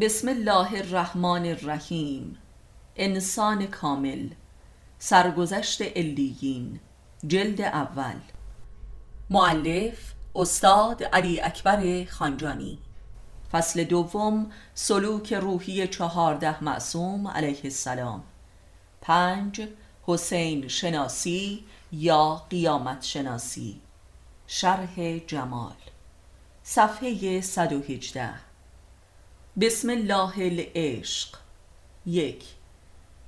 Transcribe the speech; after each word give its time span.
بسم 0.00 0.28
الله 0.28 0.78
الرحمن 0.78 1.46
الرحیم. 1.46 2.38
انسان 2.96 3.66
کامل. 3.66 4.28
سرگذشت 4.98 5.82
الیین 5.82 6.80
جلد 7.26 7.60
اول. 7.60 8.20
معلف 9.30 10.12
استاد 10.36 11.02
علی 11.02 11.40
اکبر 11.40 12.04
خانجانی. 12.04 12.78
فصل 13.52 13.84
دوم 13.84 14.52
سلوک 14.74 15.32
روحی 15.32 15.88
چهارده 15.88 16.64
معصوم 16.64 17.28
علیه 17.28 17.60
السلام. 17.64 18.22
پنج 19.00 19.68
حسین 20.02 20.68
شناسی 20.68 21.64
یا 21.92 22.42
قیامت 22.50 23.02
شناسی. 23.02 23.80
شرح 24.46 25.18
جمال. 25.18 25.76
صفحه 26.62 27.40
118 27.40 28.47
بسم 29.60 29.90
الله 29.90 30.32
العشق. 30.38 31.28
یک 32.06 32.44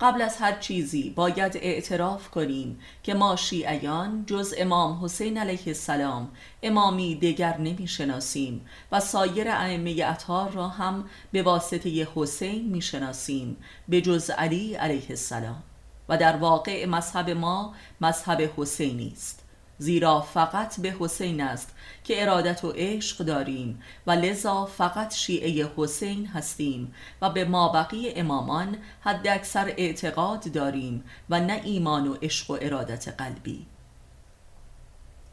قبل 0.00 0.22
از 0.22 0.36
هر 0.36 0.58
چیزی 0.58 1.10
باید 1.10 1.56
اعتراف 1.56 2.30
کنیم 2.30 2.80
که 3.02 3.14
ما 3.14 3.36
شیعیان 3.36 4.24
جز 4.26 4.54
امام 4.58 5.04
حسین 5.04 5.38
علیه 5.38 5.62
السلام 5.66 6.30
امامی 6.62 7.14
دیگر 7.14 7.58
نمی 7.58 7.88
شناسیم 7.88 8.66
و 8.92 9.00
سایر 9.00 9.48
ائمه 9.48 10.04
اطهار 10.06 10.50
را 10.50 10.68
هم 10.68 11.04
به 11.32 11.42
واسطه 11.42 12.08
حسین 12.14 12.68
می 12.68 12.82
شناسیم 12.82 13.56
به 13.88 14.00
جز 14.00 14.30
علی 14.30 14.74
علیه 14.74 15.06
السلام. 15.10 15.62
و 16.08 16.16
در 16.16 16.36
واقع 16.36 16.86
مذهب 16.86 17.30
ما 17.30 17.74
مذهب 18.00 18.52
حسینی 18.56 19.12
است. 19.16 19.39
زیرا 19.80 20.20
فقط 20.20 20.80
به 20.80 20.96
حسین 20.98 21.40
است 21.40 21.74
که 22.04 22.22
ارادت 22.22 22.64
و 22.64 22.72
عشق 22.76 23.24
داریم 23.24 23.82
و 24.06 24.10
لذا 24.10 24.64
فقط 24.66 25.14
شیعه 25.14 25.70
حسین 25.76 26.26
هستیم 26.26 26.94
و 27.22 27.30
به 27.30 27.44
مابقی 27.44 28.10
امامان 28.10 28.76
حد 29.00 29.28
اکثر 29.28 29.74
اعتقاد 29.76 30.52
داریم 30.52 31.04
و 31.30 31.40
نه 31.40 31.60
ایمان 31.64 32.08
و 32.08 32.14
عشق 32.22 32.50
و 32.50 32.58
ارادت 32.60 33.08
قلبی. 33.08 33.66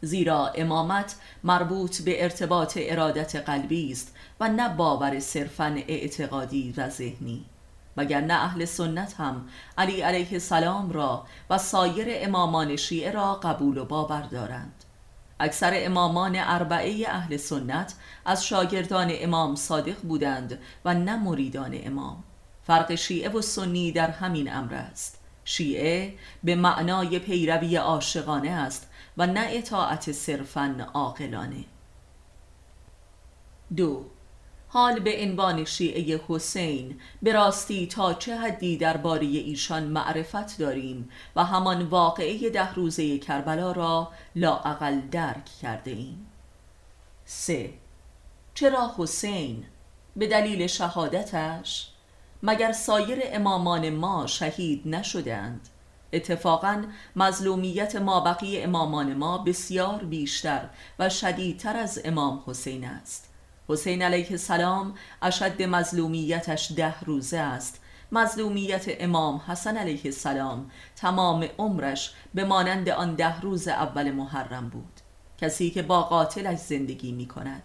زیرا 0.01 0.47
امامت 0.47 1.15
مربوط 1.43 2.01
به 2.01 2.23
ارتباط 2.23 2.77
ارادت 2.81 3.35
قلبی 3.35 3.91
است 3.91 4.15
و 4.39 4.49
نه 4.49 4.69
باور 4.69 5.19
صرفا 5.19 5.75
اعتقادی 5.87 6.73
و 6.77 6.89
ذهنی. 6.89 7.45
وگرنه 7.97 8.33
اهل 8.33 8.65
سنت 8.65 9.13
هم 9.13 9.47
علی 9.77 10.01
علیه 10.01 10.33
السلام 10.33 10.91
را 10.91 11.25
و 11.49 11.57
سایر 11.57 12.07
امامان 12.09 12.75
شیعه 12.75 13.11
را 13.11 13.35
قبول 13.35 13.77
و 13.77 13.85
باور 13.85 14.21
دارند. 14.21 14.83
اکثر 15.39 15.71
امامان 15.75 16.35
اربعه 16.35 17.09
اهل 17.09 17.37
سنت 17.37 17.93
از 18.25 18.45
شاگردان 18.45 19.11
امام 19.11 19.55
صادق 19.55 20.01
بودند 20.01 20.59
و 20.85 20.93
نه 20.93 21.15
مریدان 21.15 21.79
امام. 21.83 22.23
فرق 22.63 22.95
شیعه 22.95 23.29
و 23.29 23.41
سنی 23.41 23.91
در 23.91 24.09
همین 24.09 24.53
امر 24.53 24.73
است. 24.73 25.19
شیعه 25.45 26.13
به 26.43 26.55
معنای 26.55 27.19
پیروی 27.19 27.75
عاشقانه 27.75 28.49
است 28.49 28.89
و 29.17 29.27
نه 29.27 29.47
اطاعت 29.49 30.11
صرفا 30.11 30.85
عاقلانه. 30.93 31.65
دو 33.75 34.05
حال 34.69 34.99
به 34.99 35.23
عنوان 35.23 35.65
شیعه 35.65 36.21
حسین. 36.27 36.99
به 37.21 37.33
راستی 37.33 37.87
تا 37.87 38.13
چه 38.13 38.37
حدی 38.37 38.77
درباره 38.77 39.25
ایشان 39.25 39.83
معرفت 39.83 40.57
داریم 40.57 41.09
و 41.35 41.43
همان 41.43 41.81
واقعه 41.81 42.49
ده 42.49 42.73
روزه 42.73 43.17
کربلا 43.17 43.71
را 43.71 44.11
لااقل 44.35 45.01
درک 45.01 45.45
کرده 45.61 45.91
ایم. 45.91 46.27
سه. 47.25 47.73
چرا 48.53 48.91
حسین؟ 48.97 49.65
به 50.15 50.27
دلیل 50.27 50.67
شهادتش؟ 50.67 51.89
مگر 52.43 52.71
سایر 52.71 53.19
امامان 53.23 53.89
ما 53.89 54.27
شهید 54.27 54.81
نشدند 54.85 55.69
اتفاقا 56.13 56.83
مظلومیت 57.15 57.95
ما 57.95 58.19
بقیه 58.19 58.63
امامان 58.63 59.13
ما 59.13 59.37
بسیار 59.37 60.03
بیشتر 60.03 60.69
و 60.99 61.09
شدیدتر 61.09 61.77
از 61.77 62.01
امام 62.05 62.43
حسین 62.45 62.85
است. 62.85 63.26
حسین 63.69 64.01
علیه 64.01 64.31
السلام 64.31 64.93
اشد 65.21 65.61
مظلومیتش 65.61 66.71
ده 66.75 66.99
روزه 66.99 67.37
است. 67.37 67.81
مظلومیت 68.11 68.85
امام 68.87 69.41
حسن 69.47 69.77
علیه 69.77 70.01
السلام 70.05 70.71
تمام 70.95 71.47
عمرش 71.57 72.13
به 72.33 72.43
مانند 72.43 72.89
آن 72.89 73.15
ده 73.15 73.41
روز 73.41 73.67
اول 73.67 74.11
محرم 74.11 74.69
بود. 74.69 75.01
کسی 75.37 75.69
که 75.69 75.81
با 75.81 76.03
قاتلش 76.03 76.57
زندگی 76.59 77.11
می 77.11 77.27
کند 77.27 77.63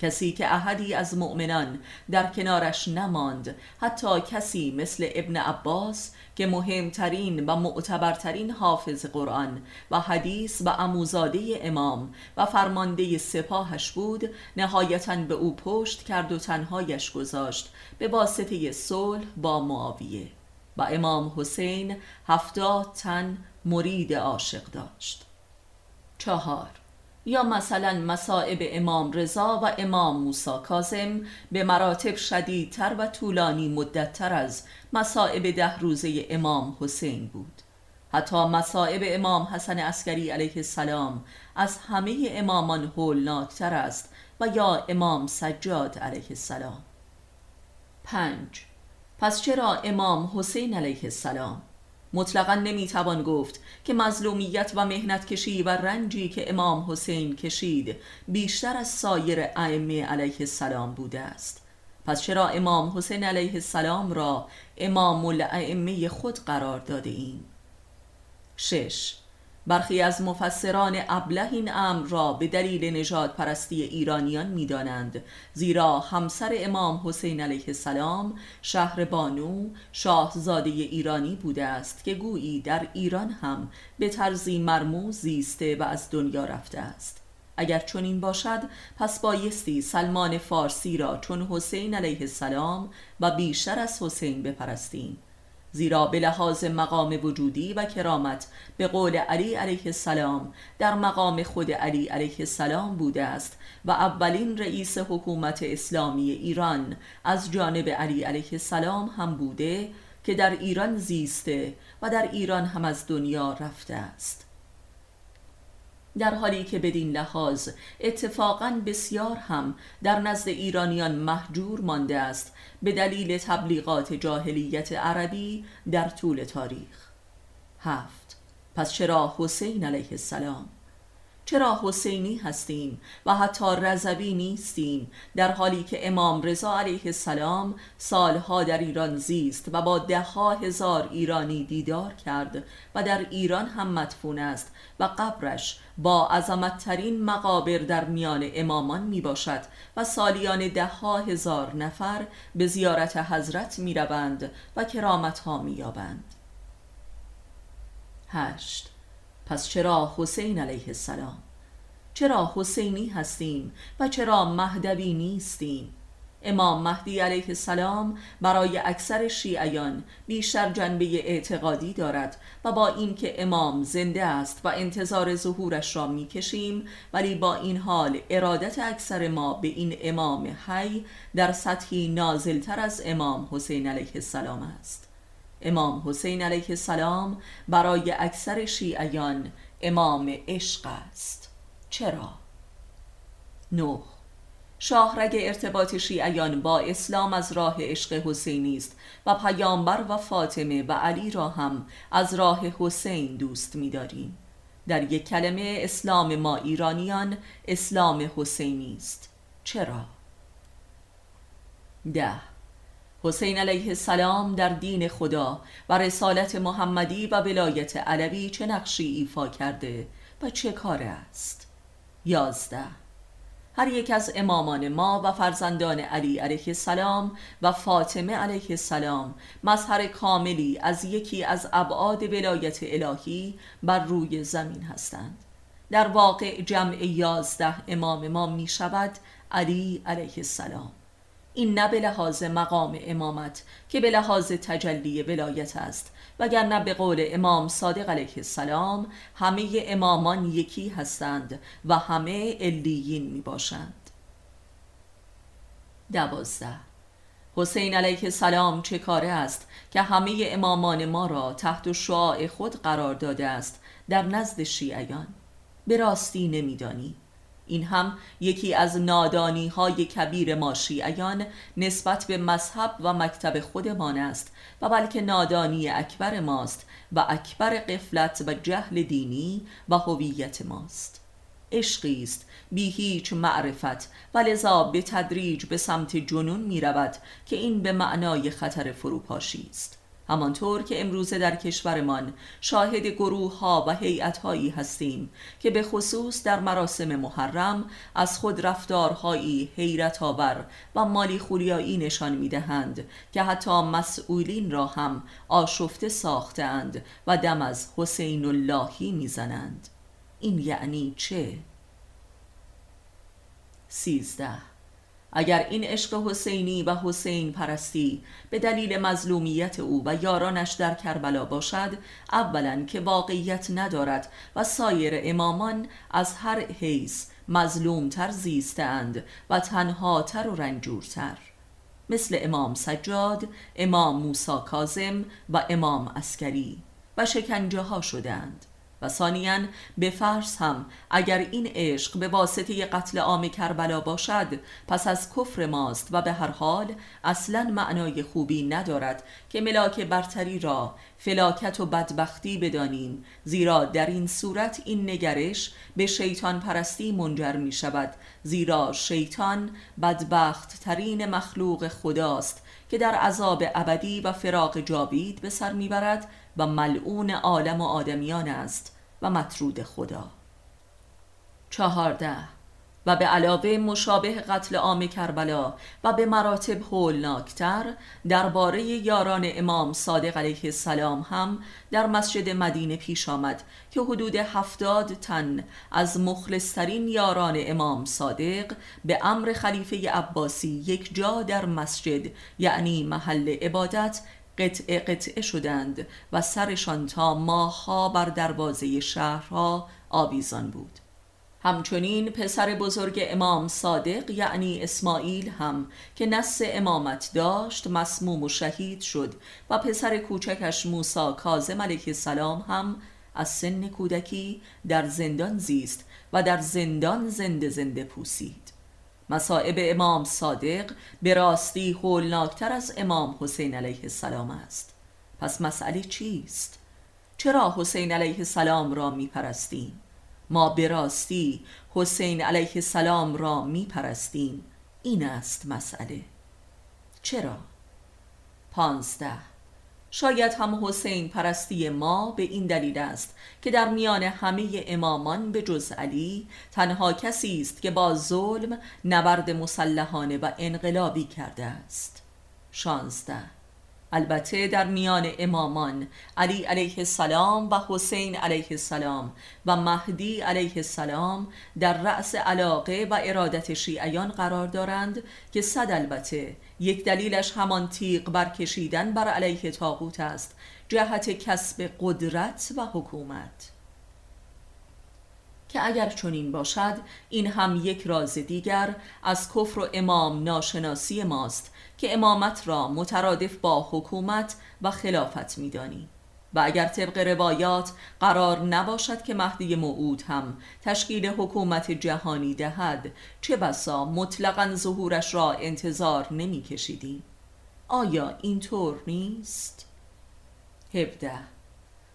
کسی 0.00 0.32
که 0.32 0.54
احدی 0.54 0.94
از 0.94 1.16
مؤمنان 1.16 1.78
در 2.10 2.26
کنارش 2.26 2.88
نماند 2.88 3.56
حتی 3.80 4.20
کسی 4.20 4.70
مثل 4.70 5.08
ابن 5.14 5.36
عباس 5.36 6.12
که 6.36 6.46
مهمترین 6.46 7.46
و 7.46 7.56
معتبرترین 7.56 8.50
حافظ 8.50 9.06
قرآن 9.06 9.62
و 9.90 10.00
حدیث 10.00 10.62
و 10.64 10.68
اموزاده 10.68 11.60
امام 11.62 12.14
و 12.36 12.46
فرمانده 12.46 13.18
سپاهش 13.18 13.90
بود 13.90 14.30
نهایتا 14.56 15.16
به 15.16 15.34
او 15.34 15.56
پشت 15.56 16.02
کرد 16.02 16.32
و 16.32 16.38
تنهایش 16.38 17.10
گذاشت 17.10 17.72
به 17.98 18.08
واسطه 18.08 18.72
صلح 18.72 19.24
با 19.36 19.60
معاویه 19.60 20.28
و 20.76 20.82
امام 20.82 21.32
حسین 21.36 21.96
هفتاد 22.26 22.92
تن 22.92 23.38
مرید 23.64 24.14
عاشق 24.14 24.64
داشت. 24.64 25.26
چهار 26.18 26.79
یا 27.24 27.42
مثلا 27.42 27.92
مصائب 27.92 28.58
امام 28.62 29.12
رضا 29.12 29.60
و 29.62 29.72
امام 29.78 30.22
موسی 30.22 30.50
کاظم 30.64 31.20
به 31.52 31.64
مراتب 31.64 32.16
شدیدتر 32.16 32.94
و 32.98 33.06
طولانی 33.06 33.68
مدتتر 33.68 34.34
از 34.34 34.64
مصائب 34.92 35.50
ده 35.56 35.78
روزه 35.78 36.26
امام 36.30 36.76
حسین 36.80 37.26
بود. 37.26 37.62
حتی 38.12 38.36
مصائب 38.36 39.02
امام 39.04 39.42
حسن 39.42 39.78
عسکری 39.78 40.30
علیه 40.30 40.52
السلام 40.56 41.24
از 41.56 41.78
همه 41.78 42.28
امامان 42.30 42.92
هولناکتر 42.96 43.74
است 43.74 44.12
و 44.40 44.46
یا 44.46 44.84
امام 44.88 45.26
سجاد 45.26 45.98
علیه 45.98 46.26
السلام. 46.30 46.82
پنج. 48.04 48.64
پس 49.18 49.42
چرا 49.42 49.74
امام 49.74 50.30
حسین 50.34 50.74
علیه 50.74 51.04
السلام؟ 51.04 51.62
مطلقا 52.12 52.54
نمی‌توان 52.54 53.22
گفت 53.22 53.60
که 53.84 53.94
مظلومیت 53.94 54.72
و 54.74 54.86
مهنت 54.86 55.26
کشی 55.26 55.62
و 55.62 55.68
رنجی 55.68 56.28
که 56.28 56.50
امام 56.50 56.90
حسین 56.90 57.36
کشید 57.36 57.96
بیشتر 58.28 58.76
از 58.76 58.88
سایر 58.88 59.40
ائمه 59.56 60.04
علیه 60.04 60.36
السلام 60.40 60.94
بوده 60.94 61.20
است 61.20 61.66
پس 62.06 62.22
چرا 62.22 62.48
امام 62.48 62.98
حسین 62.98 63.24
علیه 63.24 63.54
السلام 63.54 64.12
را 64.12 64.48
امام 64.78 65.24
الائمه 65.24 66.08
خود 66.08 66.38
قرار 66.38 66.78
داده 66.78 67.10
ایم؟ 67.10 67.44
شش 68.56 69.19
برخی 69.66 70.02
از 70.02 70.22
مفسران 70.22 70.96
ابله 71.08 71.52
این 71.52 71.74
امر 71.74 72.06
را 72.06 72.32
به 72.32 72.46
دلیل 72.46 72.96
نجات 72.96 73.36
پرستی 73.36 73.82
ایرانیان 73.82 74.46
می‌دانند 74.46 75.22
زیرا 75.54 75.98
همسر 75.98 76.50
امام 76.54 77.00
حسین 77.04 77.40
علیه 77.40 77.64
السلام 77.66 78.34
شهر 78.62 79.04
بانو 79.04 79.68
شاهزاده 79.92 80.70
ایرانی 80.70 81.36
بوده 81.36 81.64
است 81.64 82.04
که 82.04 82.14
گویی 82.14 82.60
در 82.60 82.86
ایران 82.92 83.30
هم 83.30 83.68
به 83.98 84.08
طرزی 84.08 84.58
مرموز 84.58 85.16
زیسته 85.16 85.76
و 85.76 85.82
از 85.82 86.08
دنیا 86.10 86.44
رفته 86.44 86.78
است. 86.78 87.20
اگر 87.56 87.78
چنین 87.78 88.20
باشد 88.20 88.60
پس 88.96 89.20
بایستی 89.20 89.82
سلمان 89.82 90.38
فارسی 90.38 90.96
را 90.96 91.18
چون 91.18 91.46
حسین 91.50 91.94
علیه 91.94 92.20
السلام 92.20 92.90
و 93.20 93.30
بیشتر 93.30 93.78
از 93.78 94.02
حسین 94.02 94.42
بپرستیم. 94.42 95.18
زیرا 95.72 96.06
به 96.06 96.20
لحاظ 96.20 96.64
مقام 96.64 97.18
وجودی 97.22 97.72
و 97.72 97.84
کرامت 97.84 98.46
به 98.76 98.86
قول 98.88 99.16
علی 99.16 99.54
علیه 99.54 99.80
السلام 99.86 100.52
در 100.78 100.94
مقام 100.94 101.42
خود 101.42 101.72
علی 101.72 102.06
علیه 102.06 102.34
السلام 102.38 102.96
بوده 102.96 103.24
است 103.24 103.58
و 103.84 103.90
اولین 103.90 104.58
رئیس 104.58 104.98
حکومت 104.98 105.62
اسلامی 105.62 106.30
ایران 106.30 106.96
از 107.24 107.52
جانب 107.52 107.88
علی 107.88 108.22
علیه 108.22 108.48
السلام 108.52 109.08
هم 109.16 109.34
بوده 109.36 109.90
که 110.24 110.34
در 110.34 110.50
ایران 110.50 110.96
زیسته 110.96 111.74
و 112.02 112.10
در 112.10 112.28
ایران 112.32 112.64
هم 112.64 112.84
از 112.84 113.06
دنیا 113.06 113.52
رفته 113.52 113.94
است. 113.94 114.49
در 116.18 116.34
حالی 116.34 116.64
که 116.64 116.78
بدین 116.78 117.12
لحاظ 117.12 117.68
اتفاقا 118.00 118.80
بسیار 118.86 119.36
هم 119.36 119.74
در 120.02 120.20
نزد 120.20 120.48
ایرانیان 120.48 121.14
محجور 121.14 121.80
مانده 121.80 122.18
است 122.18 122.54
به 122.82 122.92
دلیل 122.92 123.38
تبلیغات 123.38 124.12
جاهلیت 124.12 124.92
عربی 124.92 125.64
در 125.90 126.08
طول 126.08 126.44
تاریخ. 126.44 127.10
هفت. 127.80 128.36
پس 128.74 128.92
چرا 128.92 129.34
حسین 129.38 129.84
علیه 129.84 130.08
السلام؟ 130.10 130.68
چرا 131.50 131.80
حسینی 131.82 132.36
هستیم 132.36 133.00
و 133.26 133.34
حتی 133.34 133.64
رضوی 133.76 134.34
نیستیم 134.34 135.10
در 135.36 135.52
حالی 135.52 135.82
که 135.82 136.08
امام 136.08 136.42
رضا 136.42 136.78
علیه 136.78 137.00
السلام 137.04 137.74
سالها 137.98 138.64
در 138.64 138.78
ایران 138.78 139.16
زیست 139.16 139.68
و 139.72 139.82
با 139.82 139.98
ده 139.98 140.26
هزار 140.62 141.08
ایرانی 141.10 141.64
دیدار 141.64 142.12
کرد 142.12 142.64
و 142.94 143.02
در 143.02 143.26
ایران 143.30 143.66
هم 143.66 143.88
مدفون 143.88 144.38
است 144.38 144.72
و 145.00 145.04
قبرش 145.04 145.80
با 146.02 146.28
عظمتترین 146.28 147.24
مقابر 147.24 147.78
در 147.78 148.04
میان 148.04 148.50
امامان 148.54 149.02
می 149.02 149.20
باشد 149.20 149.60
و 149.96 150.04
سالیان 150.04 150.68
ده 150.68 150.86
ها 150.86 151.18
هزار 151.18 151.76
نفر 151.76 152.26
به 152.54 152.66
زیارت 152.66 153.16
حضرت 153.16 153.78
می 153.78 153.94
روند 153.94 154.50
و 154.76 154.84
کرامت 154.84 155.38
ها 155.38 155.62
می 155.62 155.72
یابند 155.72 156.24
هشت. 158.28 158.90
پس 159.46 159.68
چرا 159.68 160.14
حسین 160.16 160.58
علیه 160.58 160.84
السلام؟ 160.86 161.42
چرا 162.14 162.52
حسینی 162.54 163.06
هستیم 163.06 163.72
و 164.00 164.08
چرا 164.08 164.44
مهدوی 164.44 165.14
نیستیم؟ 165.14 165.94
امام 166.42 166.82
مهدی 166.82 167.20
علیه 167.20 167.44
السلام 167.48 168.18
برای 168.40 168.78
اکثر 168.78 169.28
شیعیان 169.28 170.04
بیشتر 170.26 170.72
جنبه 170.72 171.04
اعتقادی 171.04 171.92
دارد 171.92 172.36
و 172.64 172.72
با 172.72 172.88
اینکه 172.88 173.42
امام 173.42 173.82
زنده 173.82 174.24
است 174.24 174.60
و 174.64 174.68
انتظار 174.68 175.36
ظهورش 175.36 175.96
را 175.96 176.06
می‌کشیم 176.06 176.84
ولی 177.12 177.34
با 177.34 177.54
این 177.54 177.76
حال 177.76 178.18
ارادت 178.30 178.78
اکثر 178.78 179.28
ما 179.28 179.54
به 179.54 179.68
این 179.68 179.96
امام 180.00 180.56
حی 180.66 181.04
در 181.34 181.52
سطحی 181.52 182.08
نازلتر 182.08 182.80
از 182.80 183.02
امام 183.04 183.48
حسین 183.50 183.86
علیه 183.86 184.12
السلام 184.14 184.62
است. 184.80 185.08
امام 185.62 186.02
حسین 186.06 186.42
علیه 186.42 186.64
السلام 186.68 187.38
برای 187.68 188.14
اکثر 188.18 188.64
شیعیان 188.64 189.52
امام 189.82 190.34
عشق 190.48 190.86
است. 190.86 191.50
چرا؟ 191.90 192.28
نه. 193.72 193.98
شاهرگ 194.82 195.36
ارتباط 195.40 195.96
شیعیان 195.96 196.62
با 196.62 196.78
اسلام 196.78 197.32
از 197.32 197.52
راه 197.52 197.76
عشق 197.78 198.12
حسینی 198.12 198.76
است 198.76 198.96
و 199.26 199.34
پیامبر 199.34 200.04
و 200.08 200.16
فاطمه 200.16 200.82
و 200.82 200.92
علی 200.92 201.30
را 201.30 201.48
هم 201.48 201.86
از 202.12 202.34
راه 202.34 202.66
حسین 202.78 203.36
دوست 203.36 203.76
می‌داریم. 203.76 204.38
در 204.88 205.12
یک 205.12 205.28
کلمه 205.28 205.78
اسلام 205.80 206.36
ما 206.36 206.56
ایرانیان 206.56 207.36
اسلام 207.68 208.30
حسینی 208.36 208.96
است. 208.96 209.30
چرا؟ 209.64 210.04
ده. 212.14 212.40
حسین 213.22 213.58
علیه 213.58 213.88
السلام 213.88 214.54
در 214.54 214.68
دین 214.68 215.08
خدا 215.08 215.60
و 215.88 215.98
رسالت 215.98 216.54
محمدی 216.54 217.26
و 217.26 217.40
ولایت 217.40 217.96
علوی 217.96 218.50
چه 218.50 218.66
نقشی 218.66 219.04
ایفا 219.04 219.48
کرده 219.48 220.06
و 220.42 220.50
چه 220.50 220.72
کار 220.72 221.02
است؟ 221.02 221.66
یازده. 222.24 222.99
هر 223.80 223.88
یک 223.88 224.10
از 224.10 224.32
امامان 224.34 224.88
ما 224.88 225.20
و 225.24 225.32
فرزندان 225.32 226.00
علی 226.00 226.38
علیه 226.38 226.62
السلام 226.66 227.36
و 227.62 227.72
فاطمه 227.72 228.36
علیه 228.36 228.70
السلام 228.70 229.34
مظهر 229.64 230.06
کاملی 230.06 230.78
از 230.78 231.04
یکی 231.04 231.44
از 231.44 231.68
ابعاد 231.72 232.22
ولایت 232.22 232.78
الهی 232.82 233.58
بر 233.82 234.04
روی 234.04 234.44
زمین 234.44 234.82
هستند. 234.82 235.38
در 235.90 236.08
واقع 236.08 236.62
جمع 236.62 237.04
یازده 237.04 237.74
امام 237.88 238.28
ما 238.28 238.46
می 238.46 238.66
شود 238.66 239.10
علی 239.50 240.02
علیه 240.06 240.32
السلام. 240.36 240.92
این 241.54 241.78
نه 241.78 241.88
به 241.88 242.00
لحاظ 242.00 242.42
مقام 242.42 242.98
امامت 243.02 243.62
که 243.88 244.00
به 244.00 244.10
لحاظ 244.10 244.52
تجلی 244.52 245.22
ولایت 245.22 245.76
است. 245.76 246.12
وگرنه 246.40 246.84
به 246.84 246.94
قول 246.94 247.24
امام 247.28 247.68
صادق 247.68 248.10
علیه 248.10 248.32
السلام 248.36 249.06
همه 249.34 249.68
امامان 249.86 250.44
یکی 250.44 250.88
هستند 250.88 251.60
و 251.84 251.98
همه 251.98 252.58
علیین 252.60 253.26
می 253.30 253.40
باشند 253.40 254.10
دوازده. 256.12 256.76
حسین 257.56 257.94
علیه 257.94 258.18
السلام 258.22 258.82
چه 258.82 258.98
کاره 258.98 259.28
است 259.28 259.68
که 259.90 260.02
همه 260.02 260.42
امامان 260.46 261.04
ما 261.04 261.26
را 261.26 261.52
تحت 261.52 261.92
شعاع 261.92 262.46
خود 262.46 262.82
قرار 262.82 263.14
داده 263.14 263.46
است 263.46 263.80
در 264.08 264.22
نزد 264.22 264.62
شیعیان؟ 264.62 265.26
به 265.86 265.96
راستی 265.96 266.48
نمیدانی. 266.48 267.16
این 267.70 267.84
هم 267.84 268.18
یکی 268.40 268.74
از 268.74 268.96
نادانی 268.96 269.68
های 269.68 270.04
کبیر 270.04 270.54
ما 270.54 270.74
شیعیان 270.74 271.46
نسبت 271.76 272.24
به 272.24 272.38
مذهب 272.38 272.94
و 273.00 273.12
مکتب 273.12 273.60
خودمان 273.60 274.18
است 274.18 274.52
و 274.82 274.88
بلکه 274.88 275.20
نادانی 275.20 275.88
اکبر 275.88 276.40
ماست 276.40 276.86
و 277.12 277.26
اکبر 277.28 277.70
قفلت 277.70 278.44
و 278.46 278.54
جهل 278.54 279.02
دینی 279.02 279.66
و 279.88 279.98
هویت 279.98 280.62
ماست. 280.62 281.20
عشقی 281.72 282.22
است 282.22 282.46
بی 282.72 282.90
هیچ 282.90 283.32
معرفت 283.32 284.10
و 284.34 284.38
لذا 284.38 284.84
به 284.84 285.02
تدریج 285.02 285.66
به 285.66 285.76
سمت 285.76 286.16
جنون 286.16 286.60
می 286.60 286.80
رود 286.80 287.16
که 287.46 287.56
این 287.56 287.82
به 287.82 287.92
معنای 287.92 288.50
خطر 288.50 288.92
فروپاشی 288.92 289.66
است. 289.70 289.99
همانطور 290.30 290.82
که 290.82 291.00
امروزه 291.00 291.38
در 291.38 291.56
کشورمان 291.56 292.32
شاهد 292.60 293.06
گروه 293.06 293.58
ها 293.58 293.84
و 293.88 293.96
هیئت 293.96 294.38
هایی 294.38 294.70
هستیم 294.70 295.30
که 295.60 295.70
به 295.70 295.82
خصوص 295.82 296.42
در 296.42 296.60
مراسم 296.60 297.16
محرم 297.16 297.84
از 298.14 298.38
خود 298.38 298.66
رفتارهایی 298.66 299.72
حیرت 299.76 300.22
آور 300.22 300.66
و 300.94 301.04
مالی 301.04 301.38
خوریایی 301.38 301.98
نشان 301.98 302.36
می 302.36 302.48
دهند 302.48 303.08
که 303.32 303.42
حتی 303.42 303.82
مسئولین 303.82 304.70
را 304.70 304.86
هم 304.86 305.22
آشفته 305.48 306.08
ساختند 306.08 307.04
و 307.26 307.36
دم 307.36 307.62
از 307.62 307.88
حسین 307.96 308.44
اللهی 308.44 309.12
می‌زنند 309.12 309.88
این 310.40 310.58
یعنی 310.58 311.14
چه؟ 311.16 311.58
سیزده 313.88 314.69
اگر 315.32 315.66
این 315.70 315.84
عشق 315.84 316.26
حسینی 316.26 316.82
و 316.82 316.94
حسین 316.94 317.52
پرستی 317.52 318.24
به 318.50 318.58
دلیل 318.58 318.98
مظلومیت 318.98 319.80
او 319.80 320.02
و 320.06 320.14
یارانش 320.22 320.72
در 320.72 320.94
کربلا 320.94 321.44
باشد 321.44 321.98
اولا 322.32 322.84
که 322.86 323.00
واقعیت 323.00 323.70
ندارد 323.70 324.32
و 324.56 324.64
سایر 324.64 325.12
امامان 325.16 325.86
از 326.10 326.34
هر 326.34 326.60
حیث 326.60 327.26
مظلومتر 327.48 328.30
زیستند 328.30 329.24
و 329.50 329.60
تنهاتر 329.60 330.48
و 330.48 330.54
رنجورتر. 330.54 331.38
مثل 332.10 332.38
امام 332.40 332.74
سجاد، 332.74 333.48
امام 333.76 334.22
موسا 334.22 334.58
کازم 334.58 335.24
و 335.50 335.66
امام 335.70 336.08
اسکری 336.08 336.82
و 337.16 337.26
شکنجه 337.26 337.80
ها 337.80 338.00
شدند 338.00 338.66
و 339.02 339.08
ثانیا 339.08 339.58
به 339.98 340.10
فرض 340.10 340.56
هم 340.56 340.86
اگر 341.10 341.38
این 341.38 341.66
عشق 341.74 342.18
به 342.18 342.28
واسطه 342.28 342.86
قتل 342.86 343.18
عام 343.18 343.48
کربلا 343.48 344.00
باشد 344.00 344.46
پس 344.88 345.06
از 345.06 345.28
کفر 345.36 345.66
ماست 345.66 346.08
و 346.10 346.22
به 346.22 346.32
هر 346.32 346.50
حال 346.50 346.94
اصلا 347.24 347.70
معنای 347.74 348.22
خوبی 348.22 348.62
ندارد 348.62 349.22
که 349.50 349.60
ملاک 349.60 350.00
برتری 350.00 350.58
را 350.58 350.94
فلاکت 351.18 351.80
و 351.80 351.86
بدبختی 351.86 352.58
بدانیم 352.58 353.24
زیرا 353.44 353.84
در 353.84 354.06
این 354.06 354.26
صورت 354.26 354.82
این 354.84 355.10
نگرش 355.10 355.72
به 355.96 356.06
شیطان 356.06 356.60
پرستی 356.60 357.12
منجر 357.12 357.56
می 357.56 357.72
شود 357.72 358.14
زیرا 358.42 358.92
شیطان 358.92 359.70
بدبخت 360.02 360.80
ترین 360.80 361.26
مخلوق 361.26 361.88
خداست 361.88 362.62
که 362.90 362.98
در 362.98 363.14
عذاب 363.14 363.62
ابدی 363.74 364.20
و 364.20 364.32
فراق 364.32 364.78
جاوید 364.78 365.40
به 365.40 365.50
سر 365.50 365.72
می‌برد 365.72 366.28
و 366.56 366.66
ملعون 366.66 367.30
عالم 367.30 367.80
و 367.80 367.84
آدمیان 367.84 368.48
است 368.48 368.96
و 369.22 369.30
مطرود 369.30 369.82
خدا. 369.82 370.24
چهارده 371.70 372.36
و 373.06 373.16
به 373.16 373.26
علاوه 373.26 373.70
مشابه 373.70 374.32
قتل 374.32 374.76
عام 374.76 375.06
کربلا 375.06 375.74
و 376.04 376.12
به 376.12 376.26
مراتب 376.26 376.82
هولناکتر 376.82 377.94
درباره 378.28 378.82
یاران 378.82 379.42
امام 379.44 379.92
صادق 379.92 380.36
علیه 380.36 380.60
السلام 380.64 381.26
هم 381.30 381.58
در 381.90 382.06
مسجد 382.06 382.50
مدینه 382.50 382.96
پیش 382.96 383.28
آمد 383.28 383.62
که 383.90 384.00
حدود 384.00 384.36
هفتاد 384.36 385.14
تن 385.14 385.64
از 385.92 386.20
مخلصترین 386.20 387.08
یاران 387.08 387.54
امام 387.58 388.04
صادق 388.04 388.72
به 389.04 389.18
امر 389.22 389.52
خلیفه 389.52 390.10
عباسی 390.10 390.68
یک 390.68 391.14
جا 391.14 391.42
در 391.42 391.66
مسجد 391.66 392.30
یعنی 392.58 393.02
محل 393.02 393.48
عبادت 393.48 394.20
قطعه 394.58 394.98
قطعه 394.98 395.42
شدند 395.42 396.06
و 396.32 396.42
سرشان 396.42 397.06
تا 397.06 397.34
ماهها 397.34 398.08
بر 398.08 398.24
دروازه 398.24 399.00
شهرها 399.00 399.88
آویزان 400.10 400.70
بود. 400.70 400.98
همچنین 401.62 402.30
پسر 402.30 402.74
بزرگ 402.74 403.20
امام 403.22 403.68
صادق 403.68 404.30
یعنی 404.30 404.82
اسماعیل 404.82 405.48
هم 405.48 405.86
که 406.16 406.26
نس 406.26 406.60
امامت 406.64 407.30
داشت 407.34 407.86
مسموم 407.86 408.42
و 408.42 408.48
شهید 408.48 409.00
شد 409.00 409.34
و 409.70 409.78
پسر 409.78 410.18
کوچکش 410.18 410.86
موسا 410.86 411.32
کازم 411.32 411.82
علیه 411.82 412.02
السلام 412.06 412.64
هم 412.68 412.96
از 413.34 413.48
سن 413.48 413.88
کودکی 413.88 414.62
در 414.88 415.08
زندان 415.08 415.58
زیست 415.58 416.04
و 416.32 416.42
در 416.42 416.60
زندان 416.60 417.28
زنده 417.28 417.68
زنده 417.68 418.04
پوسید. 418.04 418.59
مصائب 419.30 419.74
امام 419.78 420.24
صادق 420.24 420.92
به 421.22 421.34
راستی 421.34 421.92
هولناکتر 421.92 422.72
از 422.72 422.94
امام 422.96 423.36
حسین 423.40 423.74
علیه 423.74 424.02
السلام 424.02 424.50
است 424.50 424.94
پس 425.40 425.60
مسئله 425.60 426.00
چیست؟ 426.00 426.78
چرا 427.36 427.74
حسین 427.76 428.12
علیه 428.12 428.38
السلام 428.38 428.94
را 428.94 429.10
می 429.10 429.26
پرستیم؟ 429.26 430.00
ما 430.50 430.68
به 430.68 430.88
راستی 430.88 431.64
حسین 431.94 432.42
علیه 432.42 432.70
السلام 432.74 433.36
را 433.36 433.64
می 433.64 433.86
پرستیم 433.86 434.64
این 435.02 435.24
است 435.24 435.66
مسئله 435.66 436.20
چرا؟ 437.22 437.56
پانزده 438.72 439.49
شاید 440.10 440.54
هم 440.54 440.84
حسین 440.84 441.28
پرستی 441.28 441.88
ما 441.88 442.30
به 442.30 442.42
این 442.42 442.66
دلیل 442.66 442.98
است 442.98 443.34
که 443.62 443.70
در 443.70 443.88
میان 443.88 444.22
همه 444.22 444.84
امامان 444.86 445.52
به 445.52 445.62
جز 445.62 445.92
علی 445.92 446.48
تنها 446.72 447.12
کسی 447.12 447.60
است 447.60 447.82
که 447.82 447.90
با 447.90 448.14
ظلم 448.14 448.78
نبرد 449.04 449.50
مسلحانه 449.50 450.38
و 450.38 450.50
انقلابی 450.58 451.24
کرده 451.24 451.64
است. 451.64 452.22
شانزده 452.72 453.59
البته 454.12 454.68
در 454.68 454.84
میان 454.84 455.26
امامان 455.38 456.06
علی 456.36 456.62
علیه 456.62 456.94
السلام 456.98 457.70
و 457.70 457.80
حسین 457.88 458.36
علیه 458.36 458.66
السلام 458.70 459.32
و 459.66 459.76
مهدی 459.76 460.40
علیه 460.40 460.72
السلام 460.76 461.48
در 461.80 462.02
رأس 462.02 462.34
علاقه 462.34 463.06
و 463.10 463.20
ارادت 463.22 463.74
شیعیان 463.74 464.28
قرار 464.28 464.66
دارند 464.66 465.22
که 465.52 465.62
صد 465.62 465.90
البته 465.90 466.56
یک 466.80 467.04
دلیلش 467.04 467.52
همان 467.52 467.88
تیغ 467.88 468.30
برکشیدن 468.30 469.12
بر 469.12 469.28
علیه 469.28 469.70
تاغوت 469.70 470.20
است 470.20 470.54
جهت 470.88 471.30
کسب 471.30 471.90
قدرت 472.00 472.72
و 472.76 472.86
حکومت. 472.86 473.70
که 475.72 475.86
اگر 475.86 476.08
چنین 476.08 476.52
باشد 476.52 476.96
این 477.28 477.46
هم 477.46 477.80
یک 477.84 478.02
راز 478.02 478.34
دیگر 478.34 478.94
از 479.22 479.48
کفر 479.48 479.80
و 479.80 479.88
امام 479.92 480.44
ناشناسی 480.44 481.22
ماست 481.22 481.72
که 482.00 482.14
امامت 482.14 482.68
را 482.68 482.88
مترادف 482.88 483.56
با 483.56 483.88
حکومت 483.90 484.56
و 484.82 484.90
خلافت 484.90 485.58
میدانی 485.58 486.08
و 486.54 486.60
اگر 486.64 486.86
طبق 486.86 487.18
روایات 487.18 487.92
قرار 488.20 488.58
نباشد 488.58 489.22
که 489.22 489.34
مهدی 489.34 489.74
موعود 489.74 490.22
هم 490.22 490.56
تشکیل 490.82 491.26
حکومت 491.26 491.90
جهانی 491.90 492.54
دهد 492.54 493.12
چه 493.40 493.56
بسا 493.56 494.04
مطلقا 494.04 494.74
ظهورش 494.74 495.34
را 495.34 495.52
انتظار 495.52 496.32
نمی 496.32 496.62
کشیدیم 496.62 497.22
آیا 497.88 498.38
اینطور 498.42 499.02
نیست؟ 499.06 499.86
هفده 500.94 501.32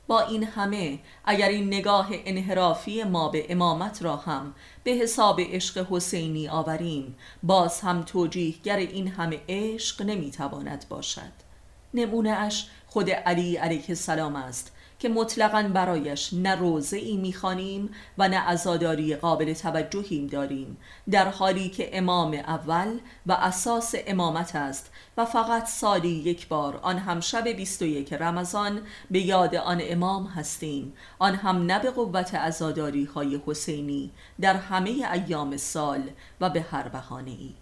با 0.08 0.20
این 0.20 0.44
همه 0.44 1.00
اگر 1.26 1.48
این 1.48 1.68
نگاه 1.68 2.08
انحرافی 2.12 3.04
ما 3.04 3.30
به 3.30 3.46
امامت 3.50 4.04
را 4.04 4.16
هم 4.16 4.54
به 4.84 4.92
حساب 4.92 5.42
عشق 5.42 5.88
حسینی 5.90 6.48
آوریم 6.48 7.16
باز 7.44 7.82
هم 7.82 8.04
توجیهگر 8.04 8.78
این 8.78 9.08
همه 9.08 9.40
عشق 9.50 10.02
نمی‌تواند 10.02 10.86
باشد. 10.90 11.46
نمونه 11.94 12.30
اش 12.30 12.68
خود 12.88 13.10
علی 13.10 13.56
علیه 13.56 13.86
السلام 13.90 14.36
است 14.36 14.72
که 15.00 15.10
مطلقا 15.10 15.72
برایش 15.74 16.34
نه 16.34 16.56
روزه 16.56 16.98
ای 16.98 17.18
می‌خوانیم 17.18 17.90
و 18.18 18.28
نه 18.28 18.50
ازاداری 18.50 19.16
قابل 19.16 19.54
توجهیم 19.54 20.28
داریم 20.28 20.78
در 21.12 21.30
حالی 21.30 21.70
که 21.70 21.98
امام 21.98 22.34
اول 22.34 23.00
و 23.26 23.32
اساس 23.32 23.96
امامت 24.08 24.56
است 24.56 24.92
و 25.18 25.26
فقط 25.26 25.68
سالی 25.68 26.10
یک 26.10 26.48
بار 26.48 26.78
آن 26.78 26.98
هم 26.98 27.20
شب 27.20 27.48
21 27.48 28.14
رمضان 28.14 28.82
به 29.12 29.20
یاد 29.20 29.56
آن 29.56 29.82
امام 29.84 30.26
هستیم. 30.26 30.94
آن 31.20 31.36
هم 31.36 31.66
نه 31.66 31.80
به 31.80 31.92
قوت 31.92 32.36
ازاداری 32.36 33.06
های 33.06 33.42
حسینی 33.46 34.12
در 34.42 34.56
همه 34.56 34.90
ایام 34.90 35.58
سال 35.58 36.10
و 36.42 36.50
به 36.50 36.62
هر 36.62 36.88
بهانه 36.88 37.32
ای 37.32 37.54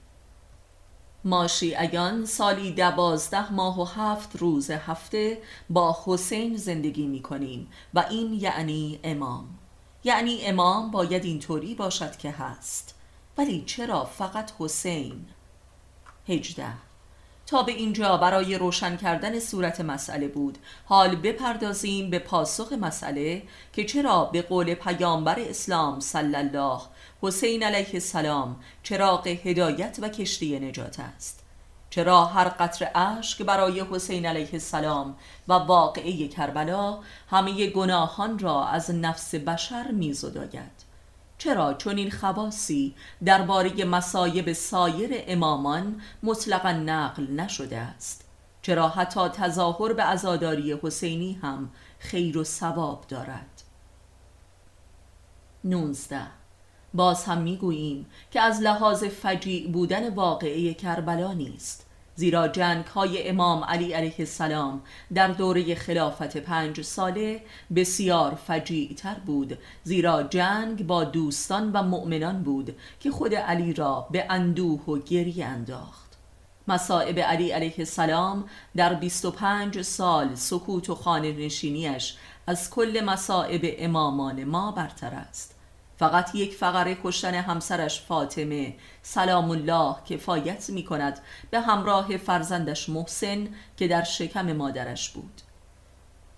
ما 1.25 1.47
شیعیان 1.47 2.25
سالی 2.25 2.71
دوازده 2.71 3.53
ماه 3.53 3.81
و 3.81 3.83
هفت 3.83 4.35
روز 4.35 4.71
هفته 4.71 5.41
با 5.69 5.97
حسین 6.05 6.57
زندگی 6.57 7.07
می 7.07 7.21
کنیم 7.21 7.67
و 7.93 8.05
این 8.09 8.33
یعنی 8.33 8.99
امام. 9.03 9.59
یعنی 10.03 10.45
امام 10.45 10.91
باید 10.91 11.25
اینطوری 11.25 11.75
باشد 11.75 12.17
که 12.17 12.31
هست. 12.31 12.95
ولی 13.37 13.63
چرا 13.65 14.05
فقط 14.05 14.51
حسین؟ 14.59 15.25
هجده. 16.27 16.73
تا 17.53 17.63
به 17.63 17.71
اینجا 17.71 18.17
برای 18.17 18.57
روشن 18.57 18.97
کردن 18.97 19.39
صورت 19.39 19.81
مسئله 19.81 20.27
بود. 20.27 20.57
حال 20.85 21.15
بپردازیم 21.15 22.09
به 22.09 22.19
پاسخ 22.19 22.73
مسئله 22.73 23.43
که 23.73 23.85
چرا 23.85 24.25
به 24.25 24.41
قول 24.41 24.73
پیامبر 24.73 25.39
اسلام 25.39 25.99
صلی 25.99 26.35
الله 26.35 26.79
حسین 27.21 27.63
علیه 27.63 27.89
السلام 27.93 28.55
چراغ 28.83 29.27
هدایت 29.27 29.97
و 30.01 30.09
کشتی 30.09 30.59
نجات 30.59 30.99
است. 30.99 31.43
چرا 31.89 32.25
هر 32.25 32.49
قطر 32.49 32.91
اشک 32.95 33.41
برای 33.41 33.83
حسین 33.91 34.25
علیه 34.25 34.49
السلام 34.53 35.15
و 35.47 35.53
واقعه 35.53 36.27
کربلا 36.27 36.99
همه 37.29 37.67
گناهان 37.67 38.39
را 38.39 38.67
از 38.67 38.91
نفس 38.91 39.35
بشر 39.35 39.91
میزداید؟ 39.91 40.92
چرا 41.43 41.73
چون 41.73 41.97
این 41.97 42.11
خواصی 42.11 42.95
درباره 43.25 43.85
مسایب 43.85 44.53
سایر 44.53 45.23
امامان 45.27 46.01
مطلقا 46.23 46.71
نقل 46.71 47.27
نشده 47.27 47.77
است؟ 47.77 48.25
چرا 48.61 48.89
حتی 48.89 49.29
تظاهر 49.29 49.93
به 49.93 50.03
عزاداری 50.03 50.79
حسینی 50.83 51.33
هم 51.33 51.69
خیر 51.99 52.37
و 52.37 52.43
ثواب 52.43 53.05
دارد؟ 53.07 53.63
19 55.63 56.21
باز 56.93 57.25
هم 57.25 57.37
می‌گوییم 57.37 58.05
که 58.31 58.41
از 58.41 58.61
لحاظ 58.61 59.03
فجیع 59.03 59.71
بودن 59.71 60.13
واقعه 60.13 60.73
کربلا 60.73 61.33
نیست. 61.33 61.85
زیرا 62.15 62.47
جنگ 62.47 62.85
های 62.85 63.27
امام 63.27 63.63
علی 63.63 63.93
علیه 63.93 64.15
السلام 64.19 64.81
در 65.13 65.27
دوره 65.27 65.75
خلافت 65.75 66.37
پنج 66.37 66.81
ساله 66.81 67.41
بسیار 67.75 68.35
فجیع 68.35 68.93
تر 68.93 69.15
بود. 69.25 69.57
زیرا 69.83 70.23
جنگ 70.23 70.87
با 70.87 71.03
دوستان 71.03 71.71
و 71.71 71.83
مؤمنان 71.83 72.43
بود 72.43 72.75
که 72.99 73.11
خود 73.11 73.35
علی 73.35 73.73
را 73.73 74.07
به 74.11 74.25
اندوه 74.29 74.85
و 74.85 74.97
گریه 74.97 75.45
انداخت. 75.45 76.17
مصائب 76.67 77.19
علی 77.19 77.51
علیه 77.51 77.75
السلام 77.77 78.45
در 78.75 78.93
25 78.93 79.81
سال 79.81 80.35
سکوت 80.35 80.89
و 80.89 80.95
خانه 80.95 81.31
نشینیش 81.31 82.15
از 82.47 82.69
کل 82.69 83.01
مصائب 83.05 83.61
امامان 83.77 84.43
ما 84.43 84.71
برتر 84.71 85.15
است. 85.15 85.55
فقط 85.97 86.35
یک 86.35 86.55
فقره 86.55 86.97
کشتن 87.03 87.33
همسرش 87.33 88.01
فاطمه. 88.01 88.75
سلام 89.01 89.51
الله 89.51 89.95
کفایت 90.05 90.69
می 90.69 90.83
کند 90.83 91.19
به 91.51 91.59
همراه 91.61 92.17
فرزندش 92.17 92.89
محسن 92.89 93.47
که 93.77 93.87
در 93.87 94.03
شکم 94.03 94.53
مادرش 94.53 95.09
بود. 95.09 95.41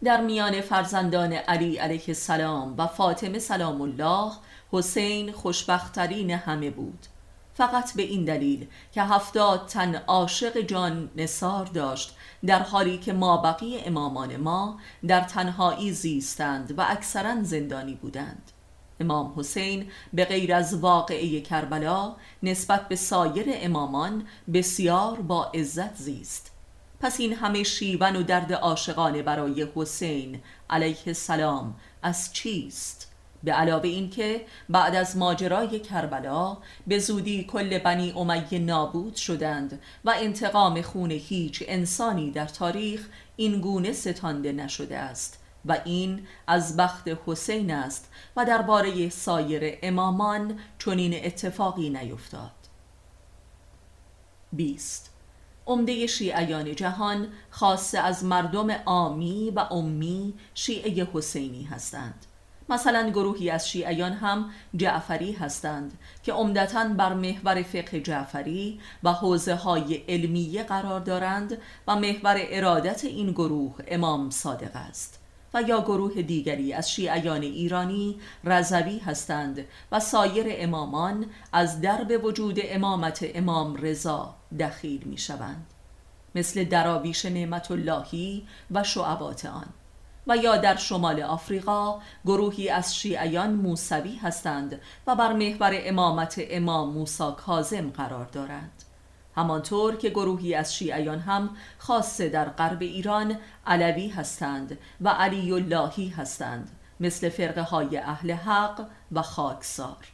در 0.03 0.21
میان 0.21 0.61
فرزندان 0.61 1.33
علی 1.33 1.77
علیه 1.77 2.03
السلام 2.07 2.75
و 2.77 2.87
فاطمه 2.87 3.39
سلام 3.39 3.81
الله 3.81 4.31
حسین 4.71 5.31
خوشبختترین 5.31 6.31
همه 6.31 6.69
بود. 6.69 7.05
فقط 7.53 7.93
به 7.95 8.03
این 8.03 8.25
دلیل 8.25 8.67
که 8.91 9.03
هفتاد 9.03 9.65
تن 9.65 9.95
عاشق 9.95 10.61
جان 10.61 11.09
نصار 11.15 11.65
داشت 11.65 12.15
در 12.45 12.59
حالی 12.59 12.97
که 12.97 13.13
ما 13.13 13.37
بقیه 13.37 13.81
امامان 13.85 14.37
ما 14.37 14.79
در 15.07 15.21
تنهایی 15.21 15.91
زیستند 15.91 16.79
و 16.79 16.85
اکثرا 16.89 17.43
زندانی 17.43 17.95
بودند. 17.95 18.51
امام 18.99 19.33
حسین 19.37 19.87
به 20.13 20.25
غیر 20.25 20.53
از 20.53 20.73
واقعه 20.73 21.41
کربلا 21.41 22.15
نسبت 22.43 22.87
به 22.87 22.95
سایر 22.95 23.45
امامان 23.47 24.27
بسیار 24.53 25.21
با 25.21 25.51
عزت 25.53 25.95
زیست 25.95 26.51
پس 26.99 27.19
این 27.19 27.33
همه 27.33 27.63
شیون 27.63 28.15
و 28.15 28.23
درد 28.23 28.53
عاشقانه 28.53 29.21
برای 29.21 29.67
حسین 29.75 30.41
علیه 30.69 30.97
السلام 31.07 31.75
از 32.03 32.33
چیست؟ 32.33 33.11
به 33.43 33.51
علاوه 33.51 33.89
اینکه 33.89 34.45
بعد 34.69 34.95
از 34.95 35.17
ماجرای 35.17 35.79
کربلا 35.79 36.57
به 36.87 36.99
زودی 36.99 37.43
کل 37.43 37.77
بنی 37.77 38.11
امیه 38.11 38.59
نابود 38.59 39.15
شدند 39.15 39.79
و 40.05 40.13
انتقام 40.17 40.81
خون 40.81 41.11
هیچ 41.11 41.63
انسانی 41.67 42.31
در 42.31 42.45
تاریخ 42.45 43.07
این 43.35 43.61
گونه 43.61 43.93
ستانده 43.93 44.51
نشده 44.51 44.97
است 44.97 45.44
و 45.65 45.77
این 45.85 46.27
از 46.47 46.77
بخت 46.77 47.07
حسین 47.25 47.71
است 47.71 48.11
و 48.35 48.45
درباره 48.45 49.09
سایر 49.09 49.77
امامان 49.83 50.59
چنین 50.79 51.25
اتفاقی 51.25 51.89
نیفتاد. 51.89 52.51
20 54.53 55.11
عمده 55.67 56.07
شیعیان 56.07 56.75
جهان 56.75 57.27
خاصه 57.49 57.99
از 57.99 58.25
مردم 58.25 58.69
آمی 58.85 59.51
و 59.55 59.59
امی 59.59 60.33
شیعه 60.53 61.07
حسینی 61.13 61.63
هستند. 61.63 62.25
مثلا 62.69 63.09
گروهی 63.09 63.49
از 63.49 63.69
شیعیان 63.69 64.13
هم 64.13 64.49
جعفری 64.75 65.31
هستند 65.31 65.97
که 66.23 66.33
عمدتا 66.33 66.83
بر 66.83 67.13
محور 67.13 67.61
فقه 67.61 68.01
جعفری 68.01 68.79
و 69.03 69.13
حوزه 69.13 69.55
های 69.55 69.95
علمیه 69.95 70.63
قرار 70.63 70.99
دارند 70.99 71.57
و 71.87 71.95
محور 71.95 72.37
ارادت 72.39 73.05
این 73.05 73.31
گروه 73.31 73.75
امام 73.87 74.29
صادق 74.29 74.75
است. 74.75 75.24
و 75.55 75.61
یا 75.61 75.81
گروه 75.81 76.21
دیگری 76.21 76.73
از 76.73 76.91
شیعیان 76.91 77.41
ایرانی 77.41 78.19
رضوی 78.43 78.97
هستند 78.97 79.65
و 79.91 79.99
سایر 79.99 80.45
امامان 80.49 81.25
از 81.53 81.81
درب 81.81 82.23
وجود 82.23 82.59
امامت 82.63 83.25
امام 83.35 83.75
رضا 83.75 84.35
دخیل 84.59 85.03
می 85.03 85.17
شوند. 85.17 85.65
مثل 86.35 86.63
دراویش 86.63 87.25
نعمت 87.25 87.71
اللهی 87.71 88.47
و 88.71 88.83
شعبات 88.83 89.45
آن. 89.45 89.67
و 90.27 90.37
یا 90.37 90.57
در 90.57 90.75
شمال 90.75 91.21
آفریقا 91.21 91.99
گروهی 92.25 92.69
از 92.69 92.95
شیعیان 92.95 93.53
موسوی 93.53 94.15
هستند 94.15 94.81
و 95.07 95.15
بر 95.15 95.33
محور 95.33 95.71
امامت 95.73 96.41
امام 96.49 96.93
موسی 96.93 97.31
کاظم 97.37 97.89
قرار 97.89 98.25
دارند. 98.25 98.84
همانطور 99.35 99.95
که 99.95 100.09
گروهی 100.09 100.55
از 100.55 100.75
شیعیان 100.75 101.19
هم 101.19 101.49
خاصه 101.77 102.29
در 102.29 102.49
غرب 102.49 102.81
ایران 102.81 103.37
علوی 103.67 104.07
هستند 104.07 104.77
و 105.01 105.09
علی 105.09 105.51
اللهی 105.51 106.09
هستند 106.09 106.71
مثل 106.99 107.29
فرقه 107.29 107.61
های 107.61 107.97
اهل 107.97 108.31
حق 108.31 108.87
و 109.11 109.21
خاکسار. 109.21 110.07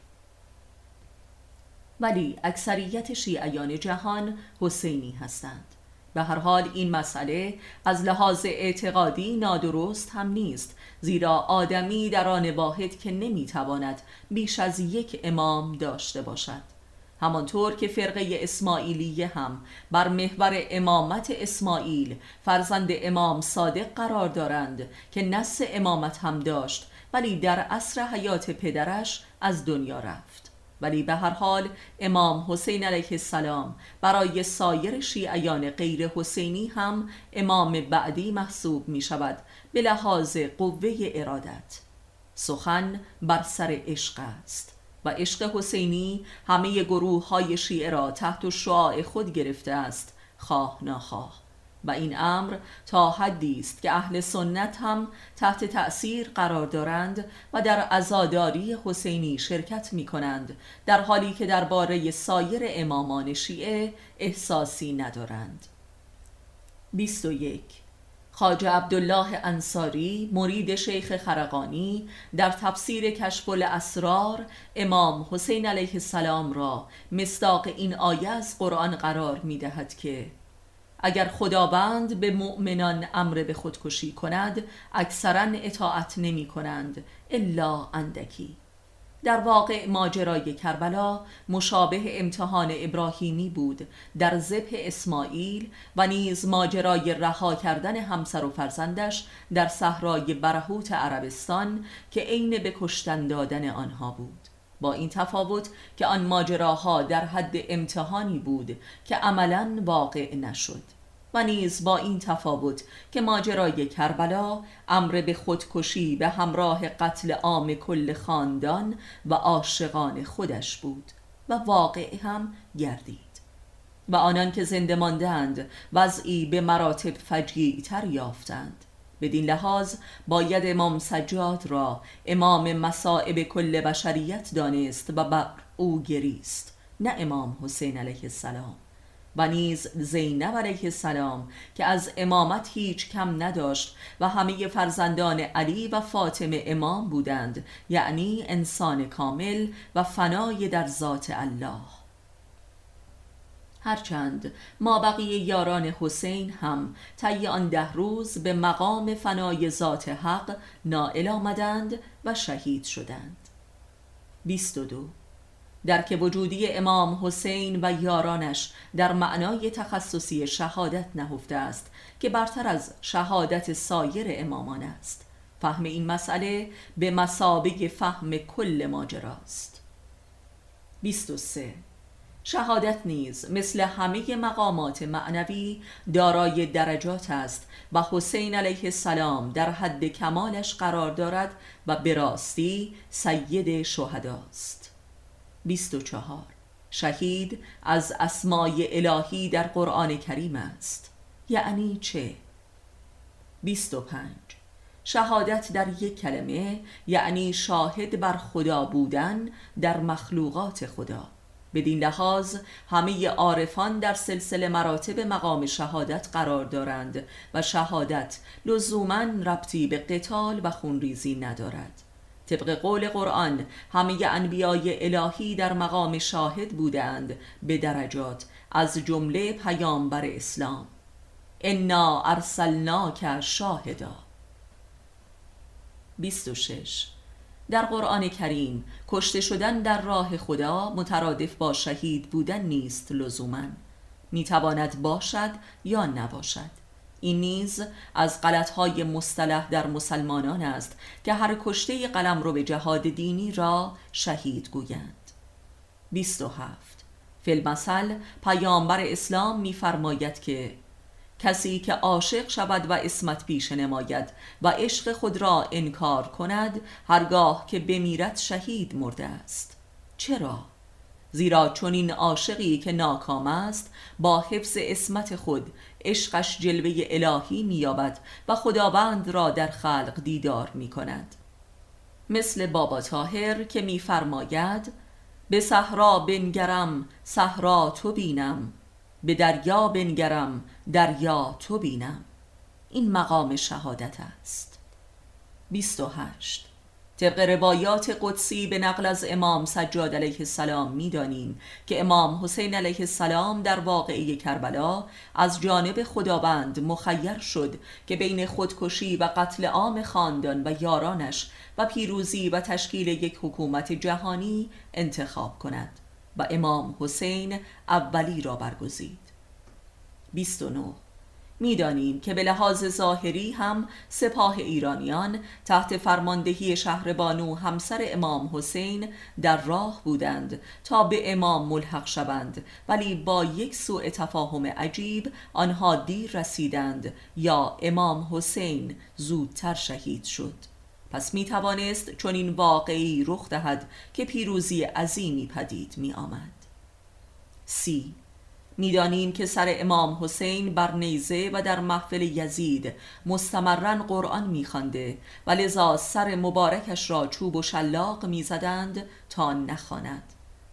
ولی 2.00 2.36
اکثریت 2.44 3.14
شیعیان 3.14 3.80
جهان 3.80 4.38
حسینی 4.62 5.12
هستند. 5.12 5.66
به 6.14 6.24
هر 6.24 6.40
حال 6.40 6.70
این 6.74 6.92
مسئله 6.92 7.54
از 7.86 8.04
لحاظ 8.04 8.46
اعتقادی 8.46 9.38
نادرست 9.38 10.10
هم 10.10 10.32
نیست 10.32 10.78
زیرا 11.02 11.38
آدمی 11.38 12.10
در 12.10 12.28
آن 12.28 12.50
واحد 12.50 13.00
که 13.00 13.12
نمی‌تواند 13.12 14.02
بیش 14.32 14.60
از 14.60 14.80
یک 14.80 15.20
امام 15.24 15.78
داشته 15.78 16.22
باشد. 16.22 16.81
همانطور 17.22 17.76
که 17.76 17.88
فرقه 17.88 18.40
اسماعیلیه 18.42 19.28
هم 19.28 19.62
بر 19.92 20.08
محور 20.08 20.64
امامت 20.70 21.32
اسماعیل 21.32 22.16
فرزند 22.46 22.90
امام 22.92 23.42
صادق 23.42 23.94
قرار 23.94 24.30
دارند 24.30 24.90
که 25.12 25.22
نس 25.22 25.62
امامت 25.74 26.18
هم 26.18 26.40
داشت 26.40 26.92
ولی 27.14 27.40
در 27.40 27.60
عصر 27.60 28.02
حیات 28.02 28.52
پدرش 28.52 29.24
از 29.42 29.66
دنیا 29.66 30.00
رفت. 30.00 30.52
ولی 30.82 31.04
به 31.04 31.16
هر 31.16 31.30
حال 31.30 31.70
امام 32.00 32.46
حسین 32.48 32.84
علیه 32.84 33.08
السلام 33.12 33.76
برای 34.02 34.44
سایر 34.44 35.00
شیعیان 35.00 35.70
غیر 35.70 36.08
حسینی 36.08 36.68
هم 36.68 37.10
امام 37.34 37.82
بعدی 37.82 38.32
محسوب 38.32 38.88
می 38.88 39.02
شود 39.02 39.38
به 39.74 39.82
لحاظ 39.82 40.38
قوه 40.38 40.96
ارادت. 41.00 41.82
سخن 42.36 43.00
بر 43.22 43.42
سر 43.42 43.82
عشق 43.88 44.20
است. 44.20 44.81
و 45.06 45.10
عشق 45.10 45.56
حسینی 45.56 46.26
همه 46.48 46.84
گروه 46.84 47.28
های 47.28 47.58
شیعه 47.58 47.90
را 47.90 48.12
تحت 48.12 48.50
شعاع 48.50 49.02
خود 49.02 49.34
گرفته 49.34 49.72
است 49.72 50.14
خواه 50.38 50.78
ناخواه 50.82 51.42
و 51.84 51.92
این 51.92 52.18
امر 52.18 52.58
تا 52.86 53.10
حدی 53.10 53.60
است 53.60 53.82
که 53.82 53.92
اهل 53.92 54.20
سنت 54.20 54.78
هم 54.78 55.08
تحت 55.36 55.66
تأثیر 55.66 56.30
قرار 56.36 56.68
دارند 56.68 57.26
و 57.54 57.62
در 57.62 57.80
عزاداری 57.80 58.78
حسینی 58.86 59.38
شرکت 59.38 59.94
می 59.94 60.06
کنند 60.06 60.58
در 60.86 61.02
حالی 61.02 61.34
که 61.34 61.46
درباره 61.46 62.12
سایر 62.12 62.62
امامان 62.66 63.34
شیعه 63.34 63.94
احساسی 64.20 64.94
ندارند. 64.94 65.68
21 66.94 67.81
خاجه 68.42 68.70
عبدالله 68.70 69.40
انصاری 69.44 70.30
مرید 70.34 70.76
شیخ 70.76 71.18
خرقانی 71.18 72.10
در 72.38 72.50
تفسیر 72.50 73.12
کشف 73.12 73.50
الاسرار 73.50 74.46
امام 74.76 75.28
حسین 75.32 75.66
علیه 75.66 75.90
السلام 75.94 76.54
را 76.54 76.88
مصداق 77.12 77.68
این 77.78 77.96
آیه 77.96 78.30
از 78.30 78.60
قرآن 78.60 78.96
قرار 78.96 79.40
می 79.40 79.58
دهد 79.58 79.96
که 79.96 80.32
اگر 81.00 81.28
خداوند 81.28 82.20
به 82.20 82.32
مؤمنان 82.32 83.08
امر 83.14 83.44
به 83.44 83.54
خودکشی 83.54 84.12
کند 84.12 84.64
اکثرا 84.94 85.42
اطاعت 85.42 86.14
نمی 86.18 86.48
کنند 86.48 87.04
الا 87.32 87.88
اندکی. 87.94 88.58
در 89.24 89.40
واقع 89.40 89.88
ماجرای 89.88 90.54
کربلا 90.54 91.20
مشابه 91.50 92.20
امتحان 92.20 92.72
ابراهیمی 92.72 93.50
بود 93.50 93.88
در 94.18 94.40
ذبح 94.40 94.70
اسماعیل 94.74 95.70
و 95.96 96.08
نیز 96.08 96.46
ماجرای 96.46 97.14
رها 97.14 97.56
کردن 97.56 97.96
همسر 97.96 98.46
و 98.46 98.50
فرزندش 98.50 99.28
در 99.54 99.68
صحرای 99.68 100.34
برهوت 100.34 100.92
عربستان 100.92 101.86
که 102.12 102.22
عین 102.22 102.64
به 102.64 102.74
کشتن 102.80 103.28
دادن 103.28 103.70
آنها 103.70 104.12
بود. 104.12 104.48
با 104.82 104.94
این 104.94 105.10
تفاوت 105.10 105.70
که 105.98 106.06
آن 106.06 106.26
ماجراها 106.26 107.02
در 107.02 107.26
حد 107.26 107.56
امتحانی 107.70 108.40
بود 108.40 108.78
که 109.06 109.16
عملا 109.16 109.82
واقع 109.86 110.36
نشد. 110.36 110.84
و 111.34 111.44
نیز 111.44 111.84
با 111.84 111.98
این 111.98 112.20
تفاوت 112.20 112.84
که 113.12 113.22
ماجرای 113.22 113.86
کربلا 113.86 114.62
امر 114.88 115.22
به 115.22 115.34
خودکشی 115.34 116.16
به 116.16 116.30
همراه 116.30 116.90
قتل 116.90 117.32
عام 117.32 117.74
کل 117.74 118.14
خاندان 118.14 118.96
و 119.26 119.34
عاشقان 119.34 120.24
خودش 120.24 120.78
بود 120.78 121.12
و 121.50 121.54
واقع 121.54 122.16
هم 122.16 122.54
گردید. 122.78 123.42
و 124.10 124.16
آنان 124.16 124.52
که 124.52 124.64
زنده 124.64 124.96
ماندند 124.96 125.70
وضعی 125.94 126.46
به 126.46 126.62
مراتب 126.62 127.14
فجیع 127.14 127.82
تر 127.82 128.06
یافتند. 128.06 128.86
بدین 129.22 129.46
لحاظ 129.46 129.96
باید 130.28 130.64
امام 130.66 131.00
سجاد 131.00 131.66
را 131.68 132.02
امام 132.26 132.74
مصائب 132.74 133.44
کل 133.44 133.82
بشریت 133.82 134.52
دانست 134.56 135.10
و 135.16 135.24
بر 135.24 135.48
او 135.78 136.02
گریست 136.02 136.78
نه 137.00 137.16
امام 137.18 137.58
حسین 137.62 137.98
علیه 137.98 138.24
السلام. 138.24 138.76
و 139.36 139.48
نیز 139.48 139.88
زینب 139.88 140.58
علیه 140.58 140.80
السلام 140.84 141.50
که 141.76 141.86
از 141.86 142.12
امامت 142.18 142.70
هیچ 142.74 143.10
کم 143.10 143.44
نداشت 143.44 143.96
و 144.20 144.30
همه 144.30 144.68
فرزندان 144.68 145.40
علی 145.40 145.88
و 145.88 146.02
فاطمه 146.02 146.64
امام 146.66 147.10
بودند 147.10 147.66
یعنی 147.90 148.44
انسان 148.48 149.10
کامل 149.10 149.68
و 149.96 150.04
فنای 150.04 150.68
در 150.68 150.88
ذات 150.88 151.32
الله. 151.36 151.82
هرچند 153.84 154.54
ما 154.80 155.00
بقیه 155.00 155.38
یاران 155.38 155.86
حسین 155.86 156.50
هم 156.50 156.96
طی 157.18 157.48
آن 157.48 157.70
ده 157.70 157.94
روز 157.94 158.38
به 158.38 158.54
مقام 158.54 159.16
فنای 159.16 159.70
ذات 159.70 160.10
حق 160.10 160.58
نائل 160.86 161.28
آمدند 161.28 162.00
و 162.26 162.34
شهید 162.34 162.84
شدند. 162.84 163.38
22 164.46 165.10
در 165.86 166.02
که 166.02 166.18
وجودی 166.18 166.68
امام 166.68 167.26
حسین 167.26 167.80
و 167.86 168.02
یارانش 168.02 168.74
در 168.96 169.14
معنای 169.14 169.70
تخصصی 169.70 170.48
شهادت 170.48 171.06
نهفته 171.16 171.56
است 171.56 171.92
که 172.20 172.30
برتر 172.30 172.68
از 172.68 172.94
شهادت 173.02 173.74
سایر 173.74 174.26
امامان 174.30 174.84
است. 174.84 175.26
فهم 175.62 175.84
این 175.84 176.06
مسئله 176.06 176.70
به 176.98 177.12
مسابق 177.12 177.88
فهم 177.88 178.38
کل 178.38 178.88
ماجراست. 178.92 179.82
23 181.02 181.74
شهادت 182.44 182.98
نیز 183.06 183.52
مثل 183.52 183.80
همه 183.80 184.36
مقامات 184.36 185.02
معنوی 185.04 185.82
دارای 186.14 186.66
درجات 186.66 187.32
است 187.32 187.68
و 187.94 188.04
حسین 188.12 188.56
علیه 188.56 188.84
السلام 188.84 189.52
در 189.52 189.72
حد 189.72 190.06
کمالش 190.06 190.76
قرار 190.76 191.12
دارد 191.12 191.52
و 191.88 191.96
به 191.96 192.14
راستی 192.14 192.94
سید 193.10 193.82
شهداست. 193.82 194.81
24 195.66 196.44
شهید 196.90 197.60
از 197.84 198.14
اسمای 198.20 199.08
الهی 199.08 199.50
در 199.50 199.64
قرآن 199.64 200.18
کریم 200.18 200.56
است. 200.56 201.14
یعنی 201.50 201.98
چه؟ 202.02 202.36
25 203.64 204.28
شهادت 205.04 205.72
در 205.74 206.04
یک 206.04 206.20
کلمه 206.20 206.80
یعنی 207.08 207.54
شاهد 207.54 208.20
بر 208.20 208.38
خدا 208.38 208.86
بودن 208.86 209.50
در 209.82 210.00
مخلوقات 210.00 210.86
خدا. 210.86 211.28
بدین 211.74 212.00
لحاظ 212.00 212.58
همه 212.90 213.30
عارفان 213.30 214.00
در 214.00 214.14
سلسله 214.14 214.70
مراتب 214.70 215.20
مقام 215.20 215.66
شهادت 215.66 216.30
قرار 216.34 216.66
دارند 216.66 217.24
و 217.54 217.62
شهادت 217.62 218.40
لزوما 218.66 219.22
ربطی 219.22 219.88
به 219.88 219.98
قتال 219.98 220.62
و 220.64 220.72
خونریزی 220.72 221.36
ندارد. 221.36 222.02
طبق 222.52 222.70
قول 222.70 223.10
قرآن 223.10 223.66
همه 223.92 224.26
انبیای 224.26 225.16
الهی 225.16 225.56
در 225.56 225.74
مقام 225.74 226.20
شاهد 226.20 226.70
بودند 226.70 227.38
به 227.64 227.78
درجات 227.78 228.46
از 228.72 228.98
جمله 228.98 229.54
پیامبر 229.54 230.26
اسلام. 230.26 230.88
انا 231.62 232.22
ارسلناک 232.22 233.42
شاهدا. 233.42 234.16
26 236.20 237.08
در 237.70 237.86
قرآن 237.86 238.28
کریم 238.30 238.86
کشته 239.08 239.42
شدن 239.42 239.82
در 239.82 240.02
راه 240.02 240.38
خدا 240.38 240.90
مترادف 240.90 241.56
با 241.56 241.74
شهید 241.74 242.30
بودن 242.30 242.62
نیست 242.62 243.12
لزوما. 243.12 243.64
می‌تواند 244.32 245.02
باشد 245.02 245.52
یا 245.84 246.06
نباشد. 246.06 246.81
این 247.22 247.40
نیز 247.40 247.84
از 248.16 248.42
غلطهای 248.42 249.04
مصطلح 249.04 249.70
در 249.70 249.88
مسلمانان 249.88 250.62
است 250.62 250.98
که 251.24 251.34
هر 251.34 251.58
کشته 251.66 252.08
قلم 252.08 252.44
رو 252.44 252.54
به 252.54 252.64
جهاد 252.64 253.02
دینی 253.02 253.52
را 253.52 253.94
شهید 254.12 254.70
گویند. 254.70 255.32
27 256.12 257.06
فیلمسل 257.42 258.16
پیامبر 258.44 259.00
اسلام 259.00 259.60
میفرماید 259.60 260.42
که 260.42 260.76
کسی 261.40 261.80
که 261.80 261.94
عاشق 261.94 262.50
شود 262.50 262.90
و 262.90 262.94
اسمت 262.94 263.46
پیش 263.46 263.72
نماید 263.72 264.30
و 264.62 264.68
عشق 264.68 265.14
خود 265.14 265.38
را 265.38 265.68
انکار 265.72 266.28
کند 266.28 266.82
هرگاه 267.08 267.66
که 267.68 267.80
بمیرد 267.80 268.38
شهید 268.38 268.96
مرده 268.96 269.26
است. 269.26 269.78
چرا؟ 270.18 270.71
زیرا 271.32 271.70
چون 271.70 271.94
این 271.94 272.12
عاشقی 272.12 272.78
که 272.78 272.92
ناکام 272.92 273.48
است 273.48 273.94
با 274.20 274.42
حفظ 274.50 274.78
اسمت 274.82 275.36
خود 275.36 275.74
عشقش 276.06 276.60
جلوه 276.60 277.08
الهی 277.10 277.64
مییابد 277.64 278.20
و 278.48 278.56
خداوند 278.56 279.30
را 279.30 279.50
در 279.50 279.68
خلق 279.68 280.22
دیدار 280.24 280.72
می 280.74 280.90
کند 280.90 281.36
مثل 282.30 282.68
بابا 282.68 283.02
تاهر 283.02 283.64
که 283.64 283.82
میفرماید 283.82 284.94
به 285.50 285.60
صحرا 285.60 286.20
بنگرم 286.20 287.06
صحرا 287.24 287.90
تو 287.90 288.12
بینم 288.12 288.74
به 289.24 289.34
دریا 289.34 289.88
بنگرم 289.88 290.64
دریا 290.94 291.56
تو 291.60 291.80
بینم. 291.80 292.24
این 292.90 293.12
مقام 293.12 293.56
شهادت 293.56 294.18
است. 294.20 294.80
28 295.72 296.71
طبق 297.22 297.40
روایات 297.40 298.18
قدسی 298.22 298.68
به 298.68 298.80
نقل 298.80 299.06
از 299.06 299.26
امام 299.30 299.66
سجاد 299.66 300.16
علیه 300.16 300.36
السلام 300.40 300.92
می‌دانیم 300.92 301.60
که 301.88 302.00
امام 302.00 302.44
حسین 302.44 302.76
علیه 302.76 302.96
السلام 303.00 303.62
در 303.62 303.80
واقعی 303.80 304.36
کربلا 304.36 305.04
از 305.36 305.62
جانب 305.62 306.04
خداوند 306.04 306.80
مخیر 306.80 307.40
شد 307.40 307.80
که 308.08 308.16
بین 308.16 308.46
خودکشی 308.46 309.18
و 309.18 309.30
قتل 309.36 309.66
عام 309.66 310.04
خاندان 310.04 310.64
و 310.68 310.76
یارانش 310.82 311.52
و 311.78 311.86
پیروزی 311.86 312.50
و 312.50 312.62
تشکیل 312.62 313.08
یک 313.08 313.40
حکومت 313.42 313.92
جهانی 313.92 314.70
انتخاب 314.94 315.60
کند 315.60 316.00
و 316.38 316.48
امام 316.52 316.96
حسین 317.00 317.60
اولی 317.90 318.42
را 318.42 318.56
برگزید. 318.56 319.20
29 320.34 320.94
می‌دانیم 321.62 322.20
که 322.20 322.34
به 322.34 322.44
لحاظ 322.44 322.86
ظاهری 322.86 323.52
هم 323.52 323.88
سپاه 324.10 324.58
ایرانیان 324.58 325.40
تحت 325.66 325.98
فرماندهی 325.98 326.76
شهر 326.76 327.14
بانو 327.14 327.56
همسر 327.56 328.00
امام 328.02 328.50
حسین 328.54 329.08
در 329.42 329.62
راه 329.62 330.02
بودند 330.04 330.60
تا 330.84 331.04
به 331.04 331.32
امام 331.32 331.68
ملحق 331.68 332.08
شوند 332.08 332.66
ولی 332.90 333.16
با 333.16 333.46
یک 333.46 333.76
سوء 333.76 334.10
تفاهم 334.10 334.66
عجیب 334.66 335.32
آنها 335.54 335.96
دیر 335.96 336.40
رسیدند 336.40 337.14
یا 337.38 337.78
امام 337.82 338.28
حسین 338.32 338.96
زودتر 339.16 339.74
شهید 339.74 340.24
شد. 340.24 340.54
پس 341.12 341.34
می 341.34 341.46
توانست 341.46 342.12
چون 342.12 342.36
این 342.36 342.50
واقعی 342.50 343.24
رخ 343.28 343.50
دهد 343.50 343.90
که 344.14 344.26
پیروزی 344.26 344.84
عظیمی 344.84 345.48
پدید 345.48 345.94
می 345.98 346.14
آمد 346.14 346.52
سی 347.66 348.14
می‌دانیم 348.82 349.32
که 349.32 349.46
سر 349.46 349.66
امام 349.70 350.18
حسین 350.22 350.76
بر 350.76 350.92
نیزه 350.92 351.50
و 351.54 351.62
در 351.62 351.80
محفل 351.80 352.22
یزید 352.22 352.94
مستمرا 353.26 354.04
قرآن 354.04 354.48
میخوانده 354.48 355.18
و 355.48 355.52
لذا 355.52 355.98
سر 355.98 356.36
مبارکش 356.36 357.10
را 357.10 357.28
چوب 357.28 357.56
و 357.56 357.62
شلاق 357.62 358.26
می‌زدند 358.26 359.06
تا 359.30 359.54
نخواند. 359.54 360.24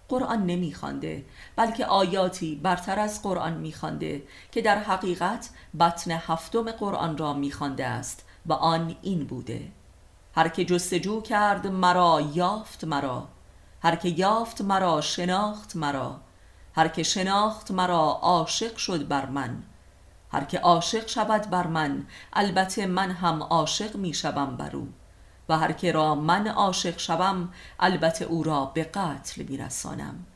قرآن 0.08 0.46
نمیخوانده 0.46 1.24
بلکه 1.56 1.86
آیاتی 1.86 2.54
برتر 2.62 2.98
از 2.98 3.22
قرآن 3.22 3.54
میخوانده 3.54 4.22
که 4.52 4.62
در 4.62 4.78
حقیقت 4.78 5.50
بطن 5.80 6.10
هفتم 6.10 6.72
قرآن 6.72 7.18
را 7.18 7.32
میخوانده 7.32 7.86
است 7.86 8.24
و 8.46 8.52
آن 8.52 8.96
این 9.02 9.24
بوده. 9.24 9.68
هر 10.34 10.48
که 10.48 10.64
جستجو 10.64 11.20
کرد 11.20 11.66
مرا 11.66 12.22
یافت 12.34 12.84
مرا. 12.84 13.28
هر 13.82 13.96
که 13.96 14.08
یافت 14.08 14.60
مرا 14.60 15.00
شناخت 15.00 15.76
مرا. 15.76 16.20
هر 16.78 16.88
که 16.88 17.02
شناخت 17.02 17.70
مرا 17.70 18.18
عاشق 18.22 18.76
شد 18.76 19.08
بر 19.08 19.26
من. 19.26 19.62
هر 20.32 20.44
که 20.44 20.58
عاشق 20.58 21.08
شود 21.08 21.50
بر 21.50 21.66
من 21.66 22.06
البته 22.32 22.86
من 22.86 23.10
هم 23.10 23.42
عاشق 23.42 23.96
می 23.96 24.14
شوم 24.14 24.56
بر 24.56 24.76
او. 24.76 24.88
و 25.48 25.58
هر 25.58 25.72
که 25.72 25.92
را 25.92 26.14
من 26.14 26.46
عاشق 26.46 26.98
شوم 26.98 27.48
البته 27.80 28.24
او 28.24 28.42
را 28.42 28.64
به 28.64 28.84
قتل 28.84 29.42
می 29.42 29.56
رسانم. 29.56 30.26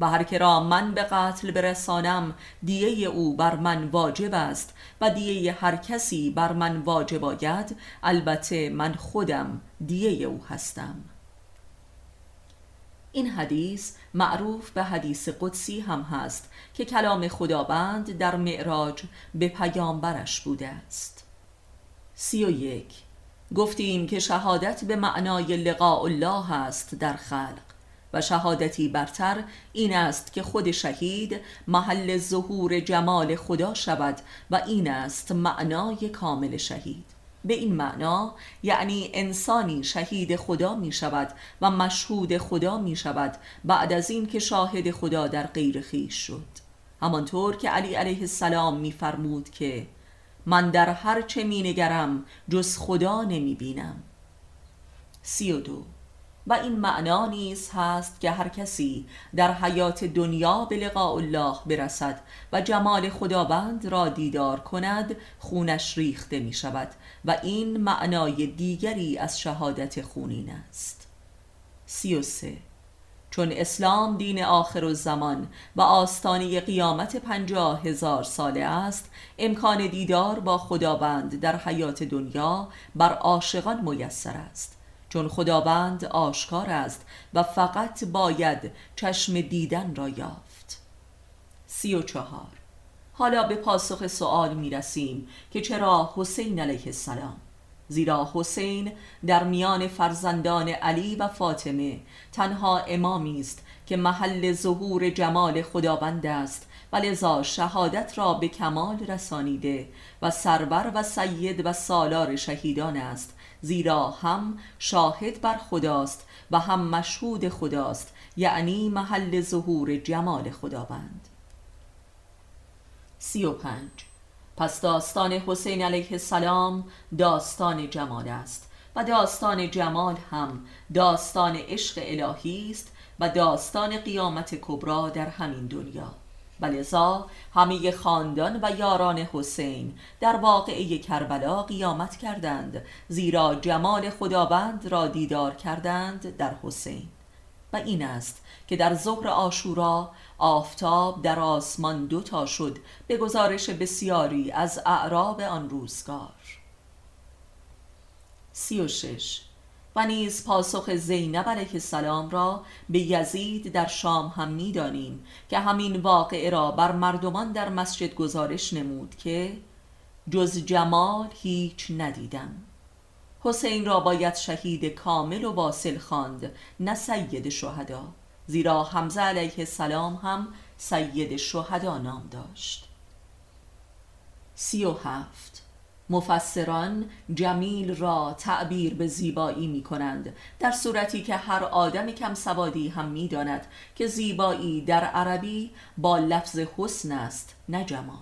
و 0.00 0.10
هر 0.10 0.22
که 0.22 0.38
را 0.38 0.60
من 0.60 0.94
به 0.94 1.02
قتل 1.02 1.50
برسانم 1.50 2.34
دیه 2.62 3.08
او 3.08 3.36
بر 3.36 3.56
من 3.56 3.84
واجب 3.84 4.34
است 4.34 4.74
و 5.00 5.10
دیه 5.10 5.52
هر 5.52 5.76
کسی 5.76 6.30
بر 6.30 6.52
من 6.52 6.76
واجب 6.76 7.24
آید 7.24 7.76
البته 8.02 8.70
من 8.70 8.94
خودم 8.94 9.60
دیه 9.86 10.26
او 10.26 10.44
هستم. 10.48 11.04
این 13.12 13.30
حدیث 13.30 13.92
معروف 14.14 14.70
به 14.70 14.82
حدیث 14.82 15.28
قدسی 15.40 15.80
هم 15.80 16.02
هست 16.02 16.50
که 16.74 16.84
کلام 16.84 17.28
خداوند 17.28 18.18
در 18.18 18.36
معراج 18.36 19.02
به 19.34 19.48
پیامبرش 19.48 20.40
بوده 20.40 20.68
است. 20.68 21.24
سی 22.14 22.44
و 22.44 22.50
یک. 22.50 22.94
گفتیم 23.54 24.06
که 24.06 24.18
شهادت 24.18 24.84
به 24.84 24.96
معنای 24.96 25.56
لقاء 25.56 26.02
الله 26.02 26.52
است 26.52 26.94
در 26.94 27.12
خلق 27.12 27.62
و 28.12 28.20
شهادتی 28.20 28.88
برتر 28.88 29.44
این 29.72 29.96
است 29.96 30.32
که 30.32 30.42
خود 30.42 30.70
شهید 30.70 31.40
محل 31.68 32.18
ظهور 32.18 32.80
جمال 32.80 33.36
خدا 33.36 33.74
شود 33.74 34.16
و 34.50 34.60
این 34.66 34.90
است 34.90 35.32
معنای 35.32 36.08
کامل 36.08 36.56
شهید. 36.56 37.13
به 37.44 37.54
این 37.54 37.74
معنا 37.74 38.34
یعنی 38.62 39.10
انسانی 39.14 39.84
شهید 39.84 40.36
خدا 40.36 40.74
می 40.74 40.92
شود 40.92 41.28
و 41.60 41.70
مشهود 41.70 42.38
خدا 42.38 42.78
می 42.78 42.96
شود 42.96 43.36
بعد 43.64 43.92
از 43.92 44.10
این 44.10 44.26
که 44.26 44.38
شاهد 44.38 44.90
خدا 44.90 45.26
در 45.26 45.46
غیر 45.46 45.80
خیش 45.80 46.14
شد. 46.14 46.46
همانطور 47.00 47.56
که 47.56 47.70
علی 47.70 47.94
علیه 47.94 48.20
السلام 48.20 48.76
می 48.76 48.92
فرمود 48.92 49.50
که 49.50 49.86
من 50.46 50.70
در 50.70 50.88
هر 50.88 51.22
چه 51.22 51.44
می 51.44 51.62
نگرم 51.62 52.24
جز 52.48 52.78
خدا 52.78 53.22
نمی 53.22 53.54
بینم. 53.54 54.02
سی 55.22 55.52
و 55.52 55.60
دو. 55.60 55.84
و 56.46 56.52
این 56.52 56.78
معنا 56.78 57.26
نیز 57.26 57.70
هست 57.70 58.20
که 58.20 58.30
هر 58.30 58.48
کسی 58.48 59.06
در 59.36 59.52
حیات 59.52 60.04
دنیا 60.04 60.64
به 60.64 60.76
لقاء 60.76 61.14
الله 61.14 61.56
برسد 61.66 62.20
و 62.52 62.60
جمال 62.60 63.08
خداوند 63.08 63.86
را 63.86 64.08
دیدار 64.08 64.60
کند 64.60 65.16
خونش 65.38 65.98
ریخته 65.98 66.40
می 66.40 66.52
شود. 66.52 66.88
و 67.24 67.36
این 67.42 67.76
معنای 67.76 68.46
دیگری 68.46 69.18
از 69.18 69.40
شهادت 69.40 70.02
خونین 70.02 70.50
است. 70.50 71.06
سی 71.86 72.14
و 72.14 72.22
سه. 72.22 72.56
چون 73.30 73.52
اسلام 73.52 74.16
دین 74.16 74.44
آخر 74.44 74.84
الزمان 74.84 75.48
و 75.76 75.80
آستانه 75.82 76.60
قیامت 76.60 77.16
پنجاه 77.16 77.82
هزار 77.82 78.22
ساله 78.22 78.64
است 78.64 79.10
امکان 79.38 79.86
دیدار 79.86 80.40
با 80.40 80.58
خداوند 80.58 81.40
در 81.40 81.56
حیات 81.56 82.02
دنیا 82.02 82.68
بر 82.94 83.12
عاشقان 83.12 83.80
میسر 83.80 84.36
است. 84.36 84.76
چون 85.08 85.28
خداوند 85.28 86.04
آشکار 86.04 86.70
است 86.70 87.06
و 87.34 87.42
فقط 87.42 88.04
باید 88.04 88.72
چشم 88.96 89.40
دیدن 89.40 89.94
را 89.94 90.08
یافت. 90.08 90.82
سی 91.66 91.94
و 91.94 92.02
چهار. 92.02 92.63
حالا 93.16 93.42
به 93.42 93.54
پاسخ 93.54 94.06
سؤال 94.06 94.54
می 94.54 94.70
رسیم 94.70 95.28
که 95.50 95.60
چرا 95.60 96.12
حسین 96.16 96.60
علیه 96.60 96.86
السلام؟ 96.86 97.36
زیرا 97.88 98.30
حسین 98.34 98.92
در 99.26 99.44
میان 99.44 99.88
فرزندان 99.88 100.68
علی 100.68 101.16
و 101.16 101.28
فاطمه 101.28 102.00
تنها 102.32 102.78
امامی 102.78 103.40
است 103.40 103.62
که 103.86 103.96
محل 103.96 104.52
ظهور 104.52 105.10
جمال 105.10 105.62
خداوند 105.62 106.26
است 106.26 106.68
و 106.92 106.96
لذا 106.96 107.42
شهادت 107.42 108.18
را 108.18 108.34
به 108.34 108.48
کمال 108.48 108.98
رسانیده 108.98 109.88
و 110.22 110.30
سرور 110.30 110.92
و 110.94 111.02
سید 111.02 111.66
و 111.66 111.72
سالار 111.72 112.36
شهیدان 112.36 112.96
است 112.96 113.36
زیرا 113.60 114.10
هم 114.10 114.58
شاهد 114.78 115.40
بر 115.40 115.56
خداست 115.56 116.26
و 116.50 116.58
هم 116.58 116.88
مشهود 116.88 117.48
خداست 117.48 118.14
یعنی 118.36 118.88
محل 118.88 119.40
ظهور 119.40 119.96
جمال 119.96 120.50
خداوند. 120.50 121.28
سی 123.24 123.44
و 123.44 123.52
پنج. 123.52 123.90
پس 124.56 124.80
داستان 124.80 125.32
حسین 125.32 125.82
علیه 125.82 126.08
السلام 126.10 126.84
داستان 127.18 127.90
جمال 127.90 128.28
است 128.28 128.70
و 128.96 129.04
داستان 129.04 129.70
جمال 129.70 130.16
هم 130.30 130.64
داستان 130.94 131.56
عشق 131.56 132.02
الهی 132.02 132.70
است 132.70 132.92
و 133.20 133.28
داستان 133.28 133.96
قیامت 133.96 134.54
کبرا 134.54 135.08
در 135.08 135.26
همین 135.26 135.66
دنیا. 135.66 136.14
ولذا 136.60 137.26
همه 137.54 137.90
خاندان 137.90 138.60
و 138.62 138.70
یاران 138.78 139.18
حسین 139.18 139.98
در 140.20 140.36
واقعه 140.36 140.98
کربلا 140.98 141.62
قیامت 141.62 142.16
کردند 142.16 142.82
زیرا 143.08 143.54
جمال 143.54 144.10
خداوند 144.10 144.86
را 144.86 145.06
دیدار 145.06 145.54
کردند 145.54 146.36
در 146.36 146.54
حسین. 146.62 147.08
و 147.74 147.76
این 147.76 148.04
است 148.04 148.42
که 148.66 148.76
در 148.76 148.94
ظهر 148.94 149.28
آشورا 149.28 150.10
آفتاب 150.38 151.22
در 151.22 151.40
آسمان 151.40 152.06
دوتا 152.06 152.46
شد 152.46 152.78
به 153.06 153.16
گزارش 153.16 153.70
بسیاری 153.70 154.50
از 154.50 154.80
اعراب 154.86 155.40
آن 155.40 155.70
روزگار. 155.70 156.60
سی 158.52 158.80
و 158.80 158.88
شش. 158.88 159.42
و 159.96 160.06
نیز 160.06 160.44
پاسخ 160.44 160.94
زینب 160.94 161.48
علیه 161.48 161.72
السلام 161.72 162.30
را 162.30 162.62
به 162.88 162.98
یزید 162.98 163.72
در 163.72 163.86
شام 163.86 164.28
هم 164.28 164.48
می‌دانیم 164.48 165.24
که 165.48 165.58
همین 165.58 165.96
واقعه 165.96 166.50
را 166.50 166.70
بر 166.70 166.92
مردمان 166.92 167.52
در 167.52 167.68
مسجد 167.68 168.14
گزارش 168.14 168.72
نمود 168.72 169.14
که 169.14 169.58
جز 170.30 170.58
جمال 170.58 171.28
هیچ 171.42 171.90
ندیدم. 171.98 172.62
حسین 173.40 173.86
را 173.86 174.00
باید 174.00 174.34
شهید 174.34 174.84
کامل 174.84 175.44
و 175.44 175.52
واصل 175.52 175.98
خواند 175.98 176.52
نه 176.80 176.94
سید 176.94 177.48
شهدا. 177.48 178.04
زیرا 178.46 178.84
حمزه 178.84 179.20
علیه 179.20 179.54
السلام 179.58 180.14
هم 180.14 180.48
سید 180.76 181.36
شهدا 181.36 181.98
نام 181.98 182.28
داشت. 182.30 182.88
سی 184.54 184.84
و 184.84 184.92
هفت. 184.92 185.62
مفسران 186.10 187.10
جمیل 187.34 187.96
را 187.96 188.36
تعبیر 188.38 188.94
به 188.94 189.06
زیبایی 189.06 189.66
می 189.66 189.82
کنند 189.82 190.36
در 190.58 190.70
صورتی 190.70 191.22
که 191.22 191.36
هر 191.36 191.64
آدم 191.64 192.10
کم 192.10 192.34
سوادی 192.34 192.88
هم 192.88 193.08
می 193.08 193.28
داند 193.28 193.66
که 193.94 194.06
زیبایی 194.06 194.80
در 194.80 195.04
عربی 195.04 195.70
با 195.98 196.18
لفظ 196.18 196.58
حسن 196.58 197.12
است 197.12 197.54
نه 197.68 197.84
جمال. 197.84 198.16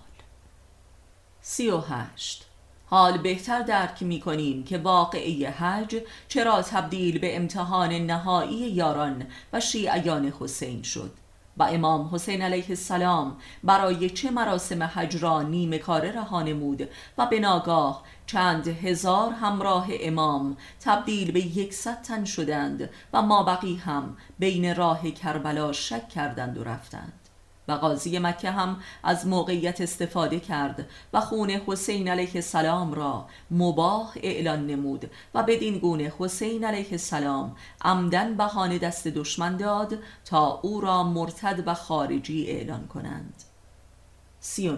سی 1.41 1.71
و 1.71 1.79
هشت. 1.79 2.52
حال 2.93 3.19
بهتر 3.19 3.63
درک 3.63 4.03
می 4.03 4.21
کنیم 4.21 4.65
که 4.65 4.79
واقعی 4.79 5.45
حج 5.45 5.97
چرا 6.29 6.63
تبدیل 6.63 7.19
به 7.19 7.37
امتحان 7.37 7.93
نهایی 7.93 8.71
یاران 8.71 9.27
و 9.53 9.61
شیعیان 9.61 10.33
حسین 10.41 10.83
شد 10.83 11.11
و 11.57 11.63
امام 11.63 12.11
حسین 12.13 12.43
علیه 12.43 12.65
السلام 12.69 13.37
برای 13.65 14.11
چه 14.11 14.31
مراسم 14.31 14.83
حج 14.83 15.17
را 15.17 15.43
نیمه 15.43 15.79
کاره 15.79 16.13
رها 16.13 16.43
نمود 16.43 16.89
و 17.19 17.27
به 17.27 17.41
ناگاه 17.41 18.03
چند 18.27 18.69
هزار 18.69 19.33
همراه 19.33 19.87
امام 19.91 20.57
تبدیل 20.81 21.31
به 21.31 21.41
یکصد 21.41 22.03
تن 22.03 22.25
شدند 22.25 22.91
و 23.13 23.23
ما 23.23 23.43
بقی 23.43 23.77
هم 23.77 24.17
بین 24.39 24.75
راه 24.75 25.11
کربلا 25.11 25.73
شک 25.73 26.09
کردند 26.09 26.59
و 26.59 26.65
رفتند. 26.65 27.22
و 27.69 27.73
قاضی 27.73 28.19
مکه 28.19 28.51
هم 28.51 28.81
از 29.03 29.27
موقعیت 29.27 29.81
استفاده 29.81 30.41
کرد 30.41 30.89
و 31.13 31.21
خون 31.21 31.51
حسین 31.51 32.09
علیه 32.09 32.31
السلام 32.35 32.95
را 32.95 33.27
مباه 33.51 34.13
اعلان 34.17 34.67
نمود 34.67 35.11
و 35.35 35.43
بدین 35.43 35.79
گونه 35.79 36.13
حسین 36.19 36.65
علیه 36.65 36.93
السلام 36.93 37.57
عمدن 37.83 38.37
بهانه 38.37 38.79
دست 38.79 39.09
دشمن 39.09 39.57
داد 39.57 39.99
تا 40.25 40.61
او 40.63 40.81
را 40.81 41.03
مرتد 41.03 41.63
و 41.67 41.75
خارجی 41.75 42.47
اعلان 42.47 42.87
کنند. 42.87 43.43
سی 44.41 44.69
و 44.69 44.77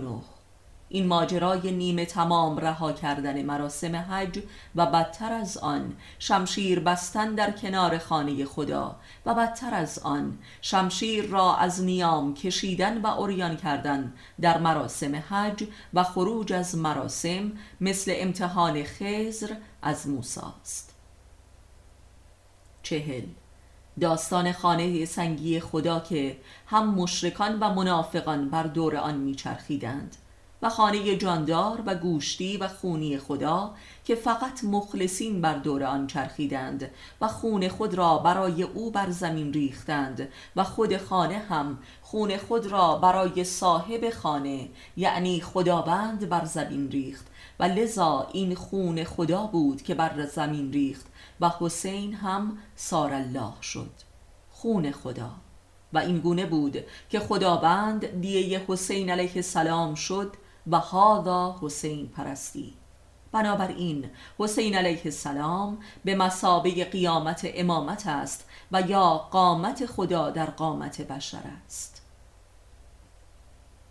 این 0.88 1.06
ماجرای 1.06 1.72
نیمه 1.72 2.06
تمام 2.06 2.58
رها 2.58 2.92
کردن 2.92 3.42
مراسم 3.42 3.96
حج 3.96 4.42
و 4.74 4.86
بدتر 4.86 5.32
از 5.32 5.58
آن 5.58 5.96
شمشیر 6.18 6.80
بستن 6.80 7.34
در 7.34 7.50
کنار 7.50 7.98
خانه 7.98 8.44
خدا 8.44 8.96
و 9.26 9.34
بدتر 9.34 9.74
از 9.74 9.98
آن 9.98 10.38
شمشیر 10.60 11.26
را 11.26 11.56
از 11.56 11.82
نیام 11.82 12.34
کشیدن 12.34 13.00
و 13.00 13.06
اوریان 13.06 13.56
کردن 13.56 14.12
در 14.40 14.58
مراسم 14.58 15.16
حج 15.30 15.64
و 15.94 16.02
خروج 16.02 16.52
از 16.52 16.78
مراسم 16.78 17.52
مثل 17.80 18.12
امتحان 18.16 18.84
خزر 18.84 19.54
از 19.82 20.08
موساست 20.08 20.94
چهل 22.82 23.24
داستان 24.00 24.52
خانه 24.52 25.04
سنگی 25.04 25.60
خدا 25.60 26.00
که 26.00 26.36
هم 26.66 26.94
مشرکان 26.94 27.58
و 27.60 27.74
منافقان 27.74 28.50
بر 28.50 28.62
دور 28.62 28.96
آن 28.96 29.14
میچرخیدند. 29.14 30.16
و 30.64 30.68
خانه 30.68 31.16
جاندار 31.16 31.82
و 31.86 31.94
گوشتی 31.94 32.56
و 32.56 32.68
خونی 32.68 33.18
خدا 33.18 33.74
که 34.04 34.14
فقط 34.14 34.64
مخلصین 34.64 35.40
بر 35.40 35.54
دور 35.54 35.84
آن 35.84 36.06
چرخیدند 36.06 36.90
و 37.20 37.28
خون 37.28 37.68
خود 37.68 37.94
را 37.94 38.18
برای 38.18 38.62
او 38.62 38.90
بر 38.90 39.10
زمین 39.10 39.52
ریختند 39.52 40.28
و 40.56 40.64
خود 40.64 40.96
خانه 40.96 41.38
هم 41.38 41.78
خون 42.02 42.36
خود 42.36 42.66
را 42.66 42.96
برای 42.96 43.44
صاحب 43.44 44.10
خانه 44.10 44.68
یعنی 44.96 45.40
خداوند 45.40 46.28
بر 46.28 46.44
زمین 46.44 46.90
ریخت. 46.90 47.26
و 47.60 47.64
لذا 47.64 48.28
این 48.32 48.54
خون 48.54 49.04
خدا 49.04 49.46
بود 49.46 49.82
که 49.82 49.94
بر 49.94 50.26
زمین 50.26 50.72
ریخت 50.72 51.06
و 51.40 51.50
حسین 51.60 52.14
هم 52.14 52.58
سار 52.76 53.12
الله 53.12 53.52
شد. 53.62 53.90
خون 54.50 54.90
خدا. 54.90 55.30
و 55.92 55.98
این 55.98 56.18
گونه 56.18 56.46
بود 56.46 56.78
که 57.10 57.20
خداوند 57.20 58.20
دیه 58.20 58.62
حسین 58.68 59.10
علیه 59.10 59.32
السلام 59.36 59.94
شد 59.94 60.36
و 60.66 60.78
هادا 60.78 61.58
حسین 61.62 62.08
پرستی. 62.08 62.74
بنابراین 63.32 64.10
حسین 64.38 64.74
علیه 64.74 65.02
السلام 65.04 65.78
به 66.04 66.14
مسابه 66.14 66.84
قیامت 66.84 67.50
امامت 67.54 68.06
است 68.06 68.46
و 68.72 68.80
یا 68.80 69.18
قامت 69.18 69.86
خدا 69.86 70.30
در 70.30 70.46
قامت 70.46 71.00
بشر 71.00 71.42
است. 71.66 72.02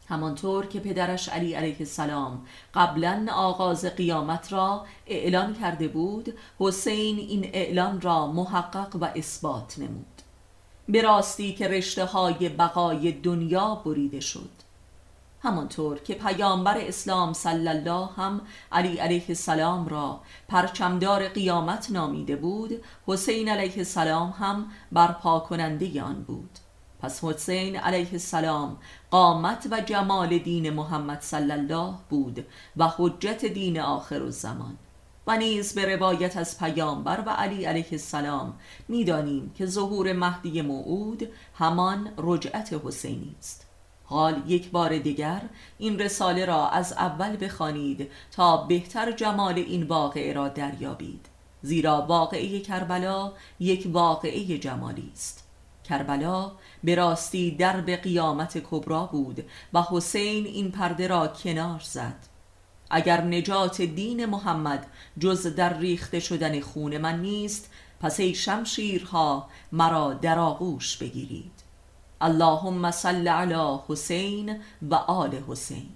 همانطور 0.07 0.65
که 0.65 0.79
پدرش 0.79 1.29
علی 1.29 1.53
علیه 1.53 1.75
السلام 1.79 2.45
قبلا 2.73 3.27
آغاز 3.33 3.86
قیامت 3.86 4.53
را 4.53 4.86
اعلان 5.07 5.53
کرده 5.53 5.88
بود 5.88 6.33
حسین 6.59 7.17
این 7.17 7.49
اعلان 7.53 8.01
را 8.01 8.27
محقق 8.27 8.95
و 8.95 9.07
اثبات 9.15 9.79
نمود. 9.79 10.05
به 10.89 11.01
راستی 11.01 11.53
که 11.53 11.67
رشته 11.67 12.05
های 12.05 12.49
بقای 12.49 13.12
دنیا 13.12 13.75
بریده 13.75 14.19
شد. 14.19 14.49
همانطور 15.43 15.99
که 15.99 16.13
پیامبر 16.13 16.77
اسلام 16.77 17.34
صلی 17.34 17.67
الله 17.67 18.10
هم 18.17 18.41
علی 18.71 18.97
علیه 18.97 19.25
السلام 19.29 19.88
را 19.88 20.21
پرچمدار 20.47 21.27
قیامت 21.27 21.91
نامیده 21.91 22.36
بود 22.36 22.84
حسین 23.08 23.49
علیه 23.49 23.77
السلام 23.77 24.29
هم 24.29 24.65
برپا 24.91 25.39
کننده 25.39 26.03
آن 26.03 26.23
بود. 26.23 26.49
پس 26.99 27.23
حسین 27.23 27.75
علیه 27.75 28.10
السلام 28.12 28.77
قامت 29.12 29.67
و 29.71 29.82
جمال 29.82 30.38
دین 30.38 30.69
محمد 30.69 31.21
صلی 31.21 31.51
الله 31.51 31.93
بود 32.10 32.45
و 32.77 32.88
حجت 32.97 33.45
دین 33.45 33.79
آخر 33.79 34.23
الزمان. 34.23 34.77
و 35.27 35.38
نیز 35.38 35.75
به 35.75 35.95
روایت 35.95 36.38
از 36.38 36.60
پیامبر 36.60 37.23
و 37.25 37.29
علی 37.29 37.65
علیه 37.65 37.88
السلام 37.91 38.53
می‌دانیم 38.88 39.51
که 39.58 39.65
ظهور 39.65 40.13
مهدی 40.13 40.62
موعود 40.62 41.29
همان 41.56 42.13
رجعت 42.17 42.73
حسینی 42.84 43.36
است. 43.39 43.62
حال 44.13 44.43
یک 44.47 44.71
بار 44.71 44.97
دیگر 44.97 45.41
این 45.78 45.99
رساله 45.99 46.45
را 46.45 46.69
از 46.69 46.93
اول 46.93 47.45
بخوانید 47.45 48.12
تا 48.32 48.58
بهتر 48.58 49.12
جمال 49.12 49.58
این 49.58 49.84
واقعه 49.84 50.34
را 50.34 50.47
دریابید. 50.47 51.26
زیرا 51.62 52.02
واقعه 52.02 52.60
کربلا 52.60 53.32
یک 53.60 53.88
واقعه 53.91 54.58
جمالی 54.58 55.10
است. 55.13 55.47
کربلا 55.84 56.52
به 56.84 56.95
راستی 56.95 57.52
درب 57.52 57.89
قیامت 57.89 58.58
کبرا 58.71 59.06
بود 59.06 59.43
و 59.73 59.84
حسین 59.89 60.45
این 60.45 60.71
پرده 60.71 61.08
را 61.08 61.28
کنار 61.28 61.80
زد. 61.80 62.28
اگر 62.89 63.21
نجات 63.21 63.82
دین 63.82 64.26
محمد 64.26 64.88
جز 65.19 65.56
در 65.56 65.78
ریخته 65.78 66.19
شدن 66.19 66.60
خون 66.62 66.97
من 66.97 67.21
نیست 67.21 67.69
پس 67.99 68.19
ای 68.19 68.36
شمشیرها 68.36 69.49
مرا 69.71 70.13
در 70.13 70.39
آغوش 70.39 70.97
بگیرید. 70.97 71.62
اللهم 72.23 72.91
صل 72.91 73.27
علی 73.27 73.79
حسین 73.88 74.62
و 74.81 74.95
آل 74.95 75.36
حسین 75.47 75.89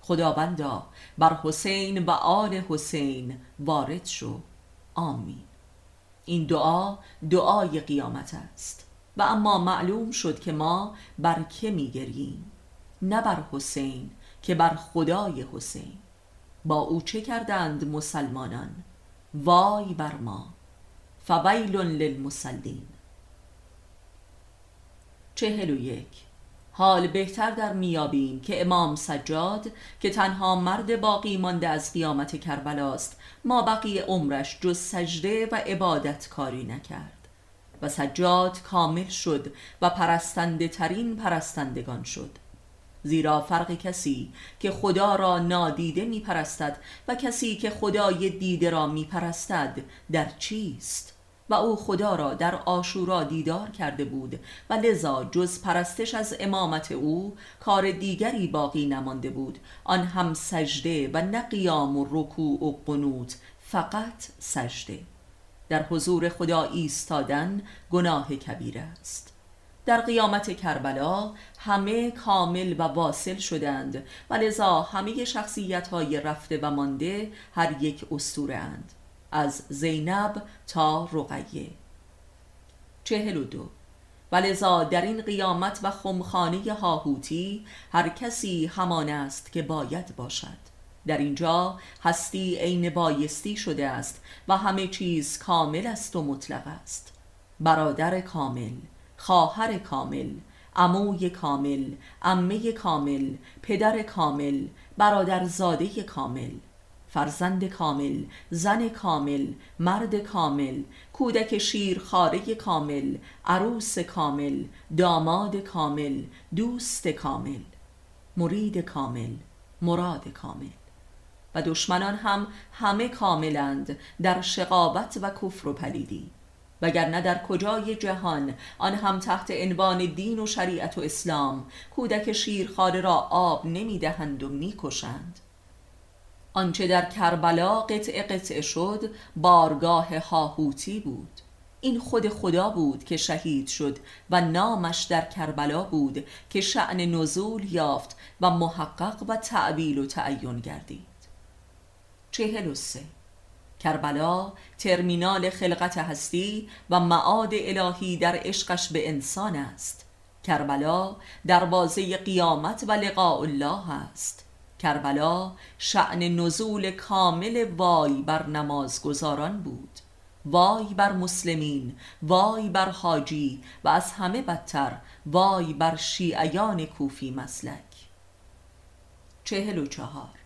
خداوندا 0.00 0.86
بر 1.18 1.38
حسین 1.42 2.04
و 2.04 2.10
آل 2.10 2.54
حسین 2.54 3.40
وارد 3.58 4.06
شو 4.06 4.40
آمین 4.94 5.44
این 6.24 6.46
دعا 6.46 6.96
دعای 7.30 7.80
قیامت 7.80 8.34
است 8.54 8.86
و 9.16 9.22
اما 9.22 9.58
معلوم 9.58 10.10
شد 10.10 10.40
که 10.40 10.52
ما 10.52 10.94
بر 11.18 11.42
که 11.42 11.70
میگریم 11.70 12.50
نه 13.02 13.20
بر 13.20 13.42
حسین 13.52 14.10
که 14.42 14.54
بر 14.54 14.74
خدای 14.74 15.46
حسین 15.52 15.98
با 16.64 16.76
او 16.76 17.00
چه 17.00 17.20
کردند 17.20 17.88
مسلمانان 17.88 18.70
وای 19.34 19.94
بر 19.94 20.14
ما 20.14 20.46
فویل 21.24 21.76
للمسلین 21.76 22.86
چهل 25.38 25.70
و 25.70 25.80
یک. 25.80 26.06
حال 26.72 27.06
بهتر 27.06 27.50
در 27.50 27.72
میابیم 27.72 28.40
که 28.40 28.60
امام 28.60 28.96
سجاد 28.96 29.70
که 30.00 30.10
تنها 30.10 30.54
مرد 30.54 31.00
باقی 31.00 31.36
مانده 31.36 31.68
از 31.68 31.92
قیامت 31.92 32.40
کربلاست 32.40 33.16
ما 33.44 33.62
بقیه 33.62 34.02
عمرش 34.02 34.58
جز 34.60 34.78
سجده 34.78 35.48
و 35.52 35.54
عبادت 35.54 36.28
کاری 36.28 36.64
نکرد. 36.64 37.28
و 37.82 37.88
سجاد 37.88 38.62
کامل 38.62 39.08
شد 39.08 39.52
و 39.82 39.90
پرستنده 39.90 40.68
ترین 40.68 41.16
پرستندگان 41.16 42.02
شد. 42.02 42.30
زیرا 43.02 43.40
فرق 43.40 43.74
کسی 43.74 44.32
که 44.60 44.70
خدا 44.70 45.16
را 45.16 45.38
نادیده 45.38 46.04
می 46.04 46.20
پرستد 46.20 46.78
و 47.08 47.14
کسی 47.14 47.56
که 47.56 47.70
خدای 47.70 48.30
دیده 48.30 48.70
را 48.70 48.86
می 48.86 49.04
پرستد 49.04 49.78
در 50.12 50.28
چیست؟ 50.38 51.17
و 51.50 51.54
او 51.54 51.76
خدا 51.76 52.14
را 52.14 52.34
در 52.34 52.54
آشورا 52.54 53.24
دیدار 53.24 53.70
کرده 53.70 54.04
بود 54.04 54.40
و 54.70 54.74
لذا 54.74 55.24
جز 55.24 55.62
پرستش 55.62 56.14
از 56.14 56.36
امامت 56.40 56.92
او 56.92 57.36
کار 57.60 57.90
دیگری 57.90 58.46
باقی 58.46 58.86
نمانده 58.86 59.30
بود. 59.30 59.58
آن 59.84 60.00
هم 60.00 60.34
سجده 60.34 61.10
و 61.14 61.22
نه 61.22 61.42
قیام 61.42 61.96
و 61.96 62.06
رکوع 62.10 62.64
و 62.64 62.72
قنوت 62.86 63.36
فقط 63.60 64.28
سجده. 64.38 64.98
در 65.68 65.82
حضور 65.82 66.28
خدا 66.28 66.62
ایستادن 66.62 67.62
گناه 67.90 68.36
کبیر 68.36 68.78
است. 68.78 69.32
در 69.86 70.00
قیامت 70.00 70.56
کربلا 70.56 71.32
همه 71.58 72.10
کامل 72.10 72.74
و 72.78 72.82
واصل 72.82 73.36
شدند 73.36 74.04
و 74.30 74.34
لذا 74.34 74.82
همه 74.82 75.24
شخصیت 75.24 75.88
های 75.88 76.20
رفته 76.20 76.58
و 76.62 76.70
مانده 76.70 77.32
هر 77.54 77.82
یک 77.82 78.04
استوره 78.12 78.56
اند 78.56 78.92
از 79.32 79.62
زینب 79.68 80.42
تا 80.66 81.08
رقیه. 81.12 81.70
چهل 83.04 83.36
و 83.36 83.44
دو. 83.44 83.68
ولذا 84.32 84.84
در 84.84 85.02
این 85.02 85.22
قیامت 85.22 85.80
و 85.82 85.90
خمخانه 85.90 86.72
هاهوتی 86.72 87.66
هر 87.92 88.08
کسی 88.08 88.66
همان 88.66 89.08
است 89.08 89.52
که 89.52 89.62
باید 89.62 90.16
باشد. 90.16 90.68
در 91.06 91.18
اینجا 91.18 91.78
هستی 92.02 92.56
عین 92.56 92.90
بایستی 92.90 93.56
شده 93.56 93.88
است 93.88 94.20
و 94.48 94.56
همه 94.56 94.88
چیز 94.88 95.38
کامل 95.38 95.86
است 95.86 96.16
و 96.16 96.22
مطلق 96.22 96.62
است. 96.66 97.12
برادر 97.60 98.20
کامل 98.20 98.74
خواهر 99.16 99.78
کامل 99.78 100.30
عموی 100.76 101.30
کامل 101.30 101.92
عمه 102.22 102.72
کامل 102.72 103.34
پدر 103.62 104.02
کامل 104.02 104.66
برادر 104.98 105.44
زاده 105.44 106.02
کامل 106.02 106.50
فرزند 107.18 107.64
کامل 107.64 108.24
زن 108.50 108.88
کامل 108.88 109.52
مرد 109.78 110.14
کامل 110.14 110.82
کودک 111.12 111.58
شیرخواره 111.58 112.54
کامل 112.54 113.16
عروس 113.44 113.98
کامل 113.98 114.64
داماد 114.96 115.56
کامل 115.56 116.22
دوست 116.56 117.08
کامل 117.08 117.60
مرید 118.36 118.78
کامل 118.78 119.30
مراد 119.82 120.28
کامل. 120.28 120.70
و 121.54 121.62
دشمنان 121.62 122.14
هم 122.14 122.46
همه 122.72 123.08
کاملند 123.08 123.98
در 124.22 124.40
شقاوت 124.40 125.18
و 125.22 125.30
کفر 125.30 125.68
و 125.68 125.72
پلیدی. 125.72 126.30
وگرنه 126.82 127.20
در 127.20 127.42
کجای 127.42 127.94
جهان 127.94 128.54
آن 128.78 128.94
هم 128.94 129.18
تحت 129.18 129.50
عنوان 129.50 129.98
دین 129.98 130.38
و 130.38 130.46
شریعت 130.46 130.98
و 130.98 131.00
اسلام 131.00 131.66
کودک 131.96 132.32
شیرخواره 132.32 133.00
را 133.00 133.14
آب 133.30 133.66
نمی‌دهند 133.66 134.42
و 134.42 134.48
می‌کشند. 134.48 135.38
آنچه 136.58 136.86
در 136.86 137.04
کربلا 137.04 137.80
قطع 137.80 138.22
قطع 138.22 138.60
شد 138.60 139.10
بارگاه 139.36 140.18
هاهوتی 140.18 141.00
بود. 141.00 141.40
این 141.80 142.00
خود 142.00 142.28
خدا 142.28 142.70
بود 142.70 143.04
که 143.04 143.16
شهید 143.16 143.68
شد 143.68 143.98
و 144.30 144.40
نامش 144.40 145.02
در 145.02 145.20
کربلا 145.20 145.82
بود 145.82 146.26
که 146.50 146.60
شعن 146.60 147.00
نزول 147.00 147.72
یافت 147.72 148.16
و 148.40 148.50
محقق 148.50 149.22
و 149.28 149.36
تعبیل 149.36 149.98
و 149.98 150.06
تعین 150.06 150.60
گردید. 150.60 151.06
چهل 152.30 152.66
و 152.70 152.74
سه. 152.74 153.00
کربلا 153.80 154.52
ترمینال 154.78 155.50
خلقت 155.50 155.98
هستی 155.98 156.68
و 156.90 157.00
معاد 157.00 157.50
الهی 157.52 158.16
در 158.16 158.40
عشقش 158.44 158.88
به 158.88 159.08
انسان 159.08 159.56
است. 159.56 160.04
کربلا 160.44 161.16
دروازه 161.46 162.16
قیامت 162.16 162.84
و 162.88 162.92
لقاء 162.92 163.40
الله 163.40 163.90
است. 163.90 164.47
کربلا 164.78 165.52
شعن 165.78 166.22
نزول 166.22 166.90
کامل 166.90 167.66
وای 167.76 168.22
بر 168.22 168.46
نمازگزاران 168.46 169.62
بود. 169.62 169.98
وای 170.44 170.94
بر 170.94 171.12
مسلمین 171.12 171.96
وای 172.22 172.68
بر 172.68 172.88
حاجی 172.88 173.62
و 173.84 173.88
از 173.88 174.12
همه 174.12 174.42
بدتر 174.42 174.98
وای 175.26 175.72
بر 175.72 175.96
شیعیان 175.96 176.86
کوفی 176.86 177.30
مسلک. 177.30 178.08
چهل 179.44 179.78
و 179.78 179.86
چهار. 179.86 180.38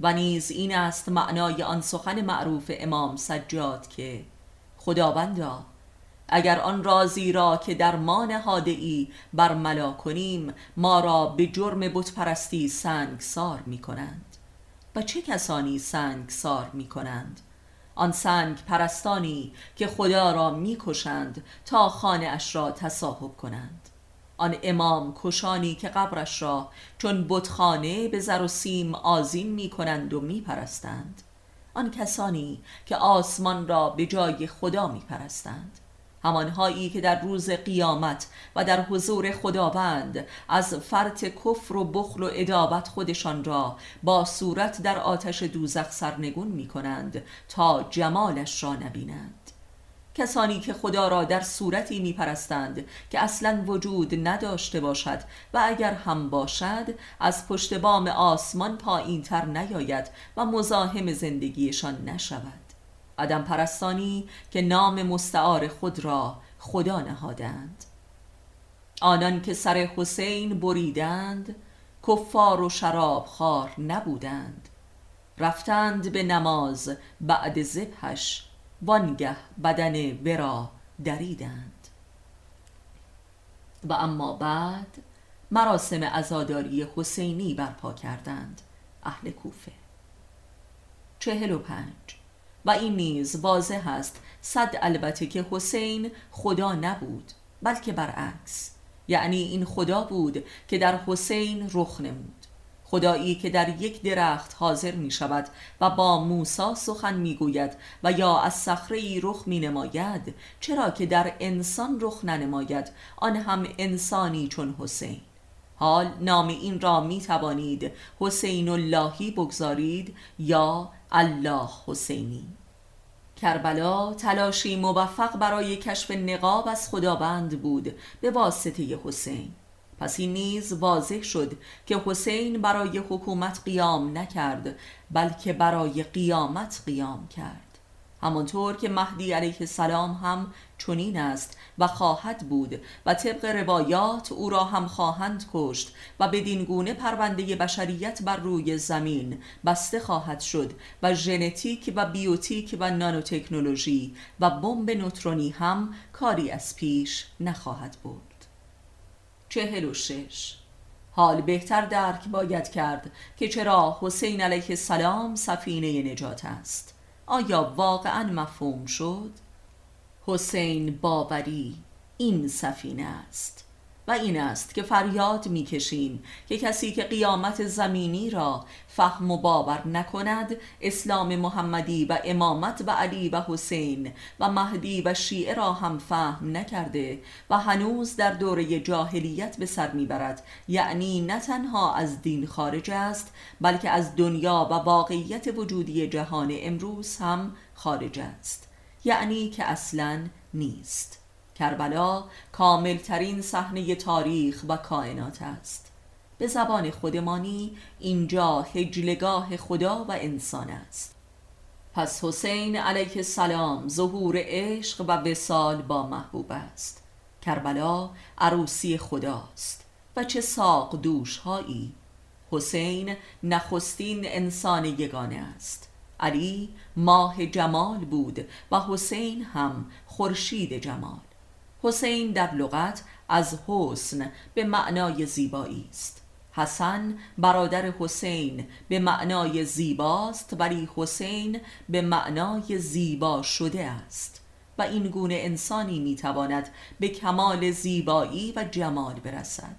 و 0.00 0.12
نیز 0.12 0.50
این 0.50 0.76
است 0.76 1.08
معنای 1.08 1.62
آن 1.62 1.80
سخن 1.80 2.20
معروف 2.20 2.70
امام 2.74 3.16
سجاد 3.16 3.88
که 3.88 4.24
خداوندا 4.78 5.64
اگر 6.28 6.60
آن 6.60 6.84
رازی 6.84 7.32
را 7.32 7.56
که 7.56 7.74
در 7.74 7.96
ما 7.96 8.24
نهاده 8.24 8.70
ای 8.70 9.08
برملا 9.32 9.92
کنیم 9.92 10.54
ما 10.76 11.00
را 11.00 11.26
به 11.26 11.46
جرم 11.46 11.80
بتپرستی 11.80 12.68
سنگسار 12.68 13.62
می 13.66 13.78
کنند 13.78 14.36
و 14.96 15.02
چه 15.02 15.22
کسانی 15.22 15.78
سنگسار 15.78 16.70
می 16.72 16.88
کنند 16.88 17.40
آن 17.94 18.12
سنگ 18.12 18.64
پرستانی 18.64 19.52
که 19.76 19.86
خدا 19.86 20.32
را 20.32 20.50
می 20.50 20.76
کشند 20.80 21.44
تا 21.64 21.88
خانه 21.88 22.26
اش 22.26 22.56
را 22.56 22.70
تصاحب 22.70 23.36
کنند. 23.36 23.88
آن 24.36 24.54
امام 24.62 25.14
کشانی 25.22 25.74
که 25.74 25.88
قبرش 25.88 26.42
را 26.42 26.68
چون 26.98 27.26
بتخانه 27.28 28.08
به 28.08 28.20
زر 28.20 28.42
و 28.42 28.48
سیم 28.48 28.94
آزین 28.94 29.52
می 29.52 29.70
کنند 29.70 30.14
و 30.14 30.20
می 30.20 30.40
پرستند 30.40 31.22
آن 31.74 31.90
کسانی 31.90 32.62
که 32.86 32.96
آسمان 32.96 33.68
را 33.68 33.90
به 33.90 34.06
جای 34.06 34.46
خدا 34.46 34.88
می 34.88 35.00
پرستند 35.00 35.78
همانهایی 36.26 36.90
که 36.90 37.00
در 37.00 37.20
روز 37.20 37.50
قیامت 37.50 38.26
و 38.56 38.64
در 38.64 38.82
حضور 38.82 39.30
خداوند 39.30 40.26
از 40.48 40.74
فرط 40.74 41.24
کفر 41.24 41.76
و 41.76 41.84
بخل 41.84 42.22
و 42.22 42.30
ادابت 42.32 42.88
خودشان 42.88 43.44
را 43.44 43.76
با 44.02 44.24
صورت 44.24 44.82
در 44.82 44.98
آتش 44.98 45.42
دوزخ 45.42 45.90
سرنگون 45.90 46.48
می 46.48 46.68
کنند 46.68 47.22
تا 47.48 47.82
جمالش 47.90 48.62
را 48.62 48.74
نبینند. 48.74 49.50
کسانی 50.14 50.60
که 50.60 50.72
خدا 50.72 51.08
را 51.08 51.24
در 51.24 51.40
صورتی 51.40 52.00
می 52.00 52.12
پرستند 52.12 52.84
که 53.10 53.20
اصلا 53.20 53.62
وجود 53.66 54.28
نداشته 54.28 54.80
باشد 54.80 55.18
و 55.54 55.60
اگر 55.64 55.94
هم 55.94 56.30
باشد 56.30 56.94
از 57.20 57.48
پشت 57.48 57.74
بام 57.74 58.08
آسمان 58.08 58.78
پایین 58.78 59.22
تر 59.22 59.44
نیاید 59.44 60.06
و 60.36 60.44
مزاحم 60.44 61.12
زندگیشان 61.12 62.04
نشود. 62.04 62.65
عدم 63.18 63.42
پرستانی 63.42 64.28
که 64.50 64.62
نام 64.62 65.02
مستعار 65.02 65.68
خود 65.68 65.98
را 65.98 66.36
خدا 66.58 67.00
نهادند. 67.00 67.84
آنان 69.00 69.42
که 69.42 69.54
سر 69.54 69.76
حسین 69.76 70.60
بریدند 70.60 71.56
کفار 72.08 72.60
و 72.60 72.68
شراب 72.68 73.26
خار 73.26 73.80
نبودند. 73.80 74.68
رفتند 75.38 76.12
به 76.12 76.22
نماز 76.22 76.96
بعد 77.20 77.62
زبهش 77.62 78.46
وانگه 78.82 79.36
بدن 79.64 80.12
برا 80.12 80.70
دریدند. 81.04 81.88
و 83.88 83.92
اما 83.92 84.32
بعد 84.32 84.96
مراسم 85.50 86.02
ازاداری 86.02 86.86
حسینی 86.96 87.54
برپا 87.54 87.92
کردند 87.92 88.60
اهل 89.02 89.30
کوفه. 89.30 89.72
چهل 91.18 91.52
و 91.52 91.58
پنج. 91.58 92.15
و 92.66 92.70
این 92.70 92.96
نیز 92.96 93.36
واضح 93.36 93.88
است 93.88 94.20
صد 94.40 94.74
البته 94.82 95.26
که 95.26 95.46
حسین 95.50 96.10
خدا 96.30 96.72
نبود 96.72 97.32
بلکه 97.62 97.92
برعکس. 97.92 98.70
یعنی 99.08 99.42
این 99.42 99.64
خدا 99.64 100.04
بود 100.04 100.44
که 100.68 100.78
در 100.78 100.98
حسین 101.06 101.70
رخ 101.74 102.00
نمود. 102.00 102.46
خدایی 102.84 103.34
که 103.34 103.50
در 103.50 103.68
یک 103.68 104.02
درخت 104.02 104.56
حاضر 104.58 104.92
می 104.92 105.10
شود 105.10 105.48
و 105.80 105.90
با 105.90 106.24
موسا 106.24 106.74
سخن 106.74 107.14
می 107.14 107.34
گوید 107.34 107.72
و 108.04 108.12
یا 108.12 108.38
از 108.38 108.54
صخره 108.54 109.20
رخ 109.22 109.42
می 109.46 109.60
نماید 109.60 110.34
چرا 110.60 110.90
که 110.90 111.06
در 111.06 111.32
انسان 111.40 111.98
رخ 112.00 112.24
ننماید 112.24 112.92
آن 113.16 113.36
هم 113.36 113.66
انسانی 113.78 114.48
چون 114.48 114.74
حسین. 114.78 115.20
حال 115.76 116.10
نام 116.20 116.48
این 116.48 116.80
را 116.80 117.00
می 117.00 117.20
توانید 117.20 117.92
حسین 118.20 118.68
اللهی 118.68 119.30
بگذارید 119.30 120.14
یا 120.38 120.90
الله 121.12 121.68
حسینی. 121.86 122.46
کربلا 123.36 124.14
تلاشی 124.14 124.76
موفق 124.76 125.38
برای 125.38 125.76
کشف 125.76 126.10
نقاب 126.10 126.68
از 126.68 126.88
خداوند 126.88 127.62
بود 127.62 127.94
به 128.20 128.30
واسطه 128.30 128.98
حسین. 129.04 129.52
پس 129.98 130.20
این 130.20 130.32
نیز 130.32 130.72
واضح 130.72 131.22
شد 131.22 131.52
که 131.86 132.02
حسین 132.06 132.62
برای 132.62 132.98
حکومت 132.98 133.60
قیام 133.64 134.18
نکرد 134.18 134.76
بلکه 135.10 135.52
برای 135.52 136.02
قیامت 136.02 136.82
قیام 136.86 137.28
کرد. 137.28 137.65
همانطور 138.26 138.76
که 138.76 138.88
مهدی 138.88 139.32
علیه 139.32 139.56
السلام 139.60 140.12
هم 140.12 140.54
چنین 140.78 141.16
است 141.16 141.58
و 141.78 141.86
خواهد 141.86 142.48
بود 142.48 142.80
و 143.06 143.14
طبق 143.14 143.44
روایات 143.44 144.32
او 144.32 144.50
را 144.50 144.64
هم 144.64 144.86
خواهند 144.86 145.44
کشت 145.52 145.94
و 146.20 146.28
بدین 146.28 146.64
گونه 146.64 146.94
پرونده 146.94 147.56
بشریت 147.56 148.22
بر 148.22 148.36
روی 148.36 148.78
زمین 148.78 149.38
بسته 149.66 150.00
خواهد 150.00 150.40
شد 150.40 150.72
و 151.02 151.14
ژنتیک 151.14 151.92
و 151.96 152.06
بیوتیک 152.06 152.76
و 152.80 152.90
نانوتکنولوژی 152.90 154.14
و 154.40 154.50
بمب 154.50 154.90
نوترونی 154.90 155.50
هم 155.50 155.94
کاری 156.12 156.50
از 156.50 156.76
پیش 156.76 157.26
نخواهد 157.40 157.96
بود 158.02 158.22
چهل 159.48 159.84
و 159.84 159.94
شش. 159.94 160.56
حال 161.10 161.40
بهتر 161.40 161.80
درک 161.80 162.28
باید 162.28 162.70
کرد 162.70 163.10
که 163.36 163.48
چرا 163.48 163.98
حسین 164.00 164.40
علیه 164.40 164.64
السلام 164.68 165.34
سفینه 165.34 166.12
نجات 166.12 166.44
است. 166.44 166.95
آیا 167.26 167.72
واقعا 167.76 168.22
مفهوم 168.32 168.86
شد؟ 168.86 169.30
حسین 170.26 170.98
باوری 170.98 171.76
این 172.18 172.48
سفینه 172.48 173.02
است 173.02 173.65
و 174.08 174.10
این 174.10 174.40
است 174.40 174.74
که 174.74 174.82
فریاد 174.82 175.48
می‌کشیم 175.48 176.22
که 176.48 176.58
کسی 176.58 176.92
که 176.92 177.02
قیامت 177.02 177.66
زمینی 177.66 178.30
را 178.30 178.64
فهم 178.88 179.30
و 179.30 179.38
باور 179.38 179.88
نکند 179.88 180.56
اسلام 180.80 181.36
محمدی 181.36 182.04
و 182.04 182.18
امامت 182.24 182.84
و 182.86 182.90
علی 182.90 183.28
و 183.28 183.40
حسین 183.40 184.12
و 184.40 184.50
مهدی 184.50 185.02
و 185.02 185.14
شیعه 185.14 185.54
را 185.54 185.72
هم 185.72 185.98
فهم 185.98 186.56
نکرده 186.56 187.22
و 187.50 187.58
هنوز 187.58 188.16
در 188.16 188.32
دوره 188.32 188.80
جاهلیت 188.80 189.56
به 189.56 189.66
سر 189.66 189.92
می‌برد. 189.92 190.42
یعنی 190.68 191.20
نه 191.20 191.40
تنها 191.40 191.94
از 191.94 192.22
دین 192.22 192.46
خارج 192.46 192.90
است 192.90 193.32
بلکه 193.60 193.90
از 193.90 194.16
دنیا 194.16 194.68
و 194.70 194.74
واقعیت 194.74 195.48
وجودی 195.56 196.06
جهان 196.06 196.52
امروز 196.60 197.16
هم 197.16 197.56
خارج 197.74 198.18
است. 198.18 198.68
یعنی 199.04 199.50
که 199.50 199.64
اصلا 199.64 200.26
نیست. 200.54 201.25
کربلا 201.58 202.24
کاملترین 202.52 203.42
صحنه 203.42 203.94
تاریخ 203.94 204.64
و 204.68 204.76
کائنات 204.76 205.42
است. 205.42 205.92
به 206.38 206.46
زبان 206.46 206.90
خودمانی 206.90 207.76
اینجا 207.98 208.62
هجلگاه 208.62 209.56
خدا 209.56 210.04
و 210.04 210.12
انسان 210.12 210.70
است. 210.70 211.14
پس 211.94 212.24
حسین 212.24 212.76
علیه 212.76 213.16
السلام 213.16 213.88
ظهور 213.88 214.36
عشق 214.38 215.00
و 215.00 215.12
وسال 215.12 215.82
با 215.82 216.06
محبوب 216.06 216.52
است. 216.52 217.02
کربلا 217.42 218.10
عروسی 218.38 218.98
خداست 218.98 219.84
و 220.16 220.24
چه 220.24 220.40
ساق 220.40 221.00
دوش 221.00 221.36
هایی 221.36 221.92
حسین 222.50 223.16
نخستین 223.42 224.20
انسان 224.24 224.84
یگانه 224.84 225.36
است. 225.56 225.88
علی 226.20 226.68
ماه 226.96 227.46
جمال 227.46 227.98
بود 227.98 228.48
و 228.72 228.80
حسین 228.80 229.42
هم 229.42 229.86
خورشید 230.06 230.72
جمال. 230.72 231.25
حسین 231.86 232.32
در 232.32 232.54
لغت 232.54 233.02
از 233.28 233.58
حسن 233.66 234.32
به 234.54 234.64
معنای 234.64 235.26
زیبایی 235.26 235.86
است. 235.90 236.22
حسن 236.52 237.18
برادر 237.38 237.90
حسین 237.98 238.66
به 238.88 238.98
معنای 238.98 239.64
زیباست 239.64 240.56
ولی 240.58 240.88
حسین 240.96 241.60
به 241.88 242.02
معنای 242.02 242.78
زیبا 242.78 243.42
شده 243.42 243.84
است. 243.84 244.40
و 244.78 244.82
این 244.82 245.08
گونه 245.08 245.34
انسانی 245.34 246.00
می‌تواند 246.00 246.68
به 247.00 247.08
کمال 247.08 247.70
زیبایی 247.70 248.52
و 248.56 248.64
جمال 248.64 249.14
برسد. 249.14 249.76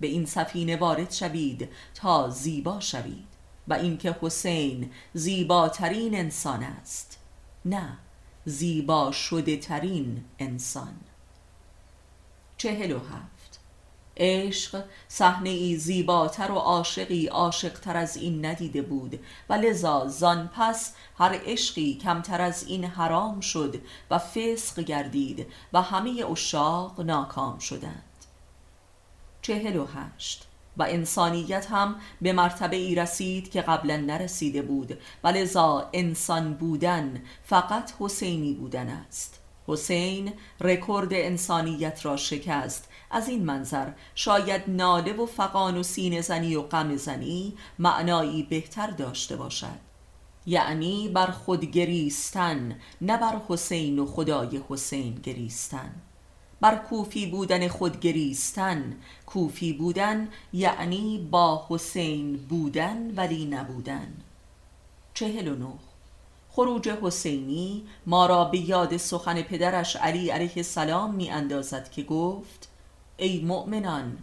به 0.00 0.06
این 0.06 0.26
سفینه 0.26 0.76
وارد 0.76 1.12
شوید 1.12 1.68
تا 1.94 2.30
زیبا 2.30 2.80
شوید. 2.80 3.26
و 3.68 3.74
اینکه 3.74 4.16
حسین 4.22 4.90
زیباترین 5.14 6.14
انسان 6.14 6.62
است. 6.62 7.18
نه 7.64 7.98
زیبا 8.44 9.12
شده 9.12 9.56
ترین 9.56 10.24
انسان. 10.38 10.94
چهل 12.56 12.92
و 12.92 12.98
هفت. 12.98 13.60
عشق 14.16 14.84
صحنه 15.08 15.50
ای 15.50 15.76
زیباتر 15.76 16.50
و 16.50 16.54
عاشقی 16.54 17.26
عاشقتر 17.26 17.96
از 17.96 18.16
این 18.16 18.44
ندیده 18.44 18.82
بود. 18.82 19.20
و 19.48 19.54
لذا 19.54 20.08
زان 20.08 20.50
پس 20.54 20.94
هر 21.18 21.40
عشقی 21.44 21.94
کمتر 21.94 22.40
از 22.40 22.64
این 22.66 22.84
حرام 22.84 23.40
شد 23.40 23.80
و 24.10 24.18
فسق 24.18 24.80
گردید 24.80 25.46
و 25.72 25.82
همه 25.82 26.24
اشاق 26.30 27.00
ناکام 27.00 27.58
شدند. 27.58 28.02
چهل 29.42 29.76
و 29.76 29.86
هشت. 29.86 30.46
و 30.76 30.82
انسانیت 30.82 31.66
هم 31.70 31.96
به 32.20 32.32
مرتبه 32.32 32.76
ای 32.76 32.94
رسید 32.94 33.50
که 33.50 33.62
قبلا 33.62 33.96
نرسیده 33.96 34.62
بود. 34.62 34.98
و 35.24 35.28
لذا 35.28 35.90
انسان 35.92 36.54
بودن 36.54 37.22
فقط 37.44 37.92
حسینی 38.00 38.54
بودن 38.54 38.88
است. 38.88 39.35
حسین 39.66 40.32
رکورد 40.60 41.08
انسانیت 41.12 42.04
را 42.04 42.16
شکست. 42.16 42.88
از 43.10 43.28
این 43.28 43.44
منظر 43.44 43.90
شاید 44.14 44.62
ناله 44.68 45.12
و 45.12 45.26
فقان 45.26 45.76
و 45.78 45.82
سینه 45.82 46.20
زنی 46.20 46.56
و 46.56 46.62
غم 46.62 46.96
زنی 46.96 47.54
معنایی 47.78 48.42
بهتر 48.42 48.86
داشته 48.86 49.36
باشد. 49.36 49.86
یعنی 50.46 51.08
بر 51.08 51.26
خود 51.26 51.64
گریستن 51.64 52.80
نه 53.00 53.16
بر 53.16 53.40
حسین 53.48 53.98
و 53.98 54.06
خدای 54.06 54.60
حسین 54.68 55.14
گریستن. 55.14 55.94
بر 56.60 56.76
کوفی 56.76 57.26
بودن 57.26 57.68
خود 57.68 58.00
گریستن 58.00 58.96
کوفی 59.26 59.72
بودن 59.72 60.28
یعنی 60.52 61.28
با 61.30 61.66
حسین 61.68 62.36
بودن 62.36 63.14
ولی 63.16 63.44
نبودن. 63.46 64.14
چهل 65.14 65.48
و 65.48 65.54
نو 65.54 65.72
خروج 66.56 66.88
حسینی 66.88 67.86
ما 68.06 68.26
را 68.26 68.44
به 68.44 68.58
یاد 68.58 68.96
سخن 68.96 69.42
پدرش 69.42 69.96
علی 69.96 70.30
علیه 70.30 70.52
السلام 70.56 71.14
می 71.14 71.30
اندازد 71.30 71.90
که 71.90 72.02
گفت 72.02 72.68
ای 73.16 73.44
مؤمنان 73.44 74.18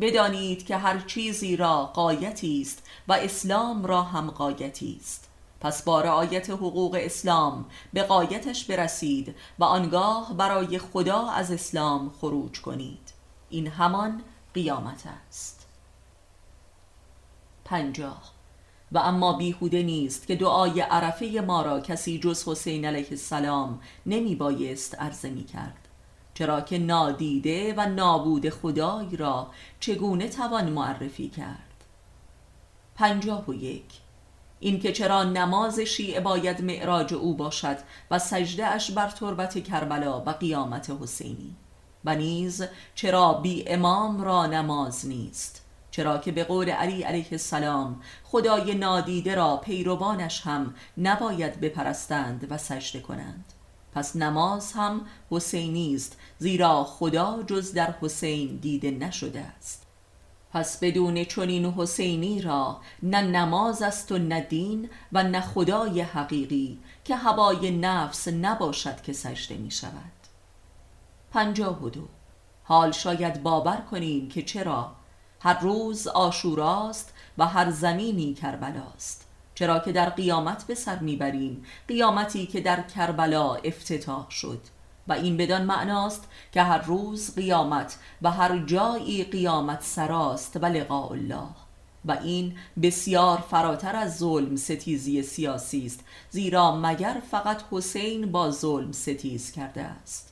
بدانید 0.00 0.66
که 0.66 0.76
هر 0.76 1.00
چیزی 1.00 1.56
را 1.56 1.84
قایتی 1.84 2.60
است 2.60 2.82
و 3.08 3.12
اسلام 3.12 3.86
را 3.86 4.02
هم 4.02 4.30
قایتی 4.30 4.98
است. 5.00 5.28
پس 5.60 5.82
با 5.82 6.00
رعایت 6.00 6.50
حقوق 6.50 6.98
اسلام 7.00 7.64
به 7.92 8.02
قایتش 8.02 8.64
برسید 8.64 9.34
و 9.58 9.64
آنگاه 9.64 10.34
برای 10.36 10.78
خدا 10.78 11.28
از 11.28 11.50
اسلام 11.50 12.10
خروج 12.20 12.60
کنید. 12.60 13.12
این 13.50 13.66
همان 13.66 14.22
قیامت 14.54 15.02
است. 15.28 15.66
پنجاه. 17.64 18.31
و 18.92 18.98
اما 18.98 19.32
بیهوده 19.32 19.82
نیست 19.82 20.26
که 20.26 20.36
دعای 20.36 20.80
عرفه 20.80 21.44
ما 21.46 21.62
را 21.62 21.80
کسی 21.80 22.18
جز 22.18 22.48
حسین 22.48 22.84
علیه 22.84 23.08
السلام 23.10 23.80
نمی 24.06 24.34
بایست 24.34 24.94
عرضه 24.94 25.30
می 25.30 25.44
کرد 25.44 25.88
چرا 26.34 26.60
که 26.60 26.78
نادیده 26.78 27.74
و 27.76 27.86
نابود 27.86 28.48
خدای 28.48 29.16
را 29.16 29.50
چگونه 29.80 30.28
توان 30.28 30.70
معرفی 30.70 31.28
کرد؟ 31.28 31.84
پنجاه 32.94 33.44
و 33.48 33.54
یک. 33.54 33.84
اینکه 34.60 34.92
چرا 34.92 35.24
نماز 35.24 35.80
شیعه 35.80 36.20
باید 36.20 36.64
معراج 36.64 37.14
او 37.14 37.34
باشد 37.36 37.76
و 38.10 38.18
سجده 38.18 38.66
اش 38.66 38.90
بر 38.90 39.08
تربت 39.08 39.64
کربلا 39.64 40.20
و 40.20 40.30
قیامت 40.30 40.90
حسینی. 41.00 41.56
و 42.04 42.14
نیز 42.14 42.64
چرا 42.94 43.32
بی 43.32 43.68
امام 43.68 44.22
را 44.22 44.46
نماز 44.46 45.06
نیست؟ 45.06 45.61
چرا 45.92 46.18
که 46.18 46.32
به 46.32 46.44
قول 46.44 46.70
علی 46.70 47.02
علیه 47.02 47.26
السلام 47.32 48.00
خدای 48.24 48.74
نادیده 48.74 49.34
را 49.34 49.56
پیروانش 49.56 50.40
هم 50.40 50.74
نباید 50.98 51.60
بپرستند 51.60 52.46
و 52.50 52.58
سجده 52.58 53.00
کنند. 53.00 53.44
پس 53.94 54.16
نماز 54.16 54.72
هم 54.72 55.00
حسینی 55.30 55.94
است 55.94 56.16
زیرا 56.38 56.84
خدا 56.84 57.42
جز 57.42 57.72
در 57.72 57.94
حسین 58.00 58.56
دیده 58.56 58.90
نشده 58.90 59.40
است. 59.40 59.86
پس 60.52 60.78
بدون 60.78 61.24
چنین 61.24 61.64
حسینی 61.72 62.42
را 62.42 62.80
نه 63.02 63.20
نماز 63.20 63.82
است 63.82 64.12
و 64.12 64.18
نه 64.18 64.40
دین 64.40 64.90
و 65.12 65.22
نه 65.22 65.40
خدای 65.40 66.00
حقیقی 66.00 66.78
که 67.04 67.16
هوای 67.16 67.70
نفس 67.70 68.28
نباشد 68.28 69.02
که 69.02 69.12
سجده 69.12 69.56
می 69.56 69.70
شود. 69.70 69.92
پنجاه 71.30 71.84
و 71.84 71.90
دو. 71.90 72.08
حال 72.64 72.92
شاید 72.92 73.42
باور 73.42 73.76
کنیم 73.90 74.28
که 74.28 74.42
چرا 74.42 74.92
هر 75.42 75.60
روز 75.60 76.06
آشوراست 76.06 77.14
و 77.38 77.46
هر 77.46 77.70
زمینی 77.70 78.34
کربلاست. 78.34 79.26
چرا 79.54 79.78
که 79.78 79.92
در 79.92 80.10
قیامت 80.10 80.66
به 80.66 80.74
سر 80.74 80.98
می‌بریم 80.98 81.64
قیامتی 81.88 82.46
که 82.46 82.60
در 82.60 82.82
کربلا 82.82 83.54
افتتاح 83.54 84.30
شد. 84.30 84.60
و 85.08 85.12
این 85.12 85.36
بدان 85.36 85.62
معناست 85.62 86.28
که 86.52 86.62
هر 86.62 86.78
روز 86.78 87.34
قیامت 87.34 87.98
و 88.22 88.30
هر 88.30 88.58
جایی 88.58 89.24
قیامت 89.24 89.82
سراست 89.82 90.56
و 90.56 90.66
لقاء 90.66 91.10
الله. 91.10 91.48
و 92.04 92.12
این 92.22 92.56
بسیار 92.82 93.38
فراتر 93.50 93.96
از 93.96 94.18
ظلم 94.18 94.56
ستیزی 94.56 95.22
سیاسی 95.22 95.86
است 95.86 96.00
زیرا 96.30 96.76
مگر 96.76 97.22
فقط 97.30 97.62
حسین 97.70 98.32
با 98.32 98.50
ظلم 98.50 98.92
ستیز 98.92 99.52
کرده 99.52 99.82
است؟ 99.82 100.31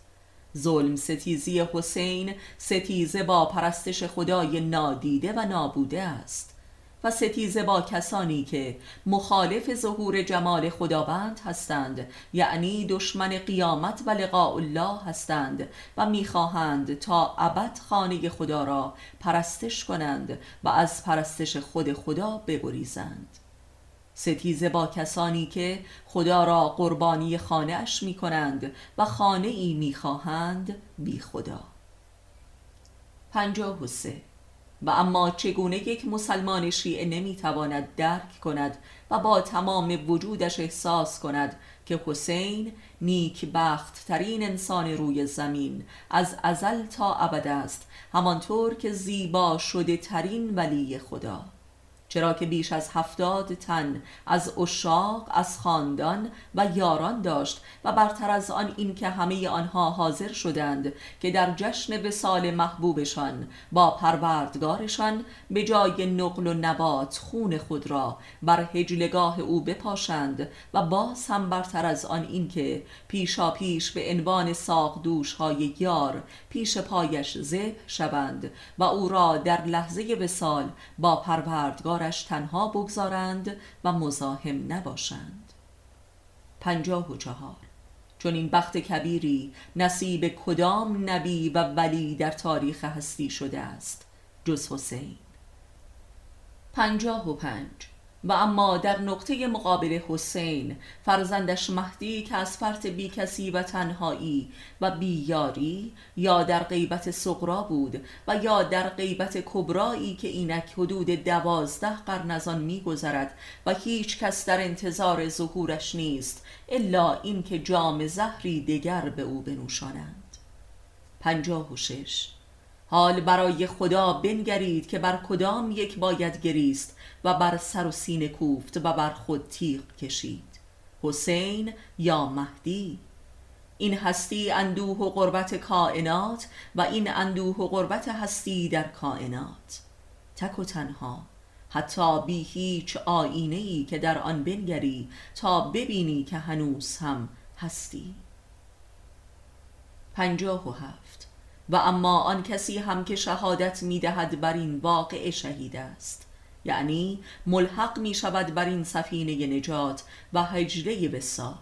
ظلم 0.59 0.97
ستیزی 0.97 1.61
حسین 1.73 2.35
ستیزه 2.59 3.23
با 3.23 3.45
پرستش 3.45 4.05
خدای 4.05 4.61
نادیده 4.61 5.33
و 5.33 5.41
نابوده 5.41 6.03
است 6.03 6.57
و 7.05 7.11
ستیزه 7.11 7.63
با 7.63 7.81
کسانی 7.81 8.45
که 8.45 8.77
مخالف 9.07 9.75
ظهور 9.75 10.23
جمال 10.23 10.71
خداوند 10.71 11.41
هستند 11.45 12.07
یعنی 12.33 12.87
دشمن 12.87 13.29
قیامت 13.29 14.03
و 14.07 14.11
لقاء 14.11 14.55
الله 14.55 14.99
هستند 15.07 15.69
و 15.97 16.07
می‌خواهند 16.07 16.99
تا 16.99 17.35
ابد 17.39 17.79
خانه 17.89 18.29
خدا 18.29 18.65
را 18.65 18.95
پرستش 19.21 19.85
کنند 19.85 20.39
و 20.65 20.69
از 20.69 21.05
پرستش 21.05 21.57
خود 21.57 21.93
خدا 21.93 22.43
بگریزند. 22.47 23.40
ستیزه 24.15 24.69
با 24.69 24.87
کسانی 24.87 25.47
که 25.47 25.85
خدا 26.07 26.45
را 26.45 26.69
قربانی 26.69 27.39
خانه 27.39 27.73
اش 27.73 28.03
می 28.03 28.15
کنند 28.15 28.73
و 28.99 29.05
خانه 29.05 29.49
ای 29.49 29.75
می 29.75 29.95
خواهند 29.95 30.77
بی 30.99 31.19
خدا. 31.19 31.61
پنجاه 33.33 33.83
و 33.83 33.87
سه. 33.87 34.23
و 34.83 34.91
اما 34.91 35.31
چگونه 35.31 35.77
یک 35.77 36.07
مسلمان 36.07 36.71
شیعه 36.71 37.05
نمی‌تواند 37.05 37.95
درک 37.97 38.41
کند 38.41 38.79
و 39.11 39.19
با 39.19 39.41
تمام 39.41 40.11
وجودش 40.11 40.61
احساس 40.61 41.21
کند 41.21 41.57
که 41.87 42.01
حسین 42.07 42.73
نیک 43.01 43.51
بخت 43.55 44.07
ترین 44.07 44.43
انسان 44.43 44.91
روی 44.91 45.27
زمین 45.27 45.85
از 46.11 46.37
ازل 46.43 46.87
تا 46.87 47.15
ابد 47.15 47.47
است 47.47 47.89
همانطور 48.13 48.75
که 48.75 48.93
زیبا 48.93 49.59
شده 49.59 49.97
ترین 49.97 50.55
ولی 50.55 50.99
خدا. 50.99 51.45
چرا 52.11 52.33
که 52.33 52.47
بیش 52.47 52.73
از 52.73 52.91
هفتاد 52.95 53.55
تن 53.55 54.03
از 54.27 54.59
اشاق 54.59 55.29
از 55.31 55.59
خاندان 55.59 56.31
و 56.55 56.67
یاران 56.75 57.23
داشت 57.23 57.63
و 57.85 57.93
برتر 57.93 58.31
از 58.31 58.51
آن 58.51 58.75
این 58.77 58.95
که 58.95 59.09
همه 59.09 59.49
آنها 59.49 59.91
حاضر 59.91 60.33
شدند 60.33 60.93
که 61.21 61.31
در 61.31 61.55
جشن 61.57 62.07
وسال 62.07 62.51
محبوبشان 62.51 63.49
با 63.73 63.91
پروردگارشان 63.91 65.25
به 65.51 65.65
جای 65.65 66.07
نقل 66.07 66.47
و 66.47 66.55
نبات 66.55 67.19
خون 67.19 67.59
خود 67.59 67.91
را 67.91 68.19
بر 68.43 68.69
هجلگاه 68.75 69.41
او 69.41 69.61
بپاشند 69.61 70.49
و 70.75 70.83
باز 70.83 71.27
هم 71.27 71.51
برتر 71.51 71.87
از 71.87 72.05
آن 72.05 72.23
این 72.23 72.49
که 72.49 72.83
پیشا 73.09 73.51
پیش 73.51 73.91
به 73.91 74.11
عنوان 74.11 74.53
ساق 74.53 75.03
دوش 75.03 75.33
های 75.33 75.75
یار 75.79 76.23
پیش 76.49 76.79
پایش 76.79 77.39
ذبح 77.43 77.79
شوند 77.87 78.51
و 78.79 78.85
او 78.85 79.09
را 79.09 79.37
در 79.37 79.65
لحظه 79.65 80.17
وسال 80.21 80.69
با 80.99 81.17
پروردگارش 82.01 82.23
تنها 82.23 82.69
بگذارند 82.69 83.57
و 83.85 83.93
مزاحم 83.93 84.73
نباشند. 84.73 85.53
پنجاه 86.61 87.13
و 87.13 87.17
چهار. 87.17 87.57
چون 88.19 88.35
این 88.35 88.49
بخت 88.49 88.77
کبیری 88.77 89.55
نصیب 89.77 90.29
کدام 90.29 91.11
نبی 91.11 91.49
و 91.49 91.65
ولی 91.65 92.15
در 92.15 92.31
تاریخ 92.31 92.85
هستی 92.85 93.31
شده 93.31 93.61
است 93.61 94.07
جز 94.45 94.73
حسین. 94.73 95.17
پنجاه 96.73 97.29
و 97.29 97.35
پنج. 97.35 97.90
و 98.25 98.33
اما 98.33 98.77
در 98.77 99.01
نقطه 99.01 99.47
مقابل 99.47 99.99
حسین 100.09 100.77
فرزندش 101.05 101.71
مهدی 101.71 102.23
که 102.23 102.37
از 102.37 102.57
فرط 102.57 102.87
بی 102.87 103.09
کسی 103.09 103.51
و 103.51 103.63
تنهایی 103.63 104.53
و 104.81 104.91
بیاری 104.91 105.93
یا 106.17 106.43
در 106.43 106.63
غیبت 106.63 107.11
سقرا 107.11 107.63
بود 107.63 108.05
و 108.29 108.37
یا 108.37 108.63
در 108.63 108.89
غیبت 108.89 109.43
کبرایی 109.47 110.15
که 110.15 110.29
اینک 110.29 110.73
حدود 110.79 111.11
دوازده 111.11 111.97
قرن 111.97 112.31
از 112.31 112.49
آن 112.49 112.63
میگذرد 112.63 113.35
و 113.67 113.75
هیچ 113.75 114.19
کس 114.19 114.47
در 114.47 114.65
انتظار 114.65 115.29
ظهورش 115.29 115.95
نیست 115.95 116.45
الا 116.69 117.21
اینکه 117.21 117.59
جام 117.59 118.07
زهری 118.07 118.61
دگر 118.65 119.09
به 119.09 119.23
او 119.23 119.43
بنوشانند. 119.43 120.37
پنجاه 121.21 121.73
و 121.73 121.77
شش. 121.77 122.29
حال 122.87 123.21
برای 123.21 123.67
خدا 123.67 124.13
بنگرید 124.13 124.89
که 124.89 124.99
بر 124.99 125.21
کدام 125.29 125.71
یک 125.71 125.99
باید 125.99 126.41
گریست 126.41 126.97
و 127.25 127.35
بر 127.35 127.57
سر 127.57 127.87
و 127.87 127.91
سینه 127.91 128.29
کوفت 128.29 128.77
و 128.77 128.93
بر 128.93 129.11
خود 129.11 129.49
تیغ 129.49 129.97
کشید. 129.97 130.61
حسین 131.03 131.73
یا 131.99 132.27
مهدی؟ 132.27 132.99
این 133.79 133.99
هستی 133.99 134.51
اندوه 134.51 134.99
و 134.99 135.11
قربت 135.11 135.55
کائنات 135.55 136.49
و 136.75 136.81
این 136.81 137.11
اندوه 137.11 137.57
و 137.57 137.69
قربت 137.69 138.09
هستی 138.09 138.69
در 138.69 138.83
کائنات. 138.89 139.81
تک 140.37 140.59
و 140.59 140.65
تنها. 140.65 141.23
حتی 141.71 142.23
بی 142.23 142.43
هیچ 142.43 142.97
آینه 142.97 143.57
ای 143.57 143.85
که 143.85 143.99
در 143.99 144.19
آن 144.19 144.45
بنگری 144.45 145.09
تا 145.35 145.61
ببینی 145.61 146.25
که 146.25 146.39
هنوز 146.39 146.97
هم 146.97 147.29
هستی. 147.59 148.15
پنجاه 150.15 150.69
و 150.69 150.73
هفت. 150.73 151.29
و 151.69 151.77
اما 151.77 152.21
آن 152.21 152.43
کسی 152.43 152.79
هم 152.79 153.05
که 153.05 153.17
شهادت 153.17 153.83
می‌دهد 153.83 154.41
بر 154.41 154.53
این 154.53 154.79
واقع 154.79 155.31
شهید 155.31 155.77
است. 155.77 156.27
یعنی 156.65 157.25
ملحق 157.47 157.99
می 157.99 158.15
شود 158.15 158.55
بر 158.55 158.65
این 158.65 158.85
سفینه 158.85 159.47
نجات 159.57 160.03
و 160.33 160.45
هجله 160.45 161.21
سال 161.21 161.55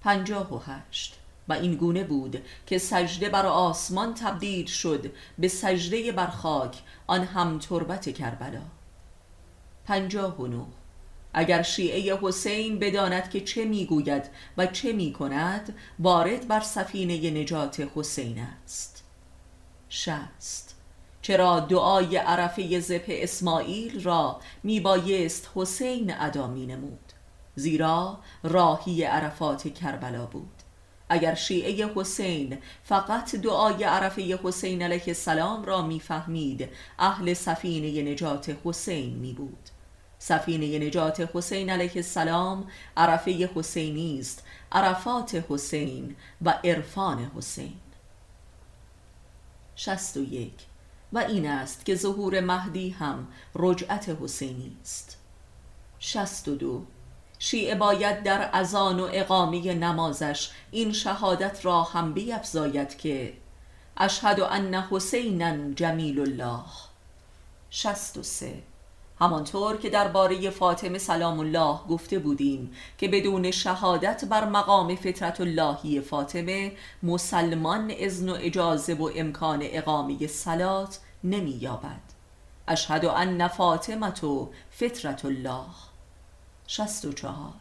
پنجاه 0.00 0.54
و 0.54 0.58
هشت. 0.58 1.16
و 1.48 1.52
این 1.52 1.74
گونه 1.74 2.04
بود 2.04 2.42
که 2.66 2.78
سجده 2.78 3.28
بر 3.28 3.46
آسمان 3.46 4.14
تبدیل 4.14 4.66
شد 4.66 5.12
به 5.38 5.48
سجده 5.48 6.12
بر 6.12 6.26
خاک 6.26 6.82
آن 7.06 7.24
هم 7.24 7.58
تربت 7.58 8.14
کربلا. 8.14 8.62
پنجاه 9.84 10.36
و 10.40 10.46
نو 10.46 10.66
اگر 11.34 11.62
شیعه 11.62 12.18
حسین 12.22 12.78
بداند 12.78 13.30
که 13.30 13.40
چه 13.40 13.64
می‌گوید 13.64 14.30
و 14.56 14.66
چه 14.66 14.92
می 14.92 15.12
کند 15.12 15.74
وارد 15.98 16.48
بر 16.48 16.60
سفینه 16.60 17.30
نجات 17.30 17.88
حسین 17.94 18.38
است. 18.38 19.04
شست. 19.88 20.69
چرا 21.30 21.60
دعای 21.60 22.16
عرفه 22.16 22.80
زپ 22.80 23.04
اسماعیل 23.08 24.02
را 24.02 24.40
میبایست 24.62 25.50
حسین 25.54 26.14
ادا 26.20 26.46
می 26.46 26.66
نمود 26.66 27.12
زیرا 27.54 28.18
راهی 28.42 29.04
عرفات 29.04 29.74
کربلا 29.74 30.26
بود. 30.26 30.52
اگر 31.08 31.34
شیعه 31.34 31.90
حسین 31.94 32.58
فقط 32.84 33.34
دعای 33.34 33.84
عرفه 33.84 34.38
حسین 34.42 34.82
علیه 34.82 35.02
السلام 35.06 35.64
را 35.64 35.82
می‌فهمید 35.82 36.68
اهل 36.98 37.34
سفینه 37.34 38.12
نجات 38.12 38.56
حسین 38.64 39.14
می 39.14 39.32
بود 39.32 39.68
سفینه 40.18 40.78
نجات 40.78 41.30
حسین 41.34 41.70
علیه 41.70 41.92
السلام 41.96 42.66
عرفه 42.96 43.50
حسینی 43.54 44.18
است 44.20 44.44
عرفات 44.72 45.44
حسین 45.48 46.16
و 46.42 46.58
عرفان 46.64 47.30
حسین. 47.36 47.76
شست 49.76 50.16
و 51.12 51.18
این 51.18 51.46
است 51.46 51.84
که 51.84 51.94
ظهور 51.94 52.40
مهدی 52.40 52.90
هم 52.90 53.28
رجعت 53.54 54.16
حسینی 54.22 54.76
است. 54.82 55.18
شست 55.98 56.48
و 56.48 56.54
دو. 56.54 56.84
شیعه 57.38 57.74
باید 57.74 58.22
در 58.22 58.50
ازان 58.52 59.00
و 59.00 59.08
اقامه 59.12 59.74
نمازش 59.74 60.50
این 60.70 60.92
شهادت 60.92 61.64
را 61.64 61.82
هم 61.82 62.12
بیفزاید 62.12 62.98
که 62.98 63.32
اشهد 63.96 64.40
ان 64.40 64.74
حسینا 64.74 65.72
جمیل 65.72 66.20
الله. 66.20 66.64
شست 67.70 68.16
و 68.16 68.22
سه. 68.22 68.62
همانطور 69.22 69.76
که 69.76 69.90
درباره 69.90 70.50
فاطمه 70.50 70.98
سلام 70.98 71.40
الله 71.40 71.78
گفته 71.88 72.18
بودیم 72.18 72.72
که 72.98 73.08
بدون 73.08 73.50
شهادت 73.50 74.24
بر 74.24 74.44
مقام 74.48 74.96
فطرت 74.96 75.40
اللهی 75.40 76.00
فاطمه 76.00 76.72
مسلمان 77.02 77.92
اذن 77.98 78.28
و 78.28 78.36
اجازه 78.40 78.94
و 78.94 79.10
امکان 79.16 79.58
اقامه 79.62 80.26
سلات 80.26 80.98
نمی 81.24 81.50
یابد 81.50 82.00
اشهد 82.68 83.04
ان 83.04 83.48
فاطمه 83.48 84.12
فطرت 84.70 85.24
الله. 85.24 85.66
شست 86.66 87.04
و 87.04 87.12
چهار. 87.12 87.52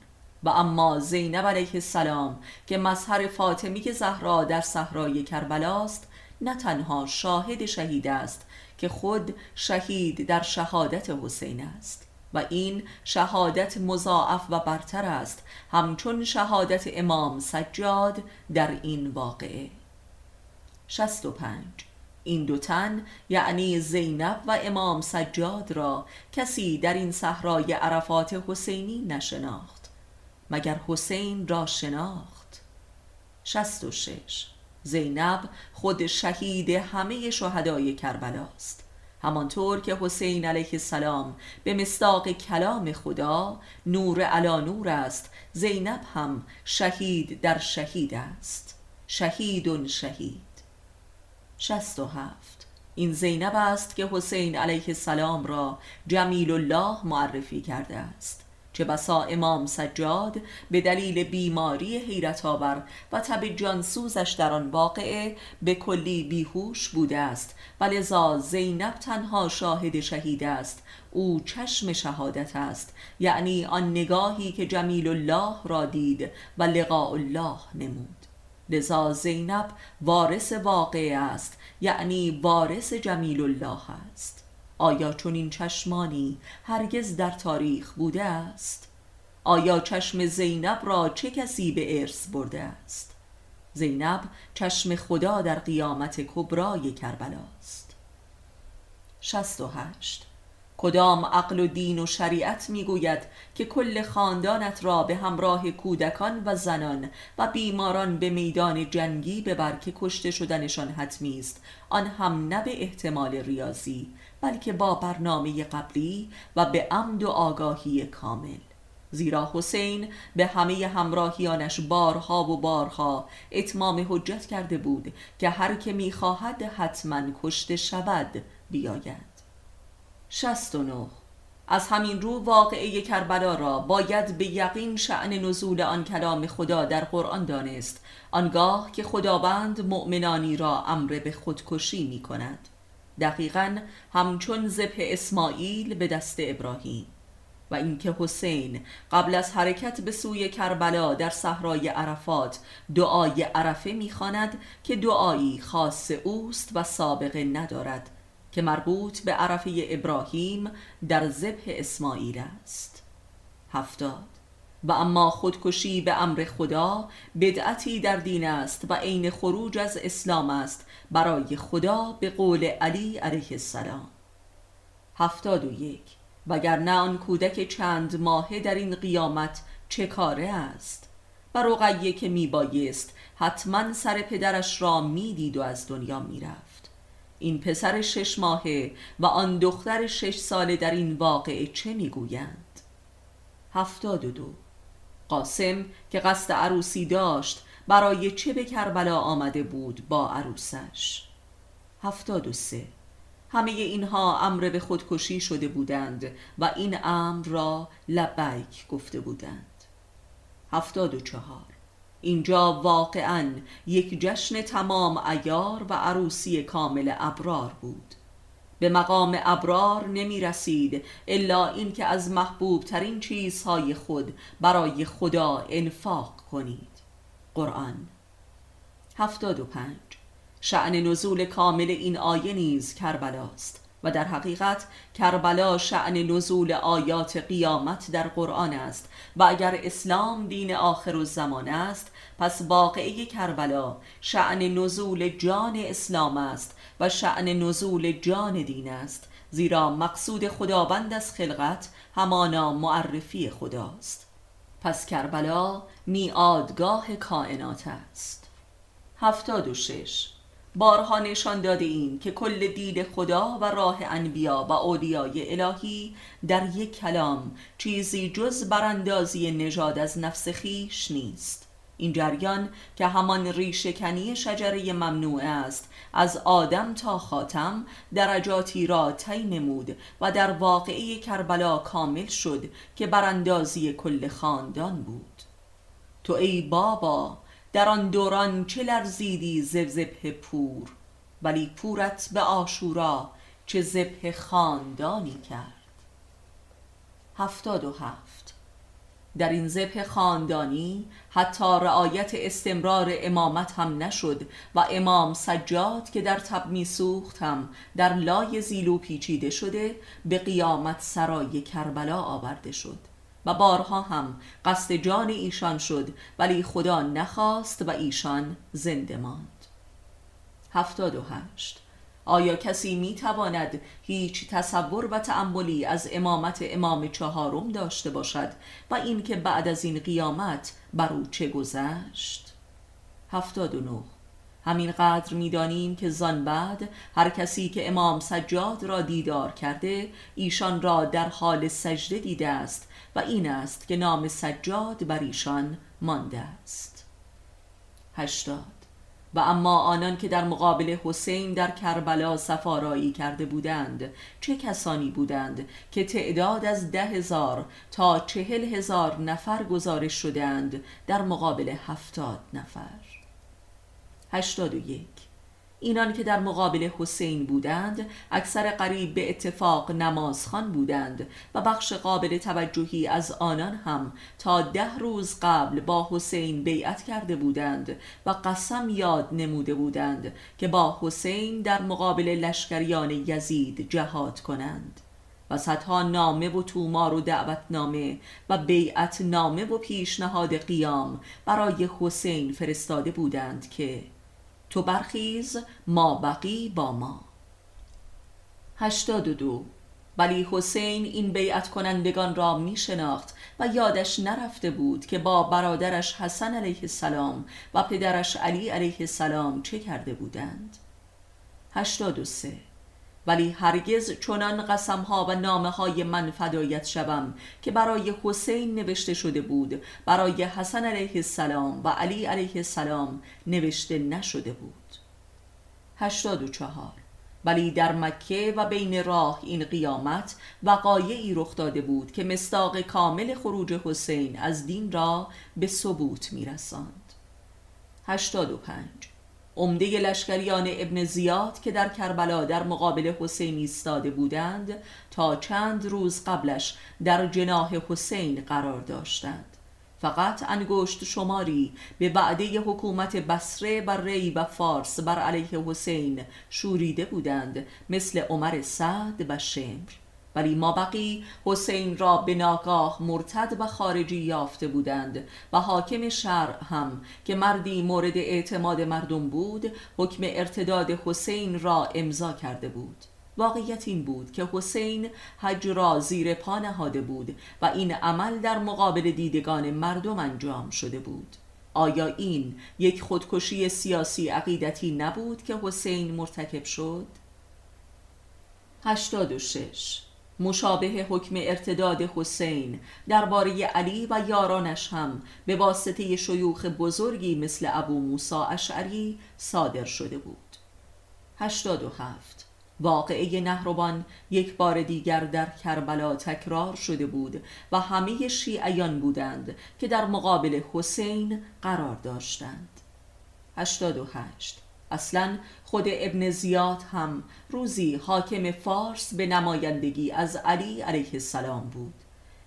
و 0.44 0.50
اما 0.50 1.00
زینب 1.00 1.46
علیه 1.46 1.70
السلام 1.74 2.40
که 2.68 2.78
مظهر 2.78 3.28
فاطمی 3.28 3.82
زهرا 3.82 4.44
در 4.44 4.62
صحرای 4.62 5.24
کربلاست 5.24 6.08
نه 6.42 6.56
تنها 6.56 7.06
شاهد 7.06 7.66
شهید 7.66 8.08
است 8.08 8.46
که 8.80 8.90
خود 8.90 9.36
شهید 9.56 10.28
در 10.28 10.42
شهادت 10.42 11.10
حسین 11.10 11.62
است 11.62 12.08
و 12.34 12.46
این 12.50 12.84
شهادت 13.04 13.78
مضاعف 13.78 14.42
و 14.50 14.60
برتر 14.60 15.06
است. 15.06 15.44
همچون 15.72 16.24
شهادت 16.24 16.84
امام 16.88 17.40
سجاد 17.40 18.24
در 18.54 18.80
این 18.82 19.08
واقعه. 19.08 19.70
شست 20.88 21.26
و 21.26 21.32
پنج. 21.32 21.66
این 22.24 22.46
دو 22.46 22.58
تن 22.58 23.06
یعنی 23.30 23.80
زینب 23.80 24.42
و 24.48 24.60
امام 24.64 25.02
سجاد 25.02 25.72
را 25.72 26.06
کسی 26.32 26.78
در 26.78 26.94
این 26.94 27.12
صحرای 27.12 27.74
عرفات 27.74 28.44
حسینی 28.48 29.06
نشناخت 29.08 29.90
مگر 30.50 30.80
حسین 30.88 31.48
را 31.48 31.66
شناخت؟ 31.66 32.62
شست 33.44 33.84
و 33.84 33.92
شش. 33.92 34.49
زینب 34.84 35.50
خود 35.74 36.08
شهید 36.08 36.70
همه 36.70 37.30
شهدای 37.30 37.96
کربلاست 37.96 38.84
همانطور 39.22 39.82
که 39.82 39.98
حسین 40.02 40.46
علیه 40.46 40.70
السلام 40.74 41.36
به 41.64 41.74
مصداق 41.74 42.32
کلام 42.32 42.92
خدا 42.92 43.60
نور 43.86 44.22
علا 44.22 44.60
نور 44.60 44.90
است 44.90 45.30
زینب 45.54 46.02
هم 46.14 46.44
شهید 46.66 47.42
در 47.42 47.58
شهید 47.58 48.14
است. 48.14 48.76
شهید 49.08 49.88
شهید. 49.88 50.42
شست 51.58 52.00
و 52.00 52.06
هفت. 52.06 52.68
این 52.96 53.14
زینب 53.14 53.56
است 53.56 53.96
که 53.96 54.10
حسین 54.12 54.56
علیه 54.56 54.84
السلام 54.88 55.46
را 55.46 55.80
جمیل 56.08 56.52
الله 56.52 57.06
معرفی 57.06 57.62
کرده 57.62 57.98
است. 57.98 58.46
چه 58.80 58.86
بسا 58.86 59.24
امام 59.24 59.66
سجاد 59.66 60.42
به 60.72 60.82
دلیل 60.82 61.24
بیماری 61.24 61.98
حیرت 61.98 62.46
آور 62.46 62.84
و 63.12 63.20
تب 63.20 63.48
جانسوزش 63.48 64.36
در 64.40 64.52
آن 64.52 64.72
واقعه 64.72 65.36
به 65.62 65.76
کلی 65.76 66.24
بیهوش 66.24 66.90
بوده 66.90 67.18
است. 67.18 67.56
و 67.82 67.84
لذا 67.84 68.38
زینب 68.38 68.94
تنها 68.94 69.50
شاهد 69.50 70.00
شهید 70.00 70.44
است. 70.44 70.84
او 71.12 71.40
چشم 71.40 71.94
شهادت 71.94 72.56
است. 72.56 72.94
یعنی 73.20 73.66
آن 73.66 73.92
نگاهی 73.92 74.52
که 74.52 74.66
جمیل 74.66 75.08
الله 75.08 75.56
را 75.64 75.86
دید 75.86 76.30
و 76.58 76.64
لقاء 76.64 77.12
الله 77.12 77.58
نمود. 77.76 78.26
لذا 78.70 79.14
زینب 79.14 79.68
وارث 80.02 80.52
واقع 80.52 81.18
است. 81.34 81.58
یعنی 81.82 82.40
وارث 82.44 82.94
جمیل 82.94 83.42
الله 83.42 83.92
است. 84.14 84.49
آیا 84.82 85.14
چون 85.14 85.36
این 85.36 85.50
چشمانی 85.50 86.38
هرگز 86.64 87.16
در 87.16 87.32
تاریخ 87.32 87.94
بوده 87.94 88.24
است؟ 88.24 88.88
آیا 89.44 89.80
چشم 89.80 90.26
زینب 90.26 90.80
را 90.84 91.10
چه 91.10 91.32
کسی 91.32 91.72
به 91.72 92.02
ارث 92.02 92.28
برده 92.28 92.62
است؟ 92.62 93.16
زینب 93.74 94.22
چشم 94.54 94.96
خدا 94.96 95.42
در 95.42 95.60
قیامت 95.60 96.22
کبرای 96.22 96.92
کربلاست 96.92 97.96
شست 99.22 99.62
و 99.62 99.68
هشت 99.68 100.26
کدام 100.78 101.26
عقل 101.26 101.60
و 101.60 101.68
دین 101.68 102.00
و 102.00 102.06
شریعت 102.06 102.70
می‌گوید 102.70 103.20
که 103.56 103.66
کل 103.66 104.02
خاندانت 104.02 104.84
را 104.84 105.04
به 105.04 105.16
همراه 105.16 105.72
کودکان 105.72 106.42
و 106.46 106.56
زنان 106.56 107.10
و 107.38 107.48
بیماران 107.48 108.18
به 108.18 108.30
میدان 108.30 108.90
جنگی 108.90 109.42
ببر 109.42 109.76
که 109.76 109.94
کشته 109.96 110.32
شدنشان 110.32 110.88
حتمی 110.88 111.40
است 111.40 111.64
آن 111.90 112.08
هم 112.08 112.48
نه 112.48 112.64
به 112.64 112.84
احتمال 112.84 113.36
ریاضی 113.36 114.08
بلکه 114.42 114.74
با 114.74 114.96
برنامه 114.96 115.64
قبلی 115.64 116.30
و 116.56 116.66
به 116.66 116.88
عمد 116.92 117.24
و 117.24 117.30
آگاهی 117.30 118.06
کامل. 118.06 118.58
زیرا 119.12 119.52
حسین 119.54 120.08
به 120.36 120.46
همه 120.46 120.88
همراهیانش 120.88 121.80
بارها 121.80 122.44
و 122.44 122.58
بارها 122.58 123.30
اتمام 123.52 124.06
حجت 124.10 124.46
کرده 124.46 124.78
بود 124.78 125.14
که 125.40 125.50
هر 125.50 125.76
که 125.76 125.94
می‌خواهد 125.94 126.64
حتما 126.64 127.22
کشته 127.44 127.76
شود 127.76 128.44
بیاید. 128.72 129.30
69 130.30 131.08
از 131.68 131.88
همین 131.88 132.22
رو 132.22 132.40
واقعه 132.40 133.02
کربلا 133.02 133.56
را 133.56 133.80
باید 133.80 134.38
به 134.38 134.46
یقین 134.46 134.96
شعن 134.96 135.34
نزول 135.34 135.82
آن 135.82 136.04
کلام 136.04 136.48
خدا 136.48 136.86
در 136.86 137.04
قرآن 137.04 137.46
دانست 137.46 138.06
آنگاه 138.32 138.92
که 138.92 139.04
خداوند 139.04 139.86
مؤمنانی 139.86 140.58
را 140.58 140.84
امر 140.84 141.20
به 141.24 141.32
خودکشی 141.32 142.08
می 142.08 142.22
کند 142.22 142.69
دقیقا 143.22 143.78
همچون 144.14 144.68
زبه 144.68 145.14
اسماعیل 145.14 145.94
به 145.94 146.08
دست 146.08 146.36
ابراهیم. 146.40 147.06
و 147.72 147.76
اینکه 147.76 148.16
حسین 148.20 148.82
قبل 149.12 149.36
از 149.36 149.52
حرکت 149.52 150.02
به 150.02 150.12
سوی 150.12 150.50
کربلا 150.50 151.14
در 151.14 151.30
صحرای 151.30 151.88
عرفات 151.88 152.60
دعای 152.96 153.42
عرفه 153.42 153.92
می‌خواند 153.92 154.62
که 154.84 154.96
دعایی 154.96 155.60
خاص 155.60 156.12
اوست 156.24 156.70
و 156.74 156.84
سابقه 156.84 157.44
ندارد 157.44 158.10
که 158.52 158.62
مربوط 158.62 159.20
به 159.20 159.32
عرفه 159.32 159.88
ابراهیم 159.90 160.72
در 161.08 161.30
ذبح 161.30 161.64
اسماعیل 161.68 162.44
است. 162.64 163.04
هفتاد. 163.74 164.40
و 164.84 164.92
اما 164.92 165.30
خودکشی 165.30 166.02
به 166.02 166.24
امر 166.24 166.46
خدا 166.58 167.10
بدعتی 167.42 168.00
در 168.00 168.16
دین 168.16 168.48
است 168.48 168.86
و 168.90 168.94
عین 168.94 169.30
خروج 169.30 169.78
از 169.78 169.98
اسلام 169.98 170.50
است 170.50 170.86
برای 171.12 171.56
خدا 171.56 172.18
به 172.20 172.30
قول 172.30 172.64
علی 172.64 173.18
علیه 173.18 173.48
السلام. 173.52 174.08
هفتاد 175.16 175.66
و 175.66 175.72
یک. 175.72 176.02
وگرنه 176.48 176.92
آن 176.92 177.18
کودک 177.18 177.68
چند 177.68 178.20
ماهه 178.20 178.60
در 178.60 178.76
این 178.76 178.96
قیامت 178.96 179.62
چه 179.90 180.08
کاره 180.08 180.50
است؟ 180.50 181.10
و 181.56 181.64
رقیه 181.64 182.14
که 182.14 182.30
میبایست 182.30 183.14
حتما 183.36 183.94
سر 183.94 184.22
پدرش 184.22 184.82
را 184.82 185.02
می‌دید 185.02 185.58
و 185.58 185.62
از 185.62 185.88
دنیا 185.88 186.20
می‌رفت. 186.20 186.90
این 187.40 187.60
پسر 187.60 188.02
شش 188.02 188.40
ماهه 188.40 188.92
و 189.20 189.26
آن 189.26 189.60
دختر 189.60 190.08
شش 190.08 190.38
ساله 190.38 190.76
در 190.76 190.92
این 190.92 191.14
واقعه 191.14 191.68
چه 191.68 191.94
می‌گویند؟ 191.94 192.80
هفتاد 193.74 194.26
و 194.26 194.32
دو. 194.32 194.54
قاسم 195.28 195.86
که 196.12 196.20
قصد 196.20 196.52
عروسی 196.52 197.06
داشت 197.06 197.66
برای 197.90 198.32
چه 198.32 198.54
به 198.54 198.66
کربلا 198.66 199.18
آمده 199.18 199.64
بود 199.64 200.08
با 200.10 200.30
عروسش؟ 200.30 201.24
هفتاد 202.04 202.48
و 202.48 202.54
سه. 202.54 202.88
همه 203.50 203.72
اینها 203.72 204.40
امر 204.40 204.70
به 204.70 204.80
خودکشی 204.80 205.40
شده 205.40 205.68
بودند 205.68 206.32
و 206.58 206.72
این 206.76 206.98
امر 207.04 207.46
را 207.46 207.90
لبیک 208.10 208.88
گفته 208.90 209.20
بودند. 209.20 209.84
هفتاد 210.72 211.14
و 211.14 211.20
چهار. 211.20 211.66
اینجا 212.22 212.74
واقعا 212.74 213.52
یک 213.88 214.22
جشن 214.22 214.62
تمام 214.62 215.18
ایار 215.18 215.86
و 215.90 215.94
عروسی 215.94 216.64
کامل 216.64 217.14
ابرار 217.20 217.76
بود. 217.82 218.16
به 218.80 218.90
مقام 218.90 219.40
ابرار 219.44 220.08
نمی 220.08 220.42
رسید 220.42 221.06
الا 221.28 221.68
اینکه 221.68 222.06
از 222.06 222.32
محبوب 222.32 222.84
ترین 222.84 223.20
چیزهای 223.20 223.94
خود 223.94 224.34
برای 224.62 225.06
خدا 225.06 225.66
انفاق 225.70 226.36
کنید. 226.52 226.99
قرآن. 227.56 228.08
هفتاد 229.18 229.60
و 229.60 229.66
پنج. 229.66 229.98
شعن 230.62 230.96
نزول 230.96 231.46
کامل 231.46 231.90
این 231.90 232.18
آیه 232.18 232.54
نیز 232.54 232.94
کربلاست 232.94 233.84
و 234.04 234.12
در 234.12 234.24
حقیقت 234.24 234.88
کربلا 235.14 235.78
شعن 235.78 236.18
نزول 236.18 236.72
آیات 236.72 237.38
قیامت 237.38 238.12
در 238.12 238.28
قرآن 238.28 238.74
است 238.74 239.10
و 239.38 239.44
اگر 239.44 239.80
اسلام 239.84 240.48
دین 240.48 240.76
آخر 240.76 241.16
و 241.16 241.26
زمان 241.26 241.68
است 241.68 242.12
پس 242.40 242.62
واقعه 242.62 243.26
کربلا 243.26 243.98
شعن 244.22 244.62
نزول 244.78 245.30
جان 245.30 245.76
اسلام 245.76 246.38
است 246.38 246.78
و 247.00 247.10
شعن 247.10 247.64
نزول 247.64 248.12
جان 248.12 248.54
دین 248.54 248.90
است 248.90 249.30
زیرا 249.52 249.90
مقصود 249.90 250.48
خداوند 250.48 251.14
از 251.14 251.34
خلقت 251.34 251.90
همانا 252.16 252.74
معرفی 252.74 253.50
خداست. 253.50 254.29
پس 254.82 255.06
کربلا 255.06 255.84
میادگاه 256.06 257.16
کائنات 257.16 257.84
است. 257.88 258.48
هفتاد 259.18 259.68
و 259.68 259.74
شش. 259.74 260.30
بارها 260.76 261.20
نشان 261.20 261.62
داده 261.62 261.86
این 261.86 262.20
که 262.20 262.32
کل 262.32 262.68
دید 262.68 263.04
خدا 263.04 263.58
و 263.62 263.66
راه 263.66 263.98
انبیا 264.04 264.66
و 264.70 264.72
اولیای 264.72 265.62
الهی 265.62 266.16
در 266.48 266.76
یک 266.76 267.00
کلام 267.00 267.52
چیزی 267.78 268.30
جز 268.30 268.70
براندازی 268.70 269.52
نژاد 269.52 270.00
از 270.00 270.18
نفس 270.18 270.50
خیش 270.50 271.12
نیست. 271.12 271.69
این 272.00 272.14
جریان 272.14 272.70
که 272.96 273.08
همان 273.08 273.48
ریشکنی 273.48 274.36
شجره 274.36 274.94
ممنوع 274.94 275.42
است. 275.44 275.90
از 276.14 276.38
آدم 276.38 276.94
تا 276.94 277.18
خاتم 277.18 277.86
درجاتی 278.14 278.88
را 278.88 279.12
طی 279.12 279.44
نمود 279.44 279.98
و 280.22 280.32
در 280.32 280.52
واقعه 280.52 281.20
کربلا 281.20 281.78
کامل 281.78 282.26
شد 282.26 282.70
که 282.96 283.08
براندازی 283.08 283.94
کل 283.94 284.28
خاندان 284.28 285.02
بود. 285.02 285.44
تو 286.24 286.34
ای 286.34 286.62
بابا 286.62 287.38
در 287.74 287.90
آن 287.90 288.10
دوران 288.10 288.66
چه 288.66 288.84
لرزیدی 288.84 289.62
زبزبه 289.62 290.32
پور؟ 290.32 290.90
ولی 291.42 291.72
پورت 291.76 292.30
به 292.34 292.42
آشورا 292.42 293.30
چه 293.66 293.82
زبه 293.82 294.32
خاندانی 294.32 295.42
کرد. 295.50 295.74
هفتاد 297.38 297.84
و 297.84 297.92
هفت. 297.92 298.39
در 299.40 299.50
این 299.50 299.68
زبه 299.68 300.04
خاندانی 300.04 301.06
حتی 301.30 301.64
رعایت 301.64 302.32
استمرار 302.34 303.12
امامت 303.12 303.72
هم 303.72 304.04
نشد 304.04 304.48
و 304.76 304.86
امام 304.92 305.34
سجاد 305.34 306.10
که 306.10 306.22
در 306.22 306.40
تب 306.40 306.66
می 306.66 306.86
سوخت 306.86 307.44
هم 307.44 307.70
در 307.98 308.14
لای 308.14 308.62
زیلو 308.62 308.98
پیچیده 308.98 309.50
شده 309.50 309.96
به 310.26 310.38
قیامت 310.38 311.02
سرای 311.02 311.62
کربلا 311.62 312.22
آورده 312.22 312.72
شد. 312.72 312.98
و 313.46 313.54
بارها 313.54 314.02
هم 314.02 314.40
قصد 314.66 314.94
جان 314.94 315.30
ایشان 315.30 315.78
شد 315.78 316.10
ولی 316.40 316.64
خدا 316.64 317.02
نخواست 317.02 317.82
و 317.82 317.90
ایشان 317.90 318.58
زنده 318.72 319.18
ماند. 319.18 319.66
هفتاد 320.74 321.16
و 321.16 321.22
هشت 321.22 321.82
آیا 322.30 322.56
کسی 322.56 322.96
می 322.96 323.16
تواند 323.16 323.82
هیچ 324.02 324.50
تصور 324.50 325.06
و 325.06 325.20
تأملی 325.20 325.86
از 325.86 326.10
امامت 326.12 326.60
امام 326.62 327.08
چهارم 327.08 327.72
داشته 327.72 328.10
باشد 328.10 328.52
و 328.92 328.96
اینکه 328.96 329.36
بعد 329.36 329.68
از 329.68 329.86
این 329.86 330.00
قیامت 330.00 330.74
بر 330.94 331.14
او 331.14 331.24
چه 331.32 331.50
گذشت؟ 331.50 332.54
هفتاد 333.32 333.76
و 333.76 333.82
نه. 333.82 334.04
همین 334.66 334.92
قدر 334.92 335.34
می‌دانیم 335.34 335.96
که 335.96 336.10
زان 336.10 336.46
بعد 336.46 336.90
هر 337.16 337.30
کسی 337.30 337.70
که 337.70 337.88
امام 337.88 338.20
سجاد 338.20 338.84
را 338.84 339.02
دیدار 339.02 339.52
کرده 339.52 340.10
ایشان 340.36 340.82
را 340.82 341.06
در 341.06 341.30
حال 341.30 341.68
سجده 341.68 342.20
دیده 342.20 342.48
است 342.48 342.88
و 343.16 343.20
این 343.20 343.50
است 343.50 343.88
که 343.88 343.98
نام 343.98 344.28
سجاد 344.28 345.08
بر 345.08 345.20
ایشان 345.20 345.78
مانده 346.02 346.40
است. 346.40 347.06
هشتاد. 348.16 348.79
و 349.34 349.40
اما 349.40 349.80
آنان 349.80 350.18
که 350.18 350.28
در 350.28 350.44
مقابل 350.44 350.98
حسین 351.04 351.54
در 351.54 351.72
کربلا 351.72 352.38
سفارایی 352.38 353.12
کرده 353.12 353.46
بودند 353.46 354.14
چه 354.42 354.58
کسانی 354.58 355.12
بودند 355.12 355.70
که 355.92 356.04
تعداد 356.04 356.66
از 356.66 356.92
ده 356.92 357.06
هزار 357.06 357.66
تا 357.92 358.20
چهل 358.20 358.76
هزار 358.76 359.18
نفر 359.18 359.64
گزارش 359.64 360.14
شدند 360.14 360.84
در 361.08 361.22
مقابل 361.22 361.76
هفتاد 361.88 362.40
نفر؟ 362.54 363.00
هشتاد 364.32 364.74
و 364.74 364.78
یک. 364.78 365.08
اینان 365.80 366.14
که 366.14 366.24
در 366.24 366.40
مقابل 366.40 366.90
حسین 367.00 367.46
بودند 367.46 368.06
اکثر 368.32 368.72
قریب 368.72 369.14
به 369.14 369.30
اتفاق 369.30 369.92
نمازخان 369.92 370.72
بودند 370.72 371.28
و 371.56 371.62
بخش 371.62 371.94
قابل 371.94 372.38
توجهی 372.38 373.08
از 373.08 373.32
آنان 373.32 373.76
هم 373.76 374.14
تا 374.40 374.62
ده 374.62 374.98
روز 374.98 375.40
قبل 375.42 375.80
با 375.80 376.08
حسین 376.12 376.64
بیعت 376.64 377.04
کرده 377.04 377.36
بودند 377.36 377.96
و 378.26 378.30
قسم 378.30 378.90
یاد 378.90 379.30
نموده 379.32 379.74
بودند 379.74 380.34
که 380.58 380.68
با 380.68 380.98
حسین 381.02 381.62
در 381.62 381.82
مقابل 381.82 382.28
لشکریان 382.28 383.12
یزید 383.12 383.90
جهاد 383.90 384.40
کنند. 384.40 385.02
و 385.50 385.58
صدها 385.58 386.04
نامه 386.04 386.50
و 386.50 386.64
تومار 386.64 387.14
و 387.14 387.22
دعوتنامه 387.22 388.20
و 388.50 388.58
بیعت 388.58 389.22
نامه 389.22 389.66
و 389.66 389.78
پیشنهاد 389.78 390.58
قیام 390.58 391.20
برای 391.46 391.90
حسین 392.00 392.52
فرستاده 392.52 393.12
بودند 393.12 393.70
که 393.70 394.04
تو 394.70 394.82
برخیز 394.82 395.58
ما 395.88 396.16
بقی 396.16 396.70
با 396.70 396.92
ما. 396.92 397.26
هشتاد 398.76 399.28
و 399.28 399.34
دو 399.34 399.66
ولی 400.18 400.48
حسین 400.52 401.06
این 401.06 401.32
بیعت 401.34 401.70
کنندگان 401.70 402.36
را 402.36 402.58
می 402.58 402.78
شناخت 402.78 403.36
و 403.60 403.68
یادش 403.68 404.20
نرفته 404.20 404.72
بود 404.72 405.06
که 405.06 405.20
با 405.20 405.44
برادرش 405.44 406.14
حسن 406.16 406.54
علیه 406.54 406.80
السلام 406.82 407.46
و 407.74 407.84
پدرش 407.84 408.36
علی 408.36 408.70
علیه 408.70 408.96
السلام 409.00 409.62
چه 409.62 409.80
کرده 409.80 410.14
بودند. 410.14 410.78
83 411.72 412.69
ولی 413.28 413.50
هرگز 413.50 414.12
چنان 414.12 414.66
قسم 414.66 415.02
ها 415.02 415.26
و 415.26 415.36
نامه 415.36 415.70
های 415.70 416.04
من 416.04 416.32
فدایت 416.32 416.86
شوم 416.86 417.34
که 417.62 417.72
برای 417.72 418.14
حسین 418.24 418.76
نوشته 418.76 419.14
شده 419.14 419.42
بود 419.42 419.82
برای 420.06 420.44
حسن 420.44 420.86
علیه 420.86 421.12
السلام 421.16 421.82
و 421.84 421.90
علی 421.90 422.26
علیه 422.26 422.52
السلام 422.56 423.22
نوشته 423.48 424.00
نشده 424.00 424.52
بود. 424.52 424.74
84 425.98 426.92
ولی 427.46 427.72
در 427.72 427.92
مکه 427.92 428.54
و 428.58 428.66
بین 428.66 429.04
راه 429.04 429.40
این 429.44 429.64
قیامت 429.64 430.36
وقایعی 430.64 431.34
رخ 431.34 431.56
داده 431.56 431.82
بود 431.82 432.12
که 432.12 432.24
مستاق 432.24 432.82
کامل 432.82 433.36
خروج 433.36 433.74
حسین 433.74 434.40
از 434.40 434.66
دین 434.66 434.92
را 434.92 435.28
به 435.58 435.68
ثبوت 435.68 436.34
میرساند. 436.34 437.14
85 438.06 439.09
عمده 439.58 440.00
لشکریان 440.00 440.68
ابن 440.68 441.04
زیاد 441.04 441.62
که 441.62 441.72
در 441.72 441.90
کربلا 441.90 442.46
در 442.46 442.64
مقابل 442.64 443.14
حسین 443.20 443.58
ایستاده 443.58 444.10
بودند 444.10 444.74
تا 445.12 445.36
چند 445.36 445.86
روز 445.86 446.24
قبلش 446.24 446.78
در 447.04 447.28
جناح 447.28 447.76
حسین 447.90 448.44
قرار 448.48 448.82
داشتند. 448.82 449.46
فقط 450.02 450.44
انگشت 450.50 451.04
شماری 451.04 451.74
به 452.00 452.10
وعده 452.10 452.60
حکومت 452.60 453.16
بسره 453.16 453.82
بر 453.82 454.02
ری 454.02 454.30
و 454.30 454.44
فارس 454.44 455.00
بر 455.00 455.20
علیه 455.20 455.60
حسین 455.66 456.22
شوریده 456.50 457.06
بودند 457.06 457.66
مثل 457.90 458.20
عمر 458.20 458.62
سعد 458.62 459.26
و 459.30 459.38
شمر. 459.38 459.92
ولی 460.36 460.56
ما 460.56 460.72
بقی 460.72 461.24
حسین 461.46 461.98
را 461.98 462.18
به 462.18 462.36
ناگاه 462.36 463.04
مرتد 463.04 463.56
و 463.60 463.68
خارجی 463.68 464.18
یافته 464.18 464.68
بودند 464.68 465.28
و 465.54 465.60
حاکم 465.60 466.10
شهر 466.10 466.52
هم 466.52 467.02
که 467.26 467.36
مردی 467.36 467.82
مورد 467.82 468.18
اعتماد 468.18 468.82
مردم 468.82 469.30
بود 469.30 469.72
حکم 469.98 470.24
ارتداد 470.24 470.92
حسین 470.92 471.60
را 471.60 471.90
امضا 471.96 472.34
کرده 472.34 472.70
بود. 472.70 472.96
واقعیت 473.38 473.88
این 473.88 474.04
بود 474.04 474.32
که 474.32 474.50
حسین 474.54 475.10
حج 475.38 475.68
را 475.68 476.00
زیر 476.00 476.34
پا 476.34 476.60
نهاده 476.60 477.02
بود 477.02 477.36
و 477.62 477.66
این 477.66 477.94
عمل 477.94 478.40
در 478.40 478.60
مقابل 478.60 479.12
دیدگان 479.12 479.70
مردم 479.70 480.20
انجام 480.20 480.70
شده 480.70 481.00
بود. 481.00 481.36
آیا 481.74 482.06
این 482.06 482.56
یک 482.80 483.02
خودکشی 483.02 483.70
سیاسی 483.70 484.30
عقیدتی 484.30 484.92
نبود 484.92 485.44
که 485.44 485.60
حسین 485.64 486.12
مرتکب 486.12 486.64
شد؟ 486.64 487.08
86 488.84 490.02
مشابه 490.40 491.06
حکم 491.10 491.36
ارتداد 491.38 492.02
حسین. 492.02 492.80
درباره 493.08 493.64
علی 493.64 494.08
و 494.10 494.24
یارانش 494.28 494.94
هم 494.94 495.22
به 495.46 495.56
واسطه 495.56 496.16
شیوخ 496.16 496.66
بزرگی 496.66 497.36
مثل 497.36 497.70
ابو 497.74 498.00
موسا 498.00 498.46
اشعری 498.46 499.20
صادر 499.38 499.86
شده 499.86 500.18
بود. 500.18 500.38
87 501.38 502.46
واقعه 502.80 503.42
نهروان 503.42 504.06
یک 504.32 504.58
بار 504.58 504.82
دیگر 504.82 505.20
در 505.20 505.50
کربلا 505.50 506.16
تکرار 506.16 506.76
شده 506.76 507.06
بود 507.06 507.44
و 507.72 507.80
همه 507.80 508.28
شیعیان 508.28 509.00
بودند 509.00 509.56
که 509.80 509.88
در 509.88 510.06
مقابل 510.06 510.62
حسین 510.74 511.44
قرار 511.62 511.96
داشتند. 511.96 512.82
88 513.58 514.62
اصلا 514.92 515.38
خود 515.64 515.84
ابن 515.88 516.30
زیاد 516.30 516.84
هم 516.92 517.24
روزی 517.50 517.96
حاکم 517.96 518.52
فارس 518.52 519.14
به 519.14 519.26
نمایندگی 519.26 520.12
از 520.12 520.36
علی 520.36 520.82
علیه 520.82 521.10
السلام 521.14 521.70
بود 521.70 521.94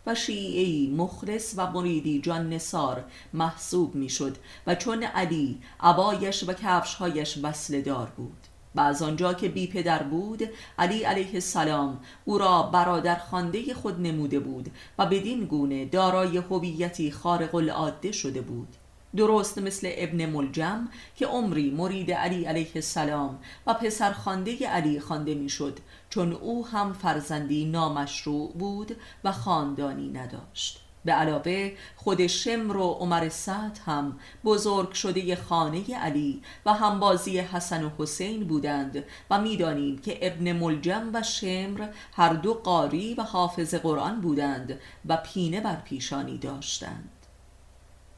و 0.07 0.15
شیعی 0.15 0.95
مخلص 0.97 1.55
و 1.57 1.71
مریدی 1.71 2.21
جان 2.21 2.53
نسار 2.53 3.05
محسوب 3.33 3.95
می‌شد 3.95 4.37
و 4.67 4.75
چون 4.75 5.03
علی 5.03 5.61
عبایش 5.81 6.45
و 6.49 6.53
کفشهایش 6.53 7.39
وصله 7.43 7.81
دار 7.81 8.13
بود 8.17 8.47
و 8.75 8.81
از 8.81 9.03
آنجا 9.03 9.35
که 9.35 9.49
بی 9.49 9.67
پدر 9.67 10.03
بود 10.03 10.43
علی 10.79 11.03
علیه 11.03 11.35
السلام 11.35 12.01
او 12.25 12.39
را 12.39 12.63
برادر 12.63 13.17
خانده 13.17 13.75
خود 13.75 14.01
نموده 14.01 14.41
بود 14.41 14.71
و 14.99 15.07
بدین 15.07 15.45
گونه 15.45 15.85
دارای 15.85 16.37
هویتی 16.37 17.11
خارق 17.11 17.55
العاده 17.55 18.13
شده 18.13 18.41
بود. 18.41 18.69
درست 19.17 19.59
مثل 19.59 19.91
ابن 19.95 20.27
ملجم 20.27 20.89
که 21.17 21.27
عمری 21.27 21.71
مرید 21.71 22.13
علی 22.13 22.45
علیه 22.45 22.71
السلام 22.75 23.39
و 23.67 23.75
پسر 23.75 24.13
خانده 24.13 24.69
علی 24.69 25.01
خوانده 25.01 25.35
می‌شد 25.35 25.79
چون 26.11 26.33
او 26.33 26.67
هم 26.67 26.93
فرزندی 26.93 27.65
نامشروع 27.65 28.53
بود 28.53 28.97
و 29.25 29.33
خاندانی 29.33 30.09
نداشت. 30.09 30.79
به 31.05 31.13
علاوه 31.13 31.73
خود 31.97 32.27
شمر 32.27 32.77
و 32.77 32.91
عمر 32.91 33.29
سعد 33.29 33.81
هم 33.87 34.19
بزرگ 34.45 34.93
شده 34.93 35.37
خانه 35.37 35.95
علی 35.95 36.43
و 36.67 36.73
همبازی 36.73 37.39
حسن 37.39 37.85
و 37.85 37.91
حسین 37.99 38.45
بودند 38.45 39.05
و 39.31 39.41
می‌دانیم 39.41 39.99
که 39.99 40.19
ابن 40.23 40.53
ملجم 40.53 41.11
و 41.13 41.23
شمر 41.23 41.89
هر 42.13 42.33
دو 42.33 42.55
قاری 42.55 43.15
و 43.15 43.23
حافظ 43.23 43.75
قرآن 43.75 44.21
بودند 44.21 44.79
و 45.07 45.17
پینه 45.17 45.61
بر 45.61 45.77
پیشانی 45.77 46.39
داشتند. 46.39 47.22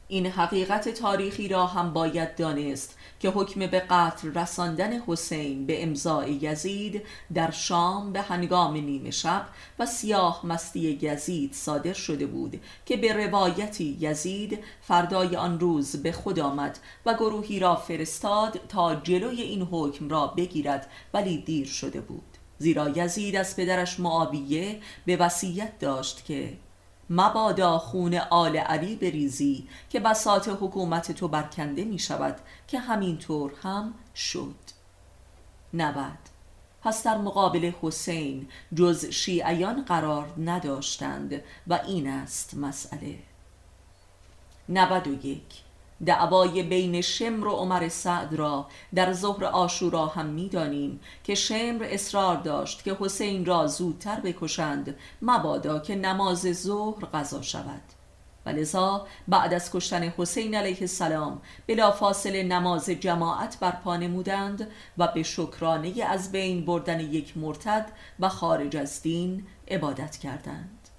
این 0.07 0.25
حقیقت 0.25 0.89
تاریخی 0.89 1.47
را 1.47 1.65
هم 1.65 1.93
باید 1.93 2.35
دانست 2.35 2.97
که 3.19 3.29
حکم 3.29 3.67
به 3.67 3.79
قتل 3.79 4.33
رساندن 4.33 5.01
حسین 5.07 5.65
به 5.65 5.83
امضای 5.83 6.33
یزید 6.33 7.01
در 7.33 7.51
شام 7.51 8.13
به 8.13 8.21
هنگام 8.21 8.73
نیمه 8.73 9.11
شب 9.11 9.47
و 9.79 9.85
سیاه 9.85 10.45
مستی 10.45 10.99
یزید 11.01 11.53
صادر 11.53 11.93
شده 11.93 12.25
بود 12.25 12.61
که 12.85 12.97
به 12.97 13.13
روایتی 13.13 13.97
یزید 13.99 14.59
فردای 14.81 15.35
آن 15.35 15.59
روز 15.59 15.95
به 15.95 16.11
خود 16.11 16.39
آمد 16.39 16.79
و 17.05 17.13
گروهی 17.13 17.59
را 17.59 17.75
فرستاد 17.75 18.59
تا 18.69 18.95
جلوی 18.95 19.41
این 19.41 19.61
حکم 19.61 20.09
را 20.09 20.27
بگیرد 20.27 20.89
ولی 21.13 21.37
دیر 21.37 21.67
شده 21.67 22.01
بود. 22.01 22.23
زیرا 22.57 22.89
یزید 22.89 23.35
از 23.35 23.55
پدرش 23.55 23.99
معاویه 23.99 24.79
به 25.05 25.17
وصیت 25.17 25.79
داشت 25.79 26.25
که 26.25 26.53
مبادا 27.09 27.77
خون 27.77 28.15
آل 28.15 28.57
علی 28.57 28.95
بریزی 28.95 29.67
که 29.89 29.99
بساط 29.99 30.49
حکومت 30.49 31.11
تو 31.11 31.27
برکنده 31.27 31.83
می 31.83 31.99
شود 31.99 32.35
که 32.67 32.79
همینطور 32.79 33.53
هم 33.63 33.93
شد. 34.15 34.55
نبد 35.73 36.17
پس 36.83 37.03
در 37.03 37.17
مقابل 37.17 37.71
حسین 37.81 38.47
جز 38.75 39.05
شیعیان 39.05 39.85
قرار 39.85 40.33
نداشتند 40.37 41.41
و 41.67 41.79
این 41.87 42.07
است 42.07 42.53
مسئله. 42.53 43.19
نود 44.69 45.25
یک. 45.25 45.64
دعوای 46.05 46.63
بین 46.63 47.01
شمر 47.01 47.47
و 47.47 47.51
عمر 47.51 47.89
سعد 47.89 48.33
را 48.33 48.67
در 48.95 49.13
ظهر 49.13 49.45
آشورا 49.45 50.05
هم 50.07 50.25
می‌دانیم 50.25 50.99
که 51.23 51.35
شمر 51.35 51.87
اصرار 51.89 52.35
داشت 52.35 52.83
که 52.83 52.97
حسین 52.99 53.45
را 53.45 53.67
زودتر 53.67 54.19
بکشند 54.19 54.95
مبادا 55.21 55.79
که 55.79 55.95
نماز 55.95 56.41
ظهر 56.53 57.05
قضا 57.05 57.41
شود. 57.41 57.81
و 58.45 58.49
لذا 58.49 59.07
بعد 59.27 59.53
از 59.53 59.71
کشتن 59.71 60.03
حسین 60.03 60.55
علیه 60.55 60.77
السلام 60.81 61.41
بلا 61.67 61.91
فاصله 61.91 62.43
نماز 62.43 62.89
جماعت 62.89 63.59
برپا 63.59 63.97
نمودند 63.97 64.67
و 64.97 65.07
به 65.07 65.23
شکرانه 65.23 66.03
از 66.03 66.31
بین 66.31 66.65
بردن 66.65 66.99
یک 66.99 67.37
مرتد 67.37 67.91
و 68.19 68.29
خارج 68.29 68.75
از 68.75 69.01
دین 69.01 69.47
عبادت 69.67 70.17
کردند. 70.17 70.89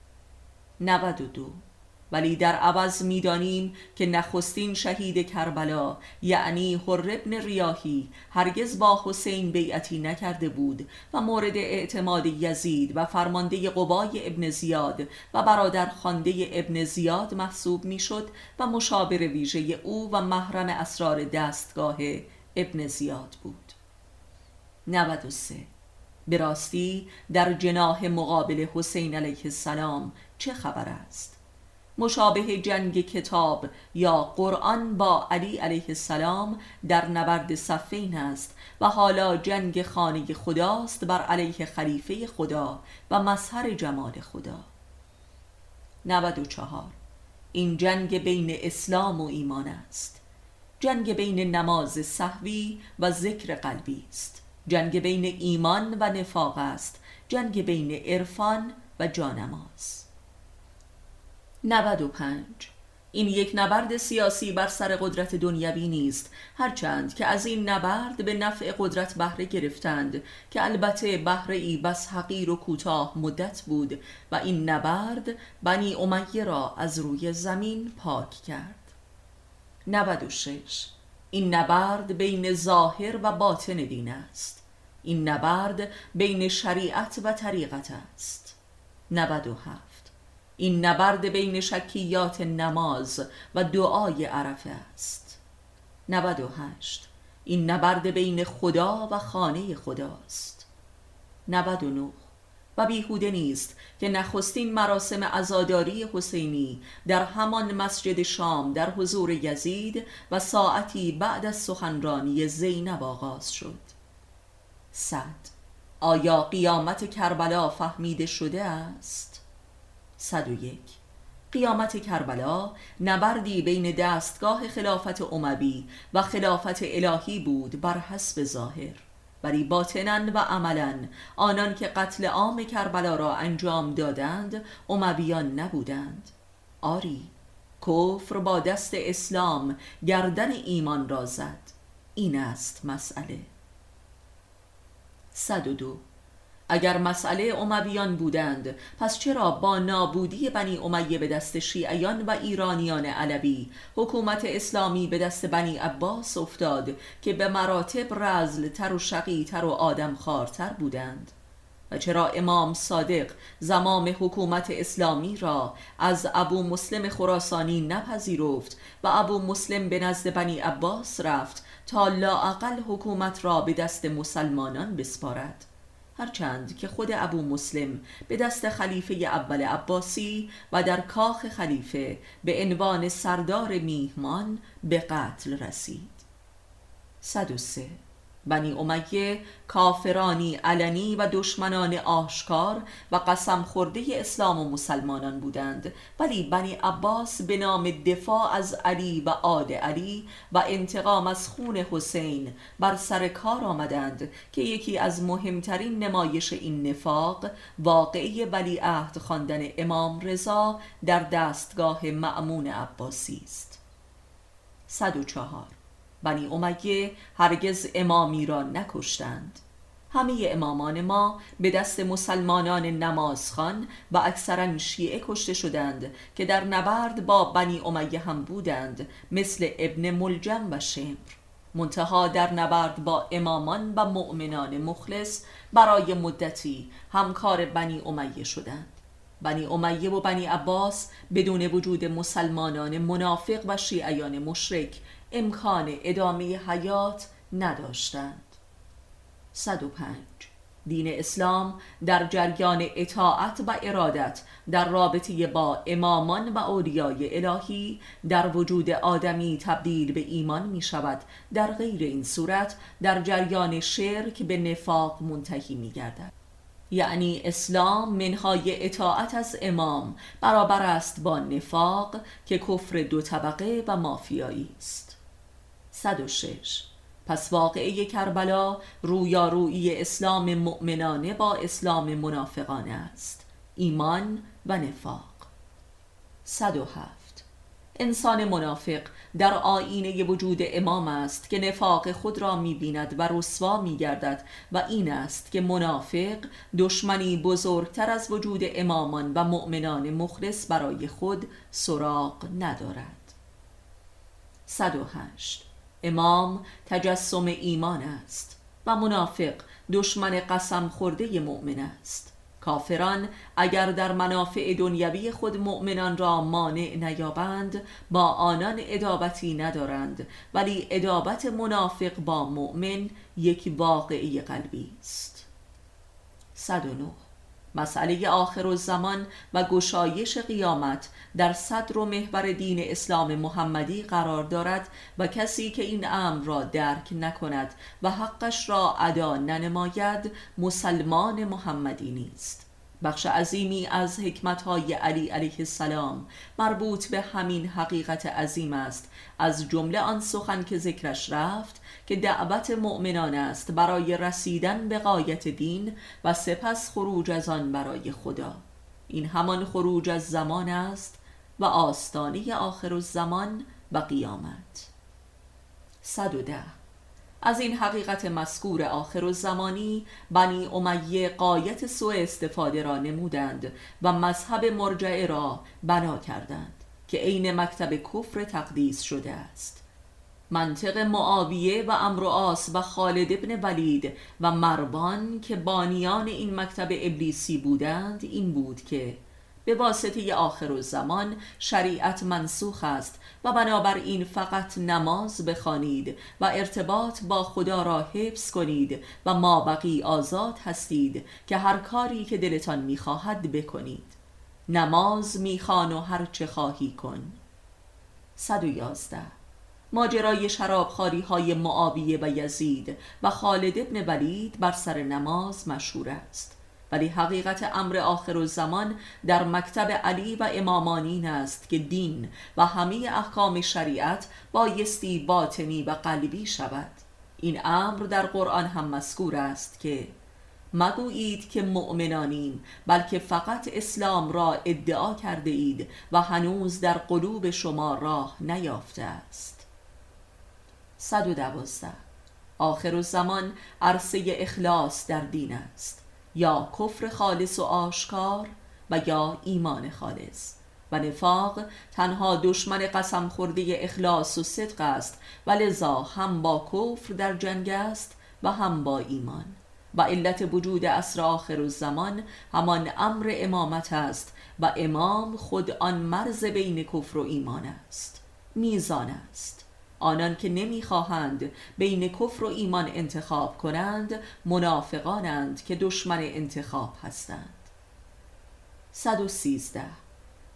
92 0.80 1.65
ولی 2.12 2.36
در 2.36 2.54
عوض 2.54 3.02
می‌دانیم 3.02 3.74
که 3.96 4.06
نخستین 4.06 4.74
شهید 4.74 5.30
کربلا 5.30 5.96
یعنی 6.22 6.74
حر 6.86 7.10
ابن 7.10 7.34
ریاهی 7.34 8.08
هرگز 8.30 8.78
با 8.78 9.02
حسین 9.04 9.50
بیعتی 9.50 9.98
نکرده 9.98 10.48
بود 10.48 10.88
و 11.12 11.20
مورد 11.20 11.56
اعتماد 11.56 12.26
یزید 12.26 12.96
و 12.96 13.04
فرمانده 13.04 13.70
قبای 13.70 14.26
ابن 14.26 14.50
زیاد 14.50 15.08
و 15.34 15.42
برادر 15.42 15.86
خانده 15.86 16.48
ابن 16.52 16.84
زیاد 16.84 17.34
محسوب 17.34 17.84
می‌شد 17.84 18.28
و 18.58 18.66
مشابر 18.66 19.18
ویژه 19.18 19.58
او 19.58 20.10
و 20.12 20.20
محرم 20.22 20.68
اسرار 20.68 21.24
دستگاه 21.24 21.96
ابن 22.56 22.86
زیاد 22.86 23.36
بود 23.42 23.72
93 24.86 25.54
به 26.28 26.36
راستی 26.36 27.08
در 27.32 27.52
جناح 27.52 28.06
مقابل 28.06 28.66
حسین 28.74 29.14
علیه 29.14 29.38
السلام 29.44 30.12
چه 30.38 30.54
خبر 30.54 30.88
است؟ 30.88 31.35
مشابه 31.98 32.58
جنگ 32.58 33.06
کتاب 33.06 33.66
یا 33.94 34.22
قرآن 34.22 34.96
با 34.96 35.26
علی 35.30 35.56
علیه 35.56 35.84
السلام 35.88 36.58
در 36.88 37.08
نبرد 37.08 37.54
صفین 37.54 38.16
است 38.16 38.54
و 38.80 38.88
حالا 38.88 39.36
جنگ 39.36 39.82
خانه 39.82 40.34
خداست 40.34 41.04
بر 41.04 41.22
علیه 41.22 41.66
خلیفه 41.66 42.26
خدا 42.26 42.78
و 43.10 43.22
مظهر 43.22 43.70
جمال 43.70 44.12
خدا. 44.12 44.58
94 46.04 46.84
این 47.52 47.76
جنگ 47.76 48.18
بین 48.18 48.56
اسلام 48.60 49.20
و 49.20 49.26
ایمان 49.26 49.68
است. 49.68 50.20
جنگ 50.80 51.12
بین 51.12 51.56
نماز 51.56 51.92
صحوی 51.92 52.80
و 52.98 53.10
ذکر 53.10 53.54
قلبی 53.54 54.04
است. 54.08 54.42
جنگ 54.68 55.00
بین 55.00 55.24
ایمان 55.24 55.96
و 56.00 56.12
نفاق 56.12 56.58
است. 56.58 57.00
جنگ 57.28 57.64
بین 57.64 57.92
عرفان 57.92 58.72
و 59.00 59.06
جانماز. 59.06 60.05
95 61.66 62.44
این 63.12 63.26
یک 63.26 63.50
نبرد 63.54 63.96
سیاسی 63.96 64.52
بر 64.52 64.66
سر 64.66 64.96
قدرت 64.96 65.34
دنیوی 65.34 65.88
نیست 65.88 66.30
هرچند 66.56 67.14
که 67.14 67.26
از 67.26 67.46
این 67.46 67.68
نبرد 67.68 68.24
به 68.24 68.34
نفع 68.34 68.72
قدرت 68.78 69.14
بهره 69.14 69.44
گرفتند 69.44 70.22
که 70.50 70.64
البته 70.64 71.16
بهره 71.16 71.56
ای 71.56 71.76
بس 71.76 72.08
حقیر 72.08 72.50
و 72.50 72.56
کوتاه 72.56 73.18
مدت 73.18 73.62
بود 73.66 74.00
و 74.32 74.36
این 74.36 74.70
نبرد 74.70 75.28
بنی 75.62 75.94
امیه 75.94 76.44
را 76.44 76.74
از 76.78 76.98
روی 76.98 77.32
زمین 77.32 77.92
پاک 77.98 78.30
کرد. 78.30 78.92
96 79.86 80.88
این 81.30 81.54
نبرد 81.54 82.18
بین 82.18 82.52
ظاهر 82.52 83.16
و 83.22 83.32
باطن 83.32 83.76
دین 83.76 84.08
است. 84.08 84.64
این 85.02 85.28
نبرد 85.28 85.88
بین 86.14 86.48
شریعت 86.48 87.20
و 87.24 87.32
طریقت 87.32 87.90
است. 88.14 88.56
97 89.10 89.85
این 90.56 90.84
نبرد 90.84 91.26
بین 91.26 91.60
شکیات 91.60 92.40
نماز 92.40 93.26
و 93.54 93.64
دعای 93.64 94.24
عرفه 94.24 94.70
است. 94.70 95.40
98 96.08 97.08
این 97.44 97.70
نبرد 97.70 98.06
بین 98.06 98.44
خدا 98.44 99.08
و 99.10 99.18
خانه 99.18 99.74
خداست 99.74 100.66
99 101.48 102.10
و 102.78 102.86
بیهوده 102.86 103.30
نیست 103.30 103.76
که 104.00 104.08
نخستین 104.08 104.74
مراسم 104.74 105.24
عزاداری 105.24 106.08
حسینی 106.12 106.82
در 107.06 107.24
همان 107.24 107.74
مسجد 107.74 108.22
شام 108.22 108.72
در 108.72 108.90
حضور 108.90 109.30
یزید 109.30 110.06
و 110.30 110.38
ساعتی 110.38 111.12
بعد 111.12 111.46
از 111.46 111.56
سخنرانی 111.56 112.48
زینب 112.48 113.02
آغاز 113.02 113.52
شد. 113.52 113.78
صد. 114.92 115.56
آیا 116.00 116.42
قیامت 116.42 117.10
کربلا 117.10 117.68
فهمیده 117.68 118.26
شده 118.26 118.64
است؟ 118.64 119.35
101 120.16 120.78
قیامت 121.52 122.02
کربلا 122.02 122.70
نبردی 123.00 123.62
بین 123.62 123.90
دستگاه 123.90 124.68
خلافت 124.68 125.22
اموی 125.22 125.84
و 126.14 126.22
خلافت 126.22 126.78
الهی 126.82 127.40
بود 127.40 127.80
بر 127.80 127.98
حسب 127.98 128.44
ظاهر. 128.44 128.94
ولی 129.42 129.64
باطنا 129.64 130.32
و 130.34 130.38
عملا 130.38 130.94
آنان 131.36 131.74
که 131.74 131.86
قتل 131.86 132.24
عام 132.24 132.64
کربلا 132.64 133.16
را 133.16 133.34
انجام 133.34 133.94
دادند 133.94 134.64
امویان 134.88 135.60
نبودند. 135.60 136.30
آری 136.80 137.22
کفر 137.82 138.38
با 138.38 138.60
دست 138.60 138.90
اسلام 138.94 139.76
گردن 140.06 140.50
ایمان 140.50 141.08
را 141.08 141.24
زد. 141.24 141.58
این 142.14 142.38
است 142.38 142.84
مسئله. 142.84 143.38
102 145.30 145.98
اگر 146.68 146.98
مسئله 146.98 147.54
امویان 147.58 148.16
بودند 148.16 148.74
پس 149.00 149.18
چرا 149.18 149.50
با 149.50 149.78
نابودی 149.78 150.50
بنی 150.50 150.78
امیه 150.78 151.18
به 151.18 151.28
دست 151.28 151.58
شیعیان 151.58 152.22
و 152.22 152.30
ایرانیان 152.30 153.06
علوی 153.06 153.70
حکومت 153.96 154.42
اسلامی 154.44 155.06
به 155.06 155.18
دست 155.18 155.46
بنی 155.46 155.76
عباس 155.76 156.36
افتاد 156.36 156.90
که 157.22 157.32
به 157.32 157.48
مراتب 157.48 158.24
رزل 158.24 158.68
تر 158.68 158.92
و 158.92 158.98
شقی 158.98 159.44
تر 159.44 159.64
و 159.64 159.70
آدم 159.70 160.14
خارتر 160.14 160.68
بودند؟ 160.68 161.32
و 161.90 161.98
چرا 161.98 162.28
امام 162.28 162.74
صادق 162.74 163.30
زمام 163.60 164.16
حکومت 164.20 164.66
اسلامی 164.70 165.36
را 165.36 165.74
از 165.98 166.28
ابو 166.34 166.62
مسلم 166.62 167.08
خراسانی 167.08 167.80
نپذیرفت 167.80 168.76
و 169.04 169.08
ابو 169.12 169.38
مسلم 169.38 169.88
به 169.88 169.98
نزد 169.98 170.34
بنی 170.34 170.58
عباس 170.58 171.20
رفت 171.20 171.64
تا 171.86 172.08
لااقل 172.08 172.80
حکومت 172.88 173.44
را 173.44 173.60
به 173.60 173.72
دست 173.72 174.04
مسلمانان 174.04 174.96
بسپارد؟ 174.96 175.64
هرچند 176.18 176.76
که 176.76 176.88
خود 176.88 177.12
ابو 177.12 177.42
مسلم 177.42 178.00
به 178.28 178.36
دست 178.36 178.68
خلیفه 178.68 179.14
اول 179.14 179.62
عباسی 179.62 180.50
و 180.72 180.82
در 180.82 181.00
کاخ 181.00 181.48
خلیفه 181.48 182.18
به 182.44 182.62
عنوان 182.62 183.08
سردار 183.08 183.78
میهمان 183.78 184.58
به 184.84 184.98
قتل 184.98 185.58
رسید. 185.58 186.10
103 187.20 188.05
بنی 188.46 188.72
امیه 188.72 189.40
کافرانی 189.68 190.54
علنی 190.54 191.16
و 191.16 191.28
دشمنان 191.32 191.94
آشکار 191.94 192.82
و 193.12 193.16
قسم 193.16 193.62
خورده 193.62 194.04
اسلام 194.10 194.58
و 194.58 194.70
مسلمانان 194.70 195.40
بودند. 195.40 195.92
ولی 196.20 196.42
بنی 196.42 196.72
عباس 196.72 197.42
به 197.42 197.56
نام 197.56 197.90
دفاع 197.90 198.52
از 198.52 198.74
علی 198.74 199.20
و 199.20 199.30
آد 199.30 199.72
علی 199.72 200.28
و 200.52 200.62
انتقام 200.66 201.26
از 201.26 201.48
خون 201.48 201.76
حسین 201.76 202.52
بر 202.80 202.96
سر 202.96 203.28
کار 203.28 203.64
آمدند 203.64 204.30
که 204.52 204.62
یکی 204.62 204.98
از 204.98 205.22
مهمترین 205.22 205.98
نمایش 205.98 206.52
این 206.52 206.86
نفاق 206.86 207.46
واقعی 207.78 208.44
ولی 208.44 208.78
عهد 208.82 209.18
خواندن 209.18 209.60
امام 209.78 210.20
رضا 210.20 210.80
در 211.04 211.20
دستگاه 211.20 212.06
معمون 212.06 212.66
عباسی 212.66 213.40
است. 213.44 213.78
104 214.86 215.75
بنی 216.22 216.46
امیه 216.46 217.12
هرگز 217.36 217.86
امامی 217.94 218.46
را 218.46 218.62
نکشتند. 218.62 219.58
همه 220.10 220.34
امامان 220.40 221.00
ما 221.00 221.40
به 221.60 221.70
دست 221.70 222.00
مسلمانان 222.00 222.86
نمازخان 222.86 223.88
و 224.12 224.18
اکثرا 224.18 224.78
شیعه 224.78 225.22
کشته 225.28 225.54
شدند 225.54 226.14
که 226.36 226.44
در 226.44 226.64
نبرد 226.64 227.26
با 227.26 227.44
بنی 227.44 227.80
امیه 227.84 228.18
هم 228.18 228.42
بودند 228.42 229.08
مثل 229.32 229.68
ابن 229.78 230.10
ملجم 230.10 230.68
و 230.70 230.80
شمر. 230.80 231.16
منتها 231.74 232.28
در 232.28 232.52
نبرد 232.52 233.04
با 233.04 233.26
امامان 233.32 233.92
و 233.96 234.04
مؤمنان 234.04 234.78
مخلص 234.78 235.44
برای 235.72 236.14
مدتی 236.14 236.90
همکار 237.12 237.64
بنی 237.64 238.02
امیه 238.06 238.44
شدند. 238.44 238.92
بنی 239.42 239.66
امیه 239.66 240.10
و 240.10 240.20
بنی 240.20 240.46
عباس 240.46 241.10
بدون 241.34 241.66
وجود 241.66 242.04
مسلمانان 242.04 242.98
منافق 242.98 243.60
و 243.66 243.76
شیعیان 243.76 244.38
مشرک 244.38 245.00
امکان 245.32 245.94
ادامه 246.04 246.58
حیات 246.58 247.28
نداشتند. 247.52 248.42
105 249.52 250.16
دین 250.86 251.08
اسلام 251.08 251.74
در 252.06 252.26
جریان 252.26 252.86
اطاعت 252.96 253.60
و 253.66 253.74
ارادت 253.82 254.42
در 254.70 254.88
رابطه 254.88 255.46
با 255.46 255.82
امامان 255.86 256.52
و 256.52 256.58
اولیای 256.58 257.46
الهی 257.46 258.00
در 258.28 258.56
وجود 258.56 258.90
آدمی 258.90 259.58
تبدیل 259.62 260.12
به 260.12 260.20
ایمان 260.20 260.68
می 260.68 260.82
شود 260.82 261.20
در 261.54 261.66
غیر 261.72 262.02
این 262.02 262.22
صورت 262.22 262.76
در 263.02 263.22
جریان 263.22 263.80
شرک 263.80 264.42
به 264.42 264.56
نفاق 264.56 265.22
منتهی 265.22 265.74
می 265.74 265.90
گردد 265.90 266.32
یعنی 266.90 267.40
اسلام 267.44 268.12
منهای 268.12 268.86
اطاعت 268.86 269.34
از 269.34 269.56
امام 269.62 270.16
برابر 270.40 270.82
است 270.82 271.20
با 271.22 271.38
نفاق 271.38 272.16
که 272.46 272.58
کفر 272.58 273.02
دو 273.02 273.22
طبقه 273.22 273.84
و 273.86 273.96
مافیایی 273.96 274.68
است. 274.78 275.05
106 276.06 276.84
پس 277.26 277.52
واقعه 277.52 278.04
کربلا 278.04 278.76
رویارویی 279.02 280.00
اسلام 280.00 280.54
مؤمنانه 280.54 281.34
با 281.34 281.54
اسلام 281.54 282.14
منافقانه 282.14 282.92
است. 282.92 283.46
ایمان 283.76 284.42
و 284.66 284.78
نفاق. 284.78 285.24
107 286.44 287.44
انسان 287.98 288.44
منافق 288.44 289.02
در 289.38 289.54
آینه 289.54 290.24
وجود 290.24 290.58
امام 290.60 291.08
است 291.08 291.50
که 291.50 291.58
نفاق 291.58 292.12
خود 292.12 292.38
را 292.38 292.56
می‌بیند 292.56 293.14
و 293.18 293.28
رسوا 293.28 293.80
میگردد 293.80 294.44
و 294.72 294.84
این 294.88 295.12
است 295.12 295.52
که 295.52 295.60
منافق 295.60 296.38
دشمنی 296.78 297.36
بزرگتر 297.36 298.10
از 298.10 298.30
وجود 298.30 298.60
امامان 298.64 299.32
و 299.34 299.44
مؤمنان 299.44 300.10
مخلص 300.10 300.70
برای 300.70 301.08
خود 301.08 301.48
سراغ 301.70 302.48
ندارد. 302.58 303.34
108 304.66 305.75
امام 306.02 306.64
تجسم 306.86 307.46
ایمان 307.46 308.02
است 308.02 308.60
و 308.86 308.96
منافق 308.96 309.54
دشمن 309.92 310.40
قسم 310.40 310.88
خورده 310.88 311.40
مؤمن 311.40 311.78
است. 311.78 312.32
کافران 312.60 313.28
اگر 313.56 313.92
در 313.92 314.12
منافع 314.12 314.74
دنیوی 314.74 315.30
خود 315.30 315.56
مؤمنان 315.56 316.16
را 316.16 316.40
مانع 316.40 316.96
نیابند 316.96 317.82
با 318.10 318.22
آنان 318.22 318.74
ادابتی 318.78 319.54
ندارند 319.54 320.26
ولی 320.54 320.86
ادابت 320.90 321.46
منافق 321.46 322.14
با 322.14 322.50
مؤمن 322.50 323.10
یک 323.36 323.74
واقعی 323.78 324.40
قلبی 324.40 324.90
است. 325.00 325.46
109 326.54 327.25
مسئله 327.76 328.28
آخر 328.28 328.74
زمان 328.74 329.26
و 329.54 329.62
گشایش 329.62 330.38
قیامت 330.38 331.08
در 331.36 331.52
صدر 331.52 331.98
و 331.98 332.04
محور 332.04 332.52
دین 332.52 332.78
اسلام 332.80 333.34
محمدی 333.34 334.02
قرار 334.02 334.44
دارد 334.44 334.88
و 335.18 335.26
کسی 335.26 335.70
که 335.70 335.82
این 335.82 336.06
امر 336.08 336.44
را 336.44 336.62
درک 336.62 337.08
نکند 337.12 337.74
و 338.02 338.10
حقش 338.10 338.68
را 338.68 338.96
ادا 338.98 339.36
ننماید 339.36 340.32
مسلمان 340.58 341.44
محمدی 341.44 342.10
نیست. 342.10 342.66
بخش 343.02 343.26
عظیمی 343.26 343.86
از 343.86 344.20
حکمتهای 344.20 344.92
علی 344.92 345.28
علیه 345.28 345.54
السلام 345.58 346.26
مربوط 346.58 347.06
به 347.06 347.20
همین 347.20 347.68
حقیقت 347.68 348.26
عظیم 348.26 348.72
است. 348.72 349.10
از 349.38 349.68
جمله 349.68 350.00
آن 350.00 350.20
سخن 350.20 350.62
که 350.62 350.78
ذکرش 350.78 351.32
رفت 351.32 351.80
که 352.06 352.16
دعوت 352.16 352.70
مؤمنان 352.70 353.34
است 353.34 353.70
برای 353.70 354.16
رسیدن 354.16 354.88
به 354.88 354.98
قایت 354.98 355.48
دین 355.48 355.92
و 356.24 356.34
سپس 356.34 356.90
خروج 356.90 357.30
از 357.30 357.48
آن 357.48 357.72
برای 357.72 358.12
خدا. 358.12 358.54
این 359.08 359.26
همان 359.26 359.64
خروج 359.64 360.10
از 360.10 360.28
زمان 360.28 360.68
است 360.68 361.18
و 361.58 361.64
آستانه 361.64 362.54
آخر 362.54 362.94
الزمان 362.94 363.64
و 363.92 363.98
قیامت. 363.98 364.88
110 366.02 366.62
از 367.42 367.60
این 367.60 367.76
حقیقت 367.76 368.24
مذکور 368.24 368.82
آخر 368.82 369.24
و 369.24 369.32
زمانی 369.32 370.06
بنی 370.30 370.66
امیه 370.66 371.28
قایت 371.28 371.86
سوء 371.86 372.14
استفاده 372.14 372.82
را 372.82 372.98
نمودند 372.98 373.72
و 374.02 374.12
مذهب 374.12 374.64
مرجعه 374.64 375.26
را 375.26 375.60
بنا 375.82 376.18
کردند 376.18 376.84
که 377.08 377.18
عین 377.18 377.60
مکتب 377.60 377.94
کفر 377.94 378.44
تقدیس 378.44 379.02
شده 379.02 379.32
است. 379.32 379.85
منطق 380.50 380.98
معاویه 380.98 381.84
و 381.88 381.90
امرواس 381.90 382.70
و 382.74 382.82
خالد 382.82 383.32
ابن 383.32 383.60
ولید 383.60 384.12
و 384.40 384.50
مربان 384.50 385.40
که 385.40 385.56
بانیان 385.56 386.26
این 386.26 386.60
مکتب 386.60 386.88
ابلیسی 386.90 387.58
بودند 387.58 388.24
این 388.24 388.52
بود 388.52 388.80
که 388.80 389.16
به 389.64 389.74
واسطه 389.74 390.34
آخر 390.34 390.70
و 390.70 390.82
زمان 390.82 391.36
شریعت 391.58 392.22
منسوخ 392.22 392.84
است 392.84 393.20
و 393.44 393.52
بنابراین 393.52 394.24
فقط 394.24 394.78
نماز 394.78 395.44
بخوانید 395.44 396.18
و 396.40 396.50
ارتباط 396.54 397.22
با 397.22 397.42
خدا 397.42 397.82
را 397.82 398.06
حفظ 398.12 398.50
کنید 398.50 399.04
و 399.26 399.34
ما 399.34 399.60
بقی 399.60 400.02
آزاد 400.02 400.58
هستید 400.64 401.24
که 401.46 401.56
هر 401.56 401.76
کاری 401.76 402.24
که 402.24 402.38
دلتان 402.38 402.78
می‌خواهد 402.78 403.52
بکنید. 403.52 404.12
نماز 404.68 405.40
می‌خوان 405.40 405.92
و 405.92 406.00
هر 406.00 406.26
چه 406.32 406.46
خواهی 406.46 406.90
کن. 406.90 407.32
111 408.36 409.35
ماجرای 409.92 410.48
شرابخاری 410.48 411.20
های 411.20 411.54
معاویه 411.54 412.18
و 412.22 412.28
یزید 412.28 412.96
و 413.22 413.30
خالد 413.30 413.78
ابن 413.78 414.04
ولید 414.04 414.60
بر 414.60 414.72
سر 414.72 415.02
نماز 415.02 415.68
مشهور 415.68 416.08
است. 416.08 416.56
ولی 416.92 417.08
حقیقت 417.08 417.70
امر 417.74 417.96
آخر 417.96 418.38
الزمان 418.38 418.94
در 419.26 419.44
مکتب 419.44 419.90
علی 419.90 420.36
و 420.36 420.48
امامانین 420.52 421.26
است 421.26 421.68
که 421.68 421.78
دین 421.78 422.28
و 422.56 422.66
همه 422.66 423.10
احکام 423.12 423.60
شریعت 423.60 424.28
بایستی 424.52 425.18
باطنی 425.18 425.82
و 425.82 425.90
قلبی 425.90 426.46
شود. 426.46 426.90
این 427.36 427.60
امر 427.64 427.98
در 427.98 428.26
قرآن 428.26 428.66
هم 428.66 428.84
مذکور 428.84 429.36
است 429.36 429.80
که 429.80 430.08
مگویید 430.74 431.50
که 431.50 431.62
مؤمنانیم 431.62 432.64
بلکه 432.86 433.18
فقط 433.18 433.68
اسلام 433.72 434.32
را 434.32 434.58
ادعا 434.64 435.14
کرده 435.14 435.50
اید 435.50 435.88
و 436.12 436.22
هنوز 436.22 436.80
در 436.80 436.98
قلوب 436.98 437.50
شما 437.50 437.94
راه 437.94 438.36
نیافته 438.40 439.02
است. 439.02 439.55
112 441.06 441.88
آخر 442.58 442.94
الزمان 442.94 443.52
عرصه 443.82 444.22
اخلاص 444.26 445.06
در 445.06 445.20
دین 445.20 445.52
است. 445.52 446.02
یا 446.34 446.68
کفر 446.78 447.08
خالص 447.08 447.58
و 447.58 447.62
آشکار 447.62 448.48
و 448.90 449.00
یا 449.06 449.38
ایمان 449.44 449.90
خالص. 449.90 450.54
و 450.92 450.98
نفاق 450.98 451.60
تنها 451.92 452.36
دشمن 452.36 452.78
قسم 452.78 453.28
خورده 453.28 453.64
اخلاص 453.68 454.38
و 454.38 454.42
صدق 454.42 454.80
است 454.80 455.20
و 455.46 455.50
لذا 455.50 455.94
هم 455.94 456.42
با 456.42 456.68
کفر 456.72 457.14
در 457.14 457.36
جنگ 457.36 457.68
است 457.68 458.16
و 458.42 458.52
هم 458.52 458.84
با 458.84 458.98
ایمان. 458.98 459.44
و 459.94 460.02
علت 460.02 460.48
وجود 460.52 460.84
اصر 460.84 461.20
آخر 461.20 461.60
الزمان 461.60 462.22
همان 462.52 462.90
امر 462.96 463.32
امامت 463.34 463.92
است 463.92 464.32
و 464.60 464.72
امام 464.76 465.36
خود 465.36 465.70
آن 465.70 465.94
مرز 465.94 466.44
بین 466.44 466.84
کفر 466.84 467.18
و 467.18 467.22
ایمان 467.22 467.66
است. 467.66 468.22
میزان 468.54 469.10
است. 469.30 469.65
آنان 469.98 470.36
که 470.36 470.48
نمی‌خواهند 470.48 471.52
بین 471.78 472.08
کفر 472.08 472.44
و 472.44 472.46
ایمان 472.46 472.90
انتخاب 472.94 473.58
کنند 473.58 474.20
منافقانند 474.44 475.64
که 475.64 475.76
دشمن 475.76 476.18
انتخاب 476.20 476.94
هستند. 477.02 477.54
113 478.92 479.82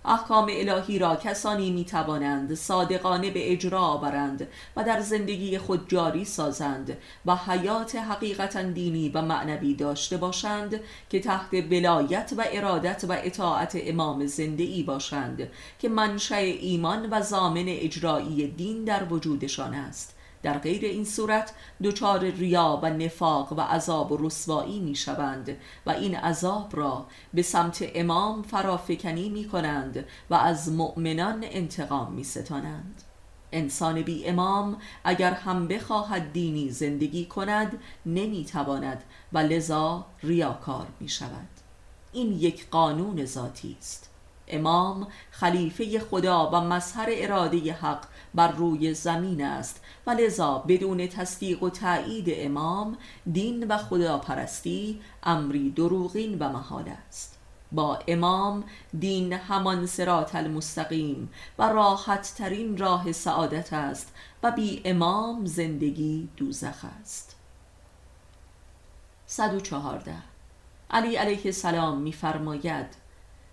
احکام 0.05 0.49
الهی 0.51 0.99
را 0.99 1.17
کسانی 1.17 1.71
می 1.71 1.85
توانند 1.85 2.55
صادقانه 2.55 3.31
به 3.31 3.53
اجرا 3.53 3.81
آورند 3.81 4.49
و 4.77 4.85
در 4.85 5.01
زندگی 5.01 5.59
خود 5.59 5.89
جاری 5.89 6.25
سازند 6.25 6.97
و 7.27 7.37
حیات 7.37 7.97
حقیقتا 7.97 8.63
دینی 8.63 9.09
و 9.09 9.23
معنوی 9.23 9.75
داشته 9.75 10.17
باشند 10.17 10.81
که 11.11 11.21
تحت 11.21 11.55
ولایت 11.55 12.33
و 12.37 12.45
ارادت 12.53 13.05
و 13.09 13.13
اطاعت 13.13 13.79
امام 13.81 14.27
زنده 14.27 14.65
ای 14.65 14.83
باشند 14.83 15.49
که 15.79 15.89
منشأ 15.89 16.37
ایمان 16.37 17.09
و 17.11 17.23
زامن 17.23 17.65
اجرایی 17.67 18.47
دین 18.47 18.85
در 18.85 19.05
وجودشان 19.05 19.75
است. 19.75 20.20
در 20.43 20.59
غیر 20.59 20.85
این 20.85 21.05
صورت 21.05 21.55
دچار 21.83 22.19
ریا 22.21 22.81
و 22.83 22.91
نفاق 22.91 23.53
و 23.53 23.61
عذاب 23.61 24.13
و 24.13 24.27
رسوایی 24.27 24.81
می 24.81 24.95
شوند 24.95 25.57
و 25.87 25.91
این 25.91 26.17
عذاب 26.17 26.77
را 26.77 27.07
به 27.35 27.43
سمت 27.43 27.85
امام 27.95 28.43
فرافکنی 28.43 29.29
می 29.29 29.45
کنند 29.45 30.05
و 30.31 30.35
از 30.35 30.73
مؤمنان 30.73 31.45
انتقام 31.51 32.13
می 32.13 32.25
ستانند 32.25 33.03
انسان 33.53 34.03
بی 34.03 34.27
امام 34.27 34.77
اگر 35.05 35.33
هم 35.33 35.69
بخواهد 35.69 36.33
دینی 36.33 36.71
زندگی 36.71 37.27
کند 37.27 37.79
نمی 38.07 38.45
تواند 38.45 39.05
و 39.33 39.39
لذا 39.39 40.07
ریاکار 40.23 40.87
می 41.01 41.09
شود 41.09 41.49
این 42.13 42.33
یک 42.33 42.71
قانون 42.71 43.25
ذاتی 43.25 43.77
است. 43.79 44.11
امام 44.49 45.07
خلیفه 45.31 45.99
خدا 45.99 46.51
و 46.51 46.61
مظهر 46.61 47.09
اراده 47.11 47.73
حق 47.73 48.05
بر 48.35 48.53
روی 48.53 48.95
زمین 48.95 49.45
است. 49.45 49.81
و 50.07 50.11
لذا 50.11 50.59
بدون 50.59 51.07
تصدیق 51.07 51.63
و 51.63 51.71
تایید 51.71 52.27
امام 52.29 52.97
دین 53.33 53.69
و 53.69 53.77
خداپرستی 53.77 55.01
امری 55.23 55.71
دروغین 55.71 56.39
و 56.39 56.49
محال 56.49 56.89
است. 57.09 57.39
با 57.73 57.99
امام 58.09 58.65
دین 58.99 59.33
همان 59.33 59.87
سرات 59.87 60.35
المستقیم 60.35 61.31
و 61.59 61.69
راحت 61.69 62.35
ترین 62.39 62.77
راه 62.77 63.13
سعادت 63.13 63.73
است 63.73 64.13
و 64.43 64.51
بی 64.51 64.83
امام 64.85 65.47
زندگی 65.47 66.29
دوزخ 66.37 66.85
است. 67.01 67.37
114 69.27 70.15
علی 70.91 71.17
علیه 71.17 71.41
السلام 71.45 71.99
میفرماید 71.99 72.87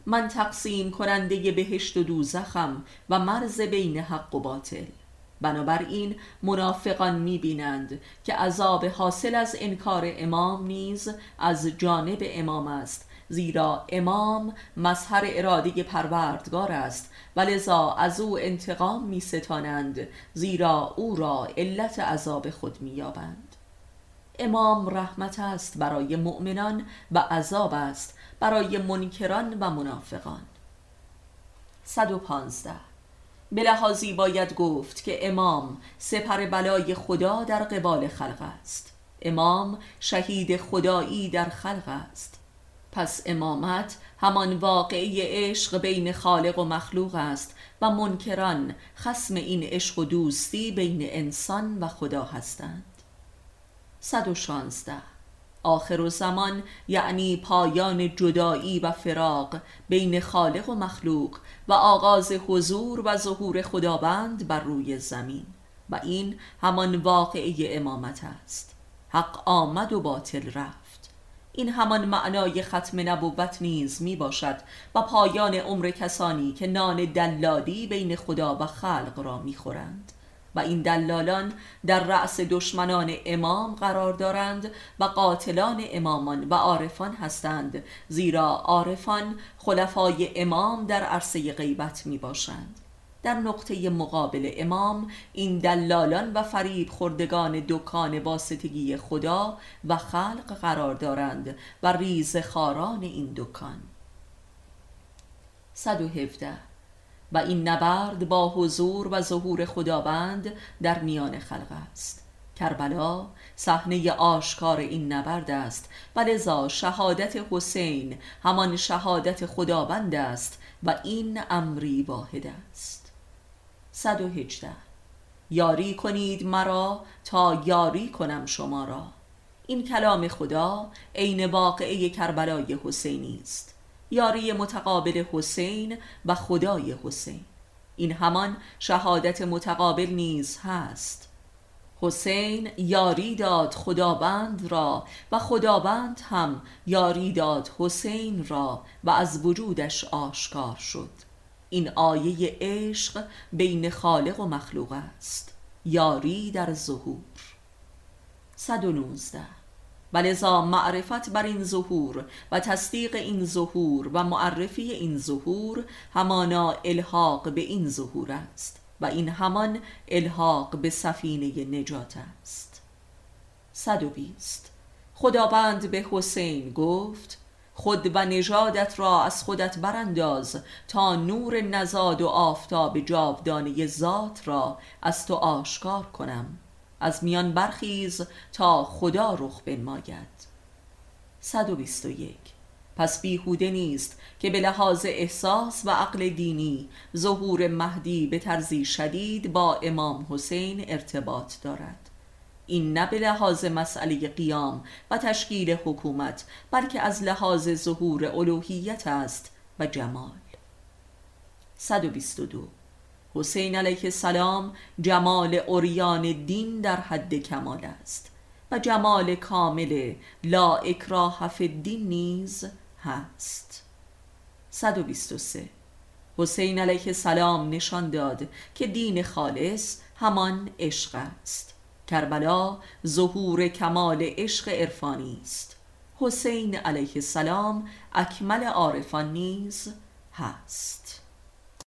من 0.09 0.27
تقسیم 0.27 0.91
کننده 0.91 1.51
بهشت 1.51 1.97
و 1.97 2.03
دوزخم 2.03 2.83
و 3.09 3.19
مرز 3.19 3.61
بین 3.61 3.97
حق 3.97 4.35
و 4.35 4.39
باطل. 4.39 4.85
بنابراین 5.41 6.15
منافقان 6.43 7.15
می‌بینند 7.19 8.01
که 8.23 8.33
عذاب 8.33 8.85
حاصل 8.85 9.35
از 9.35 9.55
انکار 9.59 10.03
امام 10.05 10.67
نیز 10.67 11.09
از 11.39 11.67
جانب 11.67 12.17
امام 12.21 12.67
است 12.67 13.09
زیرا 13.29 13.85
امام 13.89 14.53
مظهر 14.77 15.23
اراده 15.25 15.83
پروردگار 15.83 16.71
است 16.71 17.11
و 17.35 17.41
لذا 17.41 17.91
از 17.91 18.19
او 18.19 18.39
انتقام 18.39 19.03
می 19.03 19.19
ستانند 19.19 20.07
زیرا 20.33 20.93
او 20.97 21.15
را 21.15 21.47
علت 21.57 21.99
عذاب 21.99 22.49
خود 22.49 22.81
مییابند. 22.81 23.55
امام 24.39 24.89
رحمت 24.89 25.39
است 25.39 25.77
برای 25.77 26.15
مؤمنان 26.15 26.85
و 27.11 27.19
عذاب 27.19 27.73
است 27.73 28.16
برای 28.39 28.77
منکران 28.77 29.57
و 29.59 29.69
منافقان. 29.69 30.41
115 31.83 32.71
به 33.51 33.63
لحاظی 33.63 34.13
باید 34.13 34.53
گفت 34.55 35.03
که 35.03 35.27
امام 35.27 35.77
سپر 35.97 36.45
بلای 36.45 36.95
خدا 36.95 37.43
در 37.43 37.63
قبال 37.63 38.07
خلق 38.07 38.41
است. 38.61 38.93
امام 39.21 39.79
شهید 39.99 40.57
خدایی 40.57 41.29
در 41.29 41.49
خلق 41.49 41.83
است. 41.87 42.39
پس 42.91 43.21
امامت 43.25 43.97
همان 44.19 44.57
واقعی 44.57 45.21
عشق 45.21 45.77
بین 45.77 46.13
خالق 46.13 46.59
و 46.59 46.63
مخلوق 46.65 47.15
است 47.15 47.55
و 47.81 47.89
منکران 47.89 48.75
خسم 48.97 49.35
این 49.35 49.63
عشق 49.63 49.99
و 49.99 50.05
دوستی 50.05 50.71
بین 50.71 50.99
انسان 51.01 51.77
و 51.83 51.87
خدا 51.87 52.23
هستند. 52.23 52.83
116 53.99 54.93
آخر 55.67 56.01
و 56.01 56.09
زمان 56.09 56.63
یعنی 56.87 57.37
پایان 57.37 58.15
جدایی 58.15 58.79
و 58.79 58.91
فراق 58.91 59.57
بین 59.89 60.19
خالق 60.19 60.69
و 60.69 60.75
مخلوق 60.75 61.37
و 61.67 61.73
آغاز 61.73 62.31
حضور 62.31 63.01
و 63.05 63.17
ظهور 63.17 63.61
خداوند 63.61 64.47
بر 64.47 64.59
روی 64.59 64.99
زمین. 64.99 65.45
و 65.89 65.99
این 66.03 66.39
همان 66.61 66.95
واقعی 66.95 67.67
امامت 67.67 68.21
است. 68.43 68.75
حق 69.09 69.41
آمد 69.45 69.93
و 69.93 70.01
باطل 70.01 70.51
رفت. 70.51 71.09
این 71.53 71.69
همان 71.69 72.05
معنای 72.05 72.61
ختم 72.61 73.09
نبوت 73.09 73.57
نیز 73.61 74.01
می 74.01 74.15
باشد 74.15 74.57
و 74.95 75.01
پایان 75.01 75.53
عمر 75.53 75.89
کسانی 75.89 76.53
که 76.53 76.67
نان 76.67 77.05
دلادی 77.05 77.87
بین 77.87 78.15
خدا 78.15 78.55
و 78.55 78.65
خلق 78.65 79.19
را 79.19 79.37
می 79.37 79.53
خورند. 79.53 80.11
و 80.57 80.59
این 80.59 80.81
دلالان 80.81 81.53
در 81.85 82.03
رأس 82.03 82.39
دشمنان 82.39 83.13
امام 83.25 83.75
قرار 83.75 84.13
دارند 84.13 84.71
و 84.99 85.03
قاتلان 85.03 85.83
امامان 85.91 86.49
و 86.49 86.53
عارفان 86.53 87.15
هستند 87.15 87.83
زیرا 88.07 88.47
عارفان 88.47 89.35
خلفای 89.57 90.41
امام 90.41 90.85
در 90.85 91.03
عرصه 91.03 91.53
غیبت 91.53 92.05
می 92.05 92.17
باشند 92.17 92.75
در 93.23 93.33
نقطه 93.33 93.89
مقابل 93.89 94.51
امام 94.57 95.07
این 95.33 95.59
دلالان 95.59 96.33
و 96.33 96.43
فریب 96.43 96.89
خوردگان 96.89 97.65
دکان 97.67 98.19
واسطگی 98.19 98.97
خدا 98.97 99.57
و 99.87 99.97
خلق 99.97 100.59
قرار 100.61 100.95
دارند 100.95 101.55
و 101.83 101.91
ریز 101.91 102.37
خاران 102.37 103.01
این 103.01 103.33
دکان. 103.35 103.79
117 105.73 106.66
و 107.31 107.37
این 107.37 107.67
نبرد 107.67 108.29
با 108.29 108.49
حضور 108.49 109.07
و 109.11 109.21
ظهور 109.21 109.65
خداوند 109.65 110.53
در 110.81 110.99
میان 110.99 111.39
خلق 111.39 111.71
است. 111.91 112.23
کربلا 112.55 113.27
صحنه 113.55 114.11
آشکار 114.11 114.77
این 114.77 115.13
نبرد 115.13 115.51
است 115.51 115.89
و 116.15 116.19
لذا 116.19 116.67
شهادت 116.67 117.37
حسین 117.51 118.17
همان 118.43 118.75
شهادت 118.75 119.45
خداوند 119.45 120.15
است 120.15 120.59
و 120.83 120.95
این 121.03 121.41
امری 121.49 122.03
واحد 122.03 122.47
است. 122.71 123.11
118 123.91 124.69
یاری 125.51 125.95
کنید 125.95 126.45
مرا 126.45 127.01
تا 127.25 127.63
یاری 127.65 128.09
کنم 128.09 128.45
شما 128.45 128.83
را. 128.83 129.03
این 129.67 129.83
کلام 129.83 130.27
خدا 130.27 130.91
عین 131.15 131.45
واقعه 131.45 132.09
کربلای 132.09 132.79
حسینی 132.83 133.39
است. 133.43 133.76
یاری 134.11 134.53
متقابل 134.53 135.23
حسین 135.31 135.97
و 136.25 136.35
خدای 136.35 136.95
حسین. 137.03 137.45
این 137.95 138.11
همان 138.11 138.57
شهادت 138.79 139.41
متقابل 139.41 140.09
نیز 140.09 140.59
هست. 140.63 141.29
حسین 142.01 142.69
یاری 142.77 143.35
داد 143.35 143.73
خداوند 143.73 144.71
را 144.71 145.05
و 145.31 145.39
خداوند 145.39 146.21
هم 146.29 146.61
یاری 146.87 147.33
داد 147.33 147.71
حسین 147.79 148.47
را 148.47 148.85
و 149.03 149.09
از 149.09 149.45
وجودش 149.45 150.03
آشکار 150.03 150.75
شد. 150.75 151.09
این 151.69 151.89
آیه 151.95 152.57
عشق 152.61 153.23
بین 153.53 153.89
خالق 153.89 154.39
و 154.39 154.45
مخلوق 154.45 154.91
است. 154.91 155.53
یاری 155.85 156.51
در 156.51 156.73
ظهور. 156.73 157.57
119 158.55 159.56
ولذا 160.13 160.61
معرفت 160.61 161.29
بر 161.29 161.43
این 161.43 161.63
ظهور 161.63 162.25
و 162.51 162.59
تصدیق 162.59 163.15
این 163.15 163.45
ظهور 163.45 164.07
و 164.13 164.23
معرفی 164.23 164.91
این 164.91 165.17
ظهور 165.17 165.83
همانا 166.13 166.75
الحاق 166.85 167.51
به 167.51 167.61
این 167.61 167.89
ظهور 167.89 168.31
است 168.31 168.79
و 169.01 169.05
این 169.05 169.29
همان 169.29 169.79
الحاق 170.07 170.77
به 170.77 170.89
سفینه 170.89 171.79
نجات 171.79 172.15
است. 172.41 172.81
120 173.73 174.71
خداوند 175.15 175.91
به 175.91 176.05
حسین 176.11 176.73
گفت 176.73 177.37
خود 177.73 178.11
و 178.15 178.25
نژادت 178.25 178.99
را 178.99 179.23
از 179.23 179.43
خودت 179.43 179.77
برانداز 179.77 180.61
تا 180.87 181.15
نور 181.15 181.61
نزاد 181.61 182.21
و 182.21 182.27
آفتاب 182.27 182.99
جاودانه 182.99 183.87
ذات 183.87 184.47
را 184.47 184.77
از 185.01 185.25
تو 185.25 185.33
آشکار 185.33 186.03
کنم. 186.03 186.59
از 186.99 187.23
میان 187.23 187.53
برخیز 187.53 188.21
تا 188.53 188.83
خدا 188.83 189.33
رخ 189.33 189.61
بنماید. 189.65 190.47
121 191.39 192.35
پس 192.95 193.21
بیهوده 193.21 193.71
نیست 193.71 194.19
که 194.39 194.49
به 194.49 194.59
لحاظ 194.59 195.05
احساس 195.05 195.81
و 195.85 195.89
عقل 195.89 196.29
دینی 196.29 196.89
ظهور 197.17 197.67
مهدی 197.67 198.27
به 198.27 198.39
طرزی 198.39 198.85
شدید 198.85 199.53
با 199.53 199.75
امام 199.75 200.27
حسین 200.29 200.85
ارتباط 200.87 201.53
دارد. 201.61 202.09
این 202.67 202.97
نه 202.97 203.09
به 203.09 203.19
لحاظ 203.19 203.65
مسئله 203.65 204.27
قیام 204.27 204.83
و 205.11 205.17
تشکیل 205.17 205.77
حکومت 205.85 206.45
بلکه 206.71 207.01
از 207.01 207.23
لحاظ 207.23 207.69
ظهور 207.69 208.25
الوهیت 208.25 209.07
است 209.07 209.51
و 209.79 209.85
جمال. 209.85 210.31
122 211.77 212.67
حسین 213.35 213.75
علیه 213.75 213.99
السلام 214.03 214.73
جمال 215.01 215.55
اوریان 215.55 216.45
دین 216.45 216.81
در 216.81 216.95
حد 216.95 217.33
کمال 217.33 217.85
است. 217.85 218.31
و 218.71 218.79
جمال 218.79 219.35
کامل 219.35 220.13
لا 220.43 220.75
اکراه 220.75 221.43
الدین 221.59 222.07
نیز 222.07 222.65
هست. 223.03 223.83
123 224.69 225.69
حسین 226.37 226.79
علیه 226.79 227.07
السلام 227.07 227.69
نشان 227.69 228.09
داد 228.09 228.47
که 228.75 228.87
دین 228.87 229.23
خالص 229.23 229.97
همان 230.15 230.69
عشق 230.79 231.15
است. 231.15 231.73
کربلا 232.07 232.77
ظهور 233.07 233.67
کمال 233.67 234.17
عشق 234.21 234.69
عرفانی 234.69 235.39
است. 235.41 235.75
حسین 236.19 236.75
علیه 236.75 237.11
السلام 237.15 237.89
اکمل 238.13 238.63
عارفان 238.63 239.33
نیز 239.33 239.93
هست. 240.33 241.06